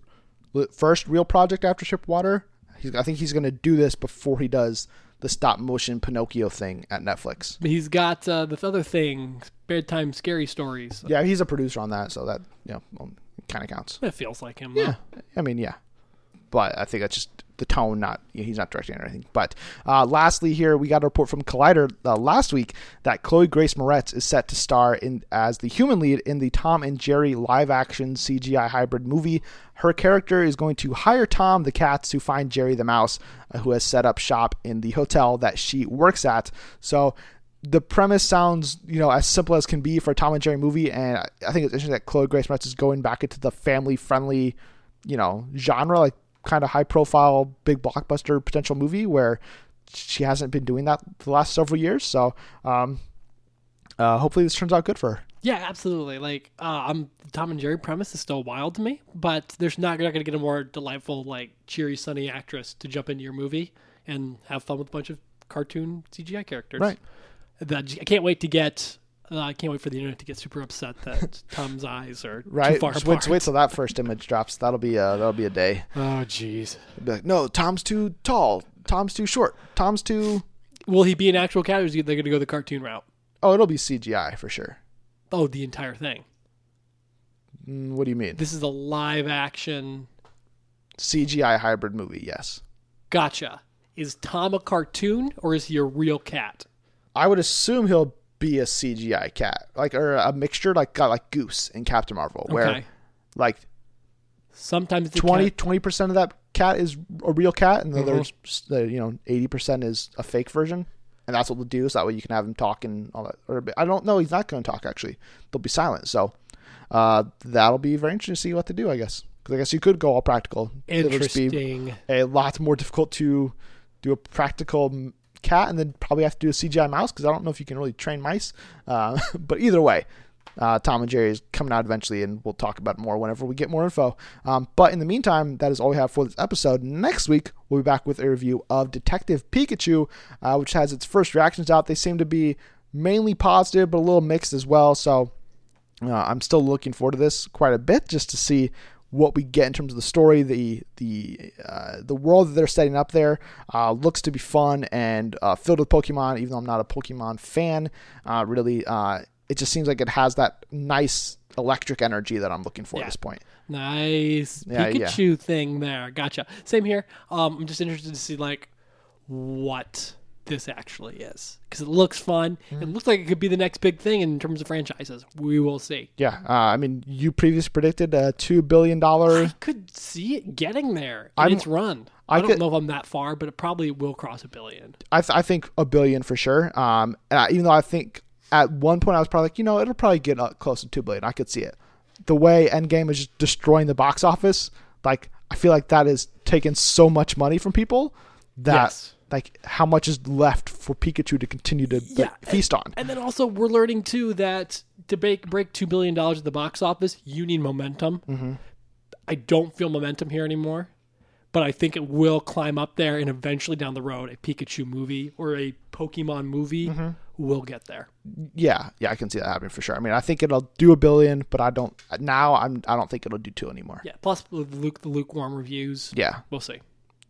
first 0.72 1.06
real 1.06 1.24
project 1.24 1.64
after 1.64 1.84
Shipwater. 1.84 2.42
He's, 2.78 2.94
I 2.94 3.02
think 3.02 3.18
he's 3.18 3.32
going 3.32 3.42
to 3.44 3.50
do 3.50 3.74
this 3.76 3.94
before 3.94 4.38
he 4.38 4.48
does 4.48 4.86
the 5.20 5.28
stop 5.30 5.58
motion 5.58 5.98
Pinocchio 5.98 6.50
thing 6.50 6.84
at 6.90 7.00
Netflix. 7.00 7.56
He's 7.64 7.88
got 7.88 8.28
uh, 8.28 8.44
this 8.44 8.62
other 8.62 8.82
thing, 8.82 9.42
bedtime 9.66 10.12
scary 10.12 10.44
stories. 10.46 11.02
Yeah, 11.06 11.22
he's 11.22 11.40
a 11.40 11.46
producer 11.46 11.80
on 11.80 11.88
that, 11.90 12.12
so 12.12 12.26
that 12.26 12.42
you 12.66 12.74
know 12.98 13.10
kind 13.48 13.64
of 13.64 13.70
counts. 13.70 13.98
It 14.02 14.12
feels 14.12 14.42
like 14.42 14.58
him. 14.58 14.74
Yeah, 14.76 14.96
I 15.36 15.40
mean, 15.40 15.56
yeah, 15.56 15.74
but 16.56 16.72
I 16.78 16.86
think 16.86 17.02
that's 17.02 17.14
just 17.14 17.44
the 17.58 17.66
tone. 17.66 18.00
Not 18.00 18.22
he's 18.32 18.56
not 18.56 18.70
directing 18.70 18.96
or 18.96 19.02
anything. 19.02 19.26
But 19.34 19.54
uh, 19.84 20.06
lastly, 20.06 20.54
here 20.54 20.74
we 20.78 20.88
got 20.88 21.02
a 21.02 21.06
report 21.06 21.28
from 21.28 21.42
Collider 21.42 21.92
uh, 22.02 22.16
last 22.16 22.50
week 22.50 22.72
that 23.02 23.22
Chloe 23.22 23.46
Grace 23.46 23.74
Moretz 23.74 24.16
is 24.16 24.24
set 24.24 24.48
to 24.48 24.56
star 24.56 24.94
in 24.94 25.22
as 25.30 25.58
the 25.58 25.68
human 25.68 26.00
lead 26.00 26.20
in 26.20 26.38
the 26.38 26.48
Tom 26.48 26.82
and 26.82 26.98
Jerry 26.98 27.34
live-action 27.34 28.14
CGI 28.14 28.70
hybrid 28.70 29.06
movie. 29.06 29.42
Her 29.74 29.92
character 29.92 30.42
is 30.42 30.56
going 30.56 30.76
to 30.76 30.94
hire 30.94 31.26
Tom 31.26 31.64
the 31.64 31.72
cat 31.72 32.04
to 32.04 32.20
find 32.20 32.50
Jerry 32.50 32.74
the 32.74 32.84
mouse, 32.84 33.18
uh, 33.52 33.58
who 33.58 33.72
has 33.72 33.84
set 33.84 34.06
up 34.06 34.16
shop 34.16 34.54
in 34.64 34.80
the 34.80 34.92
hotel 34.92 35.36
that 35.36 35.58
she 35.58 35.84
works 35.84 36.24
at. 36.24 36.50
So 36.80 37.14
the 37.62 37.82
premise 37.82 38.22
sounds, 38.22 38.78
you 38.86 38.98
know, 38.98 39.10
as 39.10 39.26
simple 39.26 39.56
as 39.56 39.66
can 39.66 39.82
be 39.82 39.98
for 39.98 40.12
a 40.12 40.14
Tom 40.14 40.32
and 40.32 40.42
Jerry 40.42 40.56
movie, 40.56 40.90
and 40.90 41.18
I- 41.18 41.52
think 41.52 41.66
it's 41.66 41.74
interesting 41.74 41.92
that 41.92 42.06
Chloe 42.06 42.26
Grace 42.26 42.46
Moretz 42.46 42.64
is 42.64 42.74
going 42.74 43.02
back 43.02 43.22
into 43.22 43.38
the 43.38 43.50
family-friendly, 43.50 44.56
you 45.04 45.16
know, 45.18 45.44
genre, 45.54 45.98
like 45.98 46.14
kind 46.46 46.64
of 46.64 46.70
high-profile, 46.70 47.52
big 47.64 47.82
blockbuster 47.82 48.42
potential 48.42 48.74
movie 48.74 49.04
where 49.04 49.38
she 49.92 50.24
hasn't 50.24 50.50
been 50.50 50.64
doing 50.64 50.84
that 50.86 51.00
the 51.18 51.30
last 51.30 51.52
several 51.52 51.78
years. 51.78 52.04
So, 52.04 52.34
um, 52.64 53.00
uh, 53.98 54.18
hopefully, 54.18 54.44
this 54.44 54.54
turns 54.54 54.72
out 54.72 54.84
good 54.84 54.98
for 54.98 55.16
her. 55.16 55.20
Yeah, 55.42 55.64
absolutely. 55.68 56.18
Like, 56.18 56.50
uh, 56.58 56.86
I'm 56.88 57.10
Tom 57.32 57.50
and 57.50 57.60
Jerry 57.60 57.78
premise 57.78 58.14
is 58.14 58.20
still 58.20 58.42
wild 58.42 58.74
to 58.76 58.80
me, 58.80 59.00
but 59.14 59.54
there's 59.58 59.78
not 59.78 59.98
you're 59.98 60.08
not 60.08 60.12
going 60.12 60.24
to 60.24 60.30
get 60.30 60.34
a 60.34 60.40
more 60.40 60.64
delightful, 60.64 61.22
like 61.24 61.50
cheery, 61.66 61.96
sunny 61.96 62.28
actress 62.30 62.74
to 62.74 62.88
jump 62.88 63.08
into 63.08 63.22
your 63.22 63.32
movie 63.32 63.72
and 64.06 64.38
have 64.46 64.64
fun 64.64 64.78
with 64.78 64.88
a 64.88 64.90
bunch 64.90 65.10
of 65.10 65.18
cartoon 65.48 66.04
CGI 66.10 66.44
characters. 66.46 66.80
Right. 66.80 66.98
That 67.60 67.96
I 68.00 68.04
can't 68.04 68.22
wait 68.22 68.40
to 68.40 68.48
get. 68.48 68.98
Uh, 69.30 69.40
I 69.40 69.52
can't 69.54 69.72
wait 69.72 69.80
for 69.80 69.90
the 69.90 69.98
internet 69.98 70.18
to 70.20 70.24
get 70.24 70.36
super 70.38 70.60
upset 70.62 71.00
that 71.02 71.42
Tom's 71.50 71.84
eyes 71.84 72.24
are 72.24 72.42
too 72.42 72.50
Right? 72.50 72.78
far 72.80 72.92
Just 72.92 73.06
wait, 73.06 73.14
apart. 73.16 73.28
wait 73.28 73.42
till 73.42 73.52
that 73.54 73.72
first 73.72 73.98
image 73.98 74.26
drops. 74.28 74.56
That'll 74.56 74.78
be 74.78 74.98
uh, 74.98 75.16
that'll 75.16 75.32
be 75.32 75.46
a 75.46 75.50
day. 75.50 75.84
Oh, 75.96 76.24
jeez. 76.26 76.76
Like, 77.04 77.24
no, 77.24 77.48
Tom's 77.48 77.82
too 77.82 78.14
tall. 78.22 78.62
Tom's 78.86 79.14
too 79.14 79.26
short. 79.26 79.56
Tom's 79.74 80.02
too. 80.02 80.42
Will 80.86 81.02
he 81.02 81.14
be 81.14 81.28
an 81.28 81.34
actual 81.34 81.64
cat, 81.64 81.80
or 81.82 81.84
is 81.84 81.92
he, 81.94 82.02
they're 82.02 82.14
going 82.14 82.24
to 82.24 82.30
go 82.30 82.38
the 82.38 82.46
cartoon 82.46 82.82
route? 82.82 83.02
Oh, 83.42 83.52
it'll 83.54 83.66
be 83.66 83.74
CGI 83.76 84.38
for 84.38 84.48
sure. 84.48 84.78
Oh, 85.32 85.48
the 85.48 85.64
entire 85.64 85.96
thing. 85.96 86.24
Mm, 87.68 87.92
what 87.94 88.04
do 88.04 88.10
you 88.10 88.16
mean? 88.16 88.36
This 88.36 88.52
is 88.52 88.62
a 88.62 88.68
live 88.68 89.26
action. 89.26 90.06
CGI 90.98 91.58
hybrid 91.58 91.94
movie? 91.94 92.22
Yes. 92.24 92.62
Gotcha. 93.10 93.60
Is 93.96 94.14
Tom 94.16 94.54
a 94.54 94.60
cartoon 94.60 95.32
or 95.38 95.54
is 95.54 95.64
he 95.66 95.76
a 95.76 95.82
real 95.82 96.18
cat? 96.18 96.66
I 97.14 97.26
would 97.26 97.38
assume 97.38 97.86
he'll 97.88 98.14
be 98.38 98.58
a 98.58 98.64
CGI 98.64 99.32
cat, 99.34 99.68
like 99.74 99.94
or 99.94 100.14
a 100.16 100.32
mixture, 100.32 100.74
like 100.74 100.92
got 100.94 101.08
like 101.10 101.30
Goose 101.30 101.68
in 101.70 101.84
Captain 101.84 102.14
Marvel, 102.16 102.46
where 102.50 102.68
Okay. 102.70 102.84
like 103.36 103.56
Sometimes 104.52 105.10
the 105.10 105.18
20 105.18 105.50
cat, 105.50 105.82
percent 105.82 106.10
of 106.10 106.14
that 106.14 106.32
cat 106.54 106.78
is 106.78 106.96
a 107.24 107.32
real 107.32 107.52
cat, 107.52 107.84
and 107.84 107.92
the 107.92 107.98
Mhm. 108.02 108.08
other 108.08 108.22
the 108.68 108.90
you 108.90 108.98
know 108.98 109.18
eighty 109.26 109.46
percent 109.46 109.84
is 109.84 110.10
a 110.16 110.22
fake 110.22 110.50
version, 110.50 110.86
and 111.26 111.36
that's 111.36 111.50
what 111.50 111.56
we'll 111.58 111.66
do. 111.66 111.88
So 111.88 111.98
that 111.98 112.06
way 112.06 112.14
you 112.14 112.22
can 112.22 112.34
have 112.34 112.46
him 112.46 112.54
talk 112.54 112.84
and 112.84 113.10
all 113.14 113.24
that. 113.24 113.36
Or 113.48 113.62
I 113.76 113.84
don't 113.84 114.04
know, 114.06 114.18
he's 114.18 114.30
not 114.30 114.48
going 114.48 114.62
to 114.62 114.70
talk 114.70 114.86
actually. 114.86 115.18
They'll 115.50 115.60
be 115.60 115.68
silent. 115.68 116.08
So 116.08 116.32
uh, 116.90 117.24
that'll 117.44 117.78
be 117.78 117.96
very 117.96 118.12
interesting 118.14 118.34
to 118.34 118.40
see 118.40 118.54
what 118.54 118.66
to 118.66 118.72
do. 118.72 118.90
I 118.90 118.96
guess 118.96 119.24
because 119.42 119.54
I 119.54 119.58
guess 119.58 119.72
you 119.74 119.80
could 119.80 119.98
go 119.98 120.14
all 120.14 120.22
practical. 120.22 120.70
It'll 120.88 121.10
just 121.18 121.34
be 121.34 121.44
interesting. 121.44 121.94
a 122.08 122.24
lot 122.24 122.58
more 122.58 122.76
difficult 122.76 123.10
to 123.12 123.52
do 124.02 124.12
a 124.12 124.16
practical 124.16 125.12
cat 125.46 125.68
and 125.68 125.78
then 125.78 125.94
probably 126.00 126.24
have 126.24 126.38
to 126.38 126.46
do 126.46 126.48
a 126.48 126.52
CGI 126.52 126.90
mouse 126.90 127.12
because 127.12 127.24
I 127.24 127.32
don't 127.32 127.44
know 127.44 127.50
if 127.50 127.60
you 127.60 127.66
can 127.66 127.78
really 127.78 127.92
train 127.92 128.20
mice. 128.20 128.52
Uh, 128.86 129.18
but 129.38 129.60
either 129.60 129.80
way, 129.80 130.04
uh, 130.58 130.78
Tom 130.78 131.02
and 131.02 131.10
Jerry 131.10 131.30
is 131.30 131.42
coming 131.52 131.72
out 131.72 131.84
eventually, 131.84 132.22
and 132.22 132.40
we'll 132.44 132.54
talk 132.54 132.78
about 132.78 132.98
more 132.98 133.18
whenever 133.18 133.44
we 133.44 133.54
get 133.54 133.70
more 133.70 133.84
info. 133.84 134.16
Um, 134.44 134.68
but 134.74 134.92
in 134.92 134.98
the 134.98 135.04
meantime, 135.04 135.58
that 135.58 135.70
is 135.70 135.80
all 135.80 135.90
we 135.90 135.96
have 135.96 136.10
for 136.10 136.24
this 136.24 136.34
episode. 136.38 136.82
Next 136.82 137.28
week, 137.28 137.52
we'll 137.68 137.80
be 137.80 137.84
back 137.84 138.06
with 138.06 138.18
a 138.18 138.28
review 138.28 138.64
of 138.70 138.90
Detective 138.90 139.50
Pikachu, 139.50 140.08
uh, 140.42 140.56
which 140.56 140.72
has 140.72 140.92
its 140.92 141.04
first 141.04 141.34
reactions 141.34 141.70
out. 141.70 141.86
They 141.86 141.94
seem 141.94 142.18
to 142.18 142.24
be 142.24 142.56
mainly 142.92 143.34
positive, 143.34 143.90
but 143.90 143.98
a 143.98 144.00
little 144.00 144.22
mixed 144.22 144.52
as 144.52 144.66
well. 144.66 144.94
So 144.94 145.30
uh, 146.02 146.12
I'm 146.12 146.40
still 146.40 146.64
looking 146.64 146.92
forward 146.92 147.12
to 147.12 147.18
this 147.18 147.46
quite 147.46 147.74
a 147.74 147.78
bit 147.78 148.08
just 148.08 148.30
to 148.30 148.36
see 148.36 148.70
what 149.16 149.34
we 149.34 149.42
get 149.42 149.66
in 149.66 149.72
terms 149.72 149.92
of 149.92 149.96
the 149.96 150.02
story. 150.02 150.42
The 150.42 150.82
the 150.96 151.52
uh, 151.64 151.96
the 152.02 152.14
world 152.14 152.48
that 152.48 152.52
they're 152.52 152.66
setting 152.66 152.96
up 152.96 153.12
there 153.12 153.38
uh, 153.74 153.92
looks 153.92 154.20
to 154.22 154.30
be 154.30 154.38
fun 154.38 154.84
and 154.92 155.36
uh, 155.42 155.54
filled 155.54 155.78
with 155.80 155.88
Pokemon. 155.88 156.36
Even 156.38 156.50
though 156.50 156.58
I'm 156.58 156.66
not 156.66 156.80
a 156.80 156.84
Pokemon 156.84 157.40
fan, 157.40 157.90
uh, 158.24 158.44
really, 158.46 158.84
uh, 158.86 159.20
it 159.48 159.56
just 159.56 159.72
seems 159.72 159.88
like 159.88 160.00
it 160.00 160.08
has 160.10 160.34
that 160.36 160.66
nice 160.70 161.38
electric 161.58 162.02
energy 162.02 162.38
that 162.38 162.52
I'm 162.52 162.62
looking 162.62 162.84
for 162.84 162.98
Yeah. 162.98 163.04
at 163.04 163.06
this 163.08 163.16
point. 163.16 163.42
Nice 163.68 164.64
Yeah, 164.66 164.88
yeah. 164.88 165.06
Pikachu 165.06 165.38
thing 165.38 165.80
there. 165.80 166.10
Gotcha. 166.10 166.46
Same 166.64 166.84
here. 166.84 167.06
Um, 167.30 167.56
I'm 167.58 167.66
just 167.66 167.80
interested 167.80 168.12
to 168.12 168.20
see 168.20 168.36
like 168.36 168.68
what 169.26 170.14
this 170.46 170.68
actually 170.68 171.16
is 171.16 171.58
because 171.68 171.80
it 171.82 171.88
looks 171.88 172.18
fun. 172.18 172.58
Mm-hmm. 172.70 172.82
It 172.82 172.88
looks 172.88 173.06
like 173.06 173.20
it 173.20 173.26
could 173.28 173.38
be 173.40 173.48
the 173.48 173.56
next 173.56 173.78
big 173.78 173.98
thing 173.98 174.20
in 174.22 174.38
terms 174.38 174.60
of 174.60 174.66
franchises. 174.66 175.24
We 175.36 175.60
will 175.60 175.78
see. 175.78 176.10
Yeah, 176.16 176.38
uh, 176.48 176.52
I 176.52 176.76
mean, 176.76 177.04
you 177.06 177.30
previously 177.32 177.70
predicted 177.70 178.14
a 178.14 178.32
two 178.32 178.62
billion 178.62 178.98
dollar. 179.00 179.44
I 179.44 179.48
could 179.60 179.94
see 179.96 180.36
it 180.36 180.56
getting 180.56 180.94
there 180.94 181.30
in 181.38 181.42
I'm- 181.44 181.52
its 181.52 181.66
run. 181.66 182.08
I, 182.28 182.38
I 182.38 182.40
don't 182.40 182.50
could- 182.50 182.58
know 182.58 182.68
if 182.68 182.74
I'm 182.74 182.86
that 182.88 183.06
far, 183.06 183.36
but 183.36 183.48
it 183.48 183.56
probably 183.56 183.90
will 183.92 184.14
cross 184.14 184.42
a 184.42 184.48
billion. 184.48 184.96
I, 185.12 185.20
th- 185.20 185.30
I 185.36 185.42
think 185.42 185.70
a 185.78 185.84
billion 185.84 186.22
for 186.24 186.34
sure. 186.34 186.76
Um, 186.78 187.16
and 187.30 187.38
I, 187.38 187.50
even 187.50 187.62
though 187.64 187.70
I 187.70 187.82
think 187.82 188.22
at 188.50 188.70
one 188.72 188.98
point 188.98 189.14
I 189.16 189.20
was 189.20 189.28
probably 189.28 189.44
like, 189.46 189.58
you 189.58 189.64
know, 189.64 189.78
it'll 189.78 189.94
probably 189.94 190.18
get 190.18 190.38
close 190.58 190.80
to 190.80 190.88
two 190.88 191.02
billion. 191.02 191.22
I 191.22 191.30
could 191.32 191.48
see 191.48 191.60
it. 191.62 191.76
The 192.26 192.34
way 192.34 192.68
Endgame 192.72 193.10
is 193.10 193.18
just 193.18 193.38
destroying 193.38 193.86
the 193.86 193.94
box 193.94 194.24
office, 194.24 194.70
like 195.04 195.30
I 195.50 195.54
feel 195.54 195.70
like 195.70 195.86
that 195.88 196.06
is 196.08 196.26
taking 196.44 196.74
so 196.74 197.08
much 197.10 197.36
money 197.36 197.58
from 197.58 197.70
people 197.72 198.12
that 198.56 198.74
Yes. 198.74 199.14
Like 199.32 199.58
how 199.64 199.84
much 199.86 200.06
is 200.08 200.26
left 200.28 200.68
for 200.68 200.94
Pikachu 200.94 201.38
to 201.40 201.46
continue 201.46 201.86
to 201.88 201.96
like, 201.96 202.18
Yeah, 202.18 202.30
feast 202.42 202.72
on. 202.72 202.94
And 202.96 203.08
then 203.08 203.18
also 203.18 203.46
we're 203.46 203.66
learning 203.68 204.02
too 204.04 204.34
that 204.34 204.82
to 205.08 205.16
break 205.16 205.48
break 205.48 205.72
two 205.72 205.86
billion 205.86 206.14
dollars 206.14 206.38
at 206.38 206.44
the 206.44 206.50
box 206.50 206.82
office, 206.82 207.20
you 207.24 207.44
need 207.46 207.58
momentum. 207.60 208.22
Mm-hmm. 208.28 208.52
I 209.28 209.34
don't 209.34 209.74
feel 209.76 209.88
momentum 209.88 210.30
here 210.30 210.44
anymore, 210.44 210.88
but 211.52 211.62
I 211.64 211.72
think 211.72 211.96
it 211.96 212.08
will 212.08 212.38
climb 212.40 212.78
up 212.78 212.94
there, 212.96 213.18
and 213.18 213.28
eventually 213.28 213.76
down 213.76 213.94
the 213.94 214.02
road, 214.02 214.30
a 214.30 214.36
Pikachu 214.36 214.86
movie 214.86 215.32
or 215.36 215.56
a 215.56 215.74
Pokemon 215.92 216.44
movie 216.46 216.88
Mm-hmm. 216.88 217.08
will 217.38 217.62
get 217.62 217.86
there. 217.86 218.08
Yeah, 218.54 218.90
yeah, 219.00 219.10
I 219.10 219.16
can 219.16 219.28
see 219.30 219.38
that 219.40 219.46
happening 219.48 219.70
for 219.70 219.82
sure. 219.82 219.96
I 219.96 219.98
mean, 219.98 220.12
I 220.12 220.20
think 220.20 220.42
it'll 220.44 220.70
do 220.78 220.92
a 220.92 220.96
billion, 220.96 221.44
but 221.50 221.60
I 221.60 221.70
don't 221.70 221.94
now. 222.20 222.54
I'm 222.54 222.82
I 222.86 222.94
don't 222.96 223.10
think 223.10 223.26
it'll 223.26 223.38
do 223.38 223.50
two 223.50 223.68
anymore. 223.70 224.00
Yeah. 224.04 224.12
Plus 224.22 224.42
the 224.42 224.56
Luke 224.56 225.00
the 225.02 225.08
lukewarm 225.08 225.54
reviews. 225.54 226.12
Yeah. 226.14 226.40
We'll 226.50 226.60
see. 226.60 226.80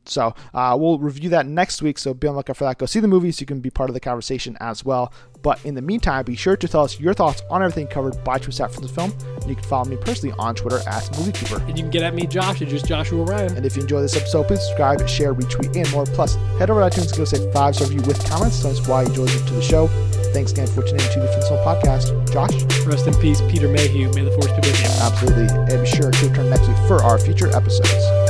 So 0.08 0.34
uh, 0.54 0.76
we'll 0.78 0.98
review 0.98 1.30
that 1.30 1.46
next 1.46 1.82
week. 1.82 1.98
So 1.98 2.14
be 2.14 2.28
on 2.28 2.34
the 2.34 2.38
lookout 2.38 2.56
for 2.56 2.64
that. 2.64 2.78
Go 2.78 2.86
see 2.86 3.00
the 3.00 3.08
movie 3.08 3.32
so 3.32 3.40
you 3.40 3.46
can 3.46 3.60
be 3.60 3.70
part 3.70 3.90
of 3.90 3.94
the 3.94 4.00
conversation 4.00 4.56
as 4.60 4.84
well. 4.84 5.12
But 5.42 5.64
in 5.64 5.74
the 5.74 5.82
meantime, 5.82 6.24
be 6.24 6.34
sure 6.34 6.56
to 6.56 6.66
tell 6.68 6.82
us 6.82 6.98
your 6.98 7.14
thoughts 7.14 7.42
on 7.50 7.62
everything 7.62 7.86
covered 7.86 8.22
by 8.24 8.38
Twist 8.38 8.60
Out 8.60 8.72
from 8.72 8.82
the 8.82 8.88
film. 8.88 9.12
And 9.40 9.48
you 9.48 9.54
can 9.54 9.64
follow 9.64 9.84
me 9.84 9.96
personally 9.96 10.34
on 10.38 10.54
Twitter 10.54 10.78
at 10.88 11.02
MovieKeeper. 11.14 11.66
And 11.68 11.76
you 11.76 11.84
can 11.84 11.90
get 11.90 12.02
at 12.02 12.14
me, 12.14 12.26
Josh, 12.26 12.62
at 12.62 12.68
just 12.68 12.86
Joshua 12.86 13.22
Ryan. 13.24 13.56
And 13.56 13.64
if 13.64 13.76
you 13.76 13.82
enjoy 13.82 14.00
this 14.00 14.16
episode, 14.16 14.48
please 14.48 14.62
subscribe, 14.64 15.06
share, 15.08 15.34
retweet, 15.34 15.76
and 15.76 15.90
more. 15.92 16.04
Plus, 16.04 16.34
head 16.58 16.70
over 16.70 16.80
to 16.80 16.86
iTunes 16.96 17.08
and 17.08 17.18
go 17.18 17.24
say 17.24 17.52
five 17.52 17.76
star 17.76 17.88
review 17.88 18.06
with 18.06 18.24
comments. 18.28 18.62
Tell 18.62 18.72
us 18.72 18.86
why 18.88 19.02
you 19.02 19.08
enjoyed 19.08 19.26
listening 19.30 19.46
to 19.46 19.54
the 19.54 19.62
show. 19.62 19.86
Thanks 20.32 20.52
again 20.52 20.66
for 20.66 20.82
tuning 20.82 21.06
in 21.06 21.12
to 21.12 21.20
the 21.20 21.46
Film 21.48 21.64
Podcast. 21.64 22.12
Josh, 22.32 22.84
Rest 22.84 23.06
in 23.06 23.14
peace, 23.14 23.40
Peter 23.42 23.68
Mayhew. 23.68 24.12
May 24.12 24.22
the 24.22 24.32
force 24.32 24.48
be 24.48 24.56
with 24.56 24.80
you. 24.80 24.88
absolutely. 25.02 25.46
And 25.72 25.82
be 25.82 25.86
sure 25.86 26.10
to 26.10 26.28
return 26.28 26.50
next 26.50 26.68
week 26.68 26.76
for 26.88 27.02
our 27.02 27.18
future 27.18 27.54
episodes. 27.56 28.25